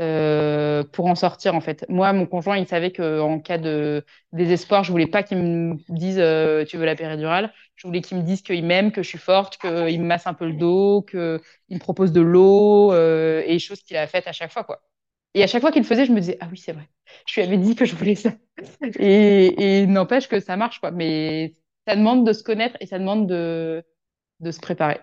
euh, 0.00 0.84
pour 0.84 1.06
en 1.06 1.14
sortir 1.14 1.54
en 1.54 1.60
fait. 1.60 1.84
Moi, 1.88 2.12
mon 2.12 2.26
conjoint, 2.26 2.56
il 2.58 2.66
savait 2.66 2.92
qu'en 2.92 3.40
cas 3.40 3.58
de 3.58 4.04
désespoir, 4.32 4.84
je 4.84 4.92
voulais 4.92 5.06
pas 5.06 5.22
qu'il 5.22 5.38
me 5.38 5.76
dise 5.88 6.18
euh, 6.18 6.64
tu 6.64 6.76
veux 6.76 6.84
la 6.84 6.94
péridurale. 6.96 7.52
Je 7.76 7.86
voulais 7.86 8.00
qu'il 8.02 8.18
me 8.18 8.22
dise 8.22 8.42
qu'il 8.42 8.64
m'aime, 8.64 8.92
que 8.92 9.02
je 9.02 9.08
suis 9.08 9.18
forte, 9.18 9.58
qu'il 9.58 10.00
me 10.00 10.06
masse 10.06 10.26
un 10.26 10.34
peu 10.34 10.46
le 10.46 10.52
dos, 10.54 11.02
qu'il 11.02 11.40
me 11.70 11.78
propose 11.78 12.12
de 12.12 12.20
l'eau 12.20 12.92
euh, 12.92 13.42
et 13.46 13.58
choses 13.58 13.82
qu'il 13.82 13.96
a 13.96 14.06
faites 14.06 14.26
à 14.26 14.32
chaque 14.32 14.52
fois 14.52 14.64
quoi. 14.64 14.82
Et 15.34 15.42
à 15.42 15.46
chaque 15.46 15.60
fois 15.60 15.70
qu'il 15.72 15.82
le 15.82 15.86
faisait, 15.88 16.06
je 16.06 16.12
me 16.12 16.20
disais 16.20 16.38
ah 16.40 16.48
oui 16.50 16.58
c'est 16.58 16.72
vrai. 16.72 16.88
Je 17.26 17.34
lui 17.40 17.46
avais 17.46 17.58
dit 17.58 17.74
que 17.76 17.84
je 17.84 17.94
voulais 17.96 18.14
ça. 18.14 18.32
Et, 18.98 19.82
et 19.82 19.86
n'empêche 19.86 20.28
que 20.28 20.40
ça 20.40 20.56
marche 20.56 20.80
quoi. 20.80 20.90
Mais 20.90 21.54
ça 21.86 21.96
demande 21.96 22.26
de 22.26 22.32
se 22.32 22.42
connaître 22.42 22.76
et 22.80 22.86
ça 22.86 22.98
demande 22.98 23.26
de 23.28 23.84
de 24.40 24.50
se 24.52 24.60
préparer. 24.60 25.00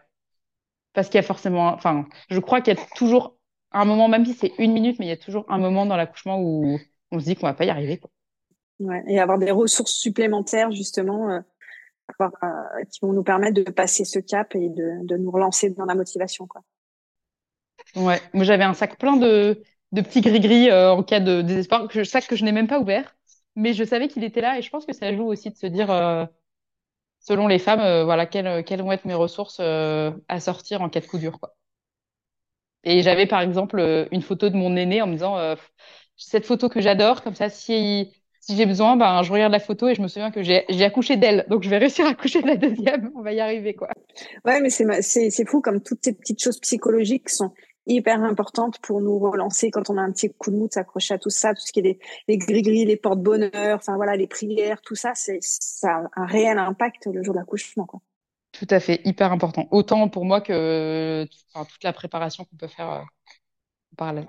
Parce 0.94 1.08
qu'il 1.10 1.16
y 1.16 1.20
a 1.20 1.24
forcément, 1.24 1.74
enfin, 1.74 2.08
je 2.30 2.40
crois 2.40 2.62
qu'il 2.62 2.74
y 2.76 2.80
a 2.80 2.86
toujours 2.96 3.38
un 3.74 3.86
moment, 3.86 4.08
même 4.08 4.26
si 4.26 4.34
c'est 4.34 4.54
une 4.58 4.74
minute, 4.74 5.00
mais 5.00 5.06
il 5.06 5.10
y 5.10 5.14
a 5.14 5.18
toujours 5.18 5.46
un 5.50 5.58
moment 5.58 5.86
dans 5.86 5.96
l'accouchement 5.96 6.40
où 6.42 6.80
on 7.12 7.20
se 7.20 7.26
dit 7.26 7.36
qu'on 7.36 7.48
va 7.48 7.54
pas 7.54 7.66
y 7.66 7.70
arriver. 7.70 7.98
Quoi. 7.98 8.10
Ouais, 8.80 9.04
et 9.08 9.20
avoir 9.20 9.38
des 9.38 9.52
ressources 9.52 9.94
supplémentaires, 9.94 10.72
justement, 10.72 11.30
euh, 11.30 11.40
euh, 12.22 12.84
qui 12.92 13.00
vont 13.02 13.14
nous 13.14 13.24
permettre 13.24 13.62
de 13.62 13.70
passer 13.72 14.04
ce 14.04 14.20
cap 14.20 14.56
et 14.56 14.70
de, 14.70 15.06
de 15.06 15.18
nous 15.18 15.32
relancer 15.32 15.70
dans 15.70 15.86
la 15.86 15.96
motivation. 15.96 16.48
Quoi. 16.48 16.62
Ouais, 17.96 18.20
moi 18.34 18.44
j'avais 18.44 18.64
un 18.64 18.74
sac 18.74 18.98
plein 18.98 19.18
de, 19.18 19.62
de 19.92 20.02
petits 20.02 20.22
gris-gris 20.22 20.70
euh, 20.70 20.92
en 20.92 21.04
cas 21.04 21.20
de 21.20 21.42
désespoir, 21.42 21.88
que, 21.88 22.04
sac 22.04 22.28
que 22.28 22.36
je 22.36 22.44
n'ai 22.44 22.52
même 22.52 22.68
pas 22.68 22.80
ouvert, 22.80 23.16
mais 23.56 23.74
je 23.74 23.84
savais 23.84 24.08
qu'il 24.08 24.24
était 24.24 24.42
là 24.42 24.58
et 24.58 24.62
je 24.62 24.70
pense 24.70 24.86
que 24.86 24.94
ça 24.94 25.16
joue 25.16 25.26
aussi 25.26 25.50
de 25.50 25.56
se 25.56 25.68
dire, 25.68 25.88
selon 27.20 27.48
les 27.48 27.60
femmes, 27.60 28.04
voilà, 28.04 28.26
quelles, 28.26 28.64
quelles 28.64 28.82
vont 28.82 28.92
être 28.92 29.06
mes 29.06 29.14
ressources 29.14 29.60
à 29.60 30.40
sortir 30.40 30.82
en 30.82 30.90
cas 30.90 31.00
de 31.02 31.06
coup 31.06 31.20
dur. 31.20 31.40
Quoi. 31.40 31.56
Et 32.84 33.02
j'avais 33.02 33.26
par 33.26 33.42
exemple 33.42 33.80
euh, 33.80 34.06
une 34.12 34.22
photo 34.22 34.50
de 34.50 34.56
mon 34.56 34.76
aîné 34.76 35.02
en 35.02 35.08
me 35.08 35.14
disant 35.14 35.38
euh, 35.38 35.56
cette 36.18 36.46
photo 36.46 36.70
que 36.70 36.82
j'adore, 36.82 37.24
comme 37.24 37.36
ça 37.36 37.50
si 37.50 38.12
si 38.40 38.58
j'ai 38.58 38.66
besoin, 38.66 38.98
ben 38.98 39.24
je 39.24 39.32
regarde 39.32 39.54
la 39.54 39.60
photo 39.60 39.88
et 39.88 39.96
je 39.96 40.02
me 40.02 40.10
souviens 40.10 40.30
que 40.30 40.44
j'ai 40.44 40.84
accouché 40.84 41.16
d'elle, 41.16 41.46
donc 41.48 41.64
je 41.64 41.70
vais 41.70 41.78
réussir 41.78 42.06
à 42.06 42.10
accoucher 42.10 42.42
de 42.42 42.48
la 42.48 42.58
deuxième, 42.58 43.10
on 43.16 43.22
va 43.22 43.32
y 43.32 43.40
arriver 43.40 43.74
quoi. 43.74 43.88
Ouais, 44.44 44.60
mais 44.60 44.70
c'est 44.70 45.48
fou 45.48 45.62
comme 45.62 45.82
toutes 45.82 46.04
ces 46.04 46.14
petites 46.14 46.44
choses 46.44 46.60
psychologiques 46.60 47.30
sont 47.30 47.54
hyper 47.86 48.22
importantes 48.22 48.80
pour 48.80 49.00
nous 49.02 49.18
relancer 49.18 49.72
quand 49.72 49.90
on 49.90 49.98
a 49.98 50.02
un 50.02 50.12
petit 50.12 50.30
coup 50.30 50.52
de 50.52 50.58
mou, 50.58 50.68
s'accrocher 50.70 51.14
à 51.14 51.18
tout 51.18 51.30
ça, 51.30 51.54
tout 51.54 51.62
ce 51.66 51.72
qui 51.72 51.80
est 51.80 52.00
les, 52.28 52.38
gris-gris, 52.38 52.86
les 52.86 52.98
porte-bonheur, 52.98 53.78
enfin 53.78 53.96
voilà, 53.96 54.16
les 54.16 54.28
prières, 54.28 54.82
tout 54.82 54.96
ça, 54.96 55.12
c'est 55.16 55.40
ça 55.42 56.04
a 56.16 56.22
un 56.22 56.26
réel 56.26 56.58
impact 56.58 57.08
le 57.14 57.24
jour 57.24 57.34
de 57.34 57.40
l'accouchement. 57.40 57.88
Tout 58.54 58.68
à 58.70 58.80
fait, 58.80 59.02
hyper 59.04 59.32
important. 59.32 59.68
Autant 59.72 60.08
pour 60.10 60.26
moi 60.26 60.40
que 60.40 61.28
enfin, 61.54 61.66
toute 61.66 61.84
la 61.84 61.92
préparation 61.92 62.46
qu'on 62.46 62.56
peut 62.56 62.68
faire 62.68 62.90
euh, 62.90 63.00
en 63.02 63.96
parallèle. 63.98 64.28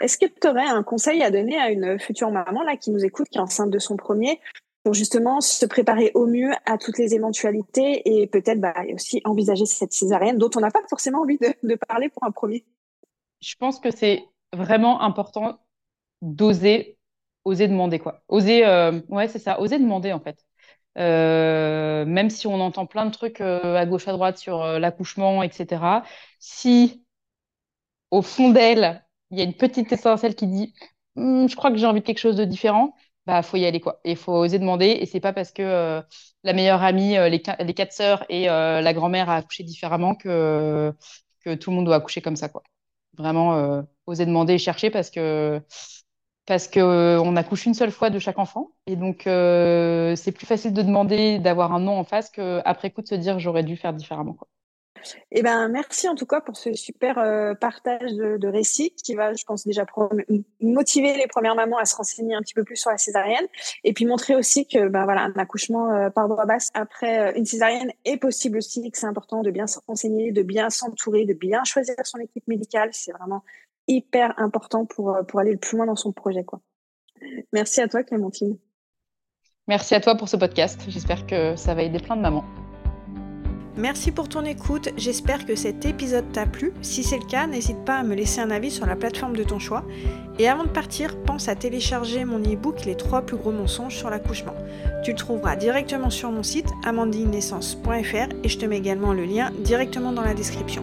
Est-ce 0.00 0.16
que 0.16 0.26
tu 0.26 0.48
aurais 0.48 0.68
un 0.68 0.84
conseil 0.84 1.22
à 1.22 1.30
donner 1.30 1.58
à 1.58 1.70
une 1.70 1.98
future 1.98 2.30
maman 2.30 2.62
là 2.62 2.76
qui 2.76 2.90
nous 2.90 3.04
écoute, 3.04 3.28
qui 3.28 3.38
est 3.38 3.40
enceinte 3.40 3.70
de 3.70 3.80
son 3.80 3.96
premier, 3.96 4.40
pour 4.84 4.94
justement 4.94 5.40
se 5.40 5.66
préparer 5.66 6.12
au 6.14 6.26
mieux 6.26 6.52
à 6.66 6.78
toutes 6.78 6.98
les 6.98 7.14
éventualités 7.14 8.02
et 8.04 8.28
peut-être 8.28 8.60
bah, 8.60 8.74
aussi 8.94 9.20
envisager 9.24 9.66
cette 9.66 9.92
césarienne 9.92 10.38
dont 10.38 10.50
on 10.54 10.60
n'a 10.60 10.70
pas 10.70 10.82
forcément 10.88 11.22
envie 11.22 11.38
de, 11.38 11.52
de, 11.64 11.74
parler 11.74 12.08
pour 12.08 12.22
un 12.24 12.30
premier? 12.30 12.64
Je 13.40 13.56
pense 13.56 13.80
que 13.80 13.90
c'est 13.90 14.24
vraiment 14.52 15.02
important 15.02 15.58
d'oser, 16.22 16.96
oser 17.44 17.66
demander 17.66 17.98
quoi. 17.98 18.22
Oser, 18.28 18.64
euh, 18.64 19.00
ouais, 19.08 19.26
c'est 19.26 19.40
ça, 19.40 19.60
oser 19.60 19.80
demander 19.80 20.12
en 20.12 20.20
fait. 20.20 20.47
Euh, 20.96 22.04
même 22.06 22.30
si 22.30 22.46
on 22.46 22.60
entend 22.60 22.86
plein 22.86 23.06
de 23.06 23.12
trucs 23.12 23.40
euh, 23.40 23.76
à 23.76 23.86
gauche 23.86 24.08
à 24.08 24.12
droite 24.12 24.38
sur 24.38 24.62
euh, 24.62 24.78
l'accouchement, 24.78 25.42
etc. 25.42 26.02
Si 26.40 27.04
au 28.10 28.22
fond 28.22 28.50
d'elle, 28.50 29.04
il 29.30 29.38
y 29.38 29.40
a 29.40 29.44
une 29.44 29.54
petite 29.54 29.92
étincelle 29.92 30.34
qui 30.34 30.46
dit 30.46 30.74
hm, 31.16 31.48
je 31.48 31.56
crois 31.56 31.70
que 31.70 31.76
j'ai 31.76 31.86
envie 31.86 32.00
de 32.00 32.04
quelque 32.06 32.18
chose 32.18 32.36
de 32.36 32.44
différent, 32.44 32.94
bah 33.26 33.42
faut 33.42 33.56
y 33.56 33.66
aller 33.66 33.80
quoi. 33.80 34.00
Et 34.04 34.12
il 34.12 34.16
faut 34.16 34.32
oser 34.32 34.58
demander. 34.58 34.86
Et 34.86 35.06
c'est 35.06 35.20
pas 35.20 35.32
parce 35.32 35.52
que 35.52 36.02
la 36.44 36.52
meilleure 36.52 36.82
amie, 36.82 37.12
les, 37.14 37.42
les, 37.60 37.74
quatre 37.74 37.92
sœurs 37.92 38.24
et 38.28 38.46
la 38.46 38.92
grand-mère 38.94 39.28
a 39.30 39.36
accouché 39.36 39.62
différemment 39.64 40.14
que 40.14 40.92
que 41.44 41.54
tout 41.54 41.70
le 41.70 41.76
monde 41.76 41.84
doit 41.86 41.96
accoucher 41.96 42.20
comme 42.22 42.36
ça 42.36 42.48
quoi. 42.48 42.62
Vraiment 43.18 43.84
oser 44.06 44.26
demander 44.26 44.54
et 44.54 44.58
chercher 44.58 44.90
parce 44.90 45.10
que 45.10 45.62
parce 46.48 46.66
que 46.66 46.80
euh, 46.80 47.36
accouche 47.36 47.66
une 47.66 47.74
seule 47.74 47.92
fois 47.92 48.08
de 48.08 48.18
chaque 48.18 48.38
enfant 48.38 48.72
et 48.86 48.96
donc 48.96 49.26
euh, 49.26 50.16
c'est 50.16 50.32
plus 50.32 50.46
facile 50.46 50.72
de 50.72 50.80
demander 50.80 51.38
d'avoir 51.38 51.72
un 51.74 51.80
non 51.80 51.98
en 51.98 52.04
face 52.04 52.30
qu'après 52.30 52.90
coup 52.90 53.02
de 53.02 53.06
se 53.06 53.14
dire 53.14 53.38
j'aurais 53.38 53.62
dû 53.62 53.76
faire 53.76 53.92
différemment. 53.92 54.38
Eh 55.30 55.42
ben, 55.42 55.68
merci 55.68 56.08
en 56.08 56.16
tout 56.16 56.26
cas 56.26 56.40
pour 56.40 56.56
ce 56.56 56.72
super 56.72 57.18
euh, 57.18 57.54
partage 57.54 58.12
de, 58.14 58.36
de 58.36 58.48
récits 58.48 58.94
qui 58.96 59.14
va, 59.14 59.32
je 59.32 59.44
pense, 59.44 59.64
déjà 59.64 59.86
motiver 60.60 61.16
les 61.16 61.28
premières 61.28 61.54
mamans 61.54 61.78
à 61.78 61.84
se 61.84 61.94
renseigner 61.94 62.34
un 62.34 62.40
petit 62.40 62.54
peu 62.54 62.64
plus 62.64 62.76
sur 62.76 62.90
la 62.90 62.98
césarienne 62.98 63.46
et 63.84 63.92
puis 63.92 64.06
montrer 64.06 64.34
aussi 64.34 64.66
que 64.66 64.88
ben, 64.88 65.04
voilà, 65.04 65.22
un 65.22 65.32
accouchement 65.34 66.10
par 66.10 66.26
voie 66.26 66.46
basse 66.46 66.70
après 66.74 67.32
une 67.36 67.46
césarienne 67.46 67.92
est 68.04 68.16
possible 68.16 68.58
aussi, 68.58 68.90
que 68.90 68.98
c'est 68.98 69.06
important 69.06 69.42
de 69.42 69.50
bien 69.50 69.68
se 69.68 69.78
renseigner, 69.86 70.32
de 70.32 70.42
bien 70.42 70.68
s'entourer, 70.68 71.26
de 71.26 71.34
bien 71.34 71.62
choisir 71.64 71.94
son 72.02 72.18
équipe 72.18 72.48
médicale. 72.48 72.88
C'est 72.92 73.12
vraiment 73.12 73.44
hyper 73.88 74.34
important 74.38 74.86
pour, 74.86 75.14
euh, 75.14 75.22
pour 75.22 75.40
aller 75.40 75.52
le 75.52 75.58
plus 75.58 75.76
loin 75.76 75.86
dans 75.86 75.96
son 75.96 76.12
projet. 76.12 76.44
Quoi. 76.44 76.60
Merci 77.52 77.80
à 77.80 77.88
toi, 77.88 78.02
Clémentine. 78.04 78.58
Merci 79.66 79.94
à 79.94 80.00
toi 80.00 80.14
pour 80.14 80.28
ce 80.28 80.36
podcast. 80.36 80.80
J'espère 80.88 81.26
que 81.26 81.56
ça 81.56 81.74
va 81.74 81.82
aider 81.82 81.98
plein 81.98 82.16
de 82.16 82.22
mamans. 82.22 82.44
Merci 83.78 84.10
pour 84.10 84.28
ton 84.28 84.44
écoute, 84.44 84.88
j'espère 84.96 85.46
que 85.46 85.54
cet 85.54 85.84
épisode 85.84 86.32
t'a 86.32 86.46
plu. 86.46 86.72
Si 86.82 87.04
c'est 87.04 87.18
le 87.18 87.24
cas, 87.24 87.46
n'hésite 87.46 87.84
pas 87.84 87.98
à 87.98 88.02
me 88.02 88.16
laisser 88.16 88.40
un 88.40 88.50
avis 88.50 88.72
sur 88.72 88.86
la 88.86 88.96
plateforme 88.96 89.36
de 89.36 89.44
ton 89.44 89.60
choix. 89.60 89.84
Et 90.40 90.48
avant 90.48 90.64
de 90.64 90.68
partir, 90.68 91.16
pense 91.22 91.48
à 91.48 91.54
télécharger 91.54 92.24
mon 92.24 92.40
e-book 92.40 92.86
Les 92.86 92.96
trois 92.96 93.22
plus 93.22 93.36
gros 93.36 93.52
mensonges 93.52 93.94
sur 93.94 94.10
l'accouchement. 94.10 94.54
Tu 95.04 95.12
le 95.12 95.16
trouveras 95.16 95.54
directement 95.54 96.10
sur 96.10 96.32
mon 96.32 96.42
site 96.42 96.66
amandinenaissance.fr 96.84 98.34
et 98.42 98.48
je 98.48 98.58
te 98.58 98.66
mets 98.66 98.78
également 98.78 99.12
le 99.12 99.24
lien 99.24 99.52
directement 99.60 100.10
dans 100.10 100.22
la 100.22 100.34
description. 100.34 100.82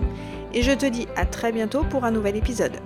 Et 0.53 0.62
je 0.62 0.72
te 0.72 0.86
dis 0.86 1.06
à 1.18 1.26
très 1.26 1.51
bientôt 1.51 1.84
pour 1.84 2.06
un 2.06 2.12
nouvel 2.12 2.38
épisode. 2.38 2.80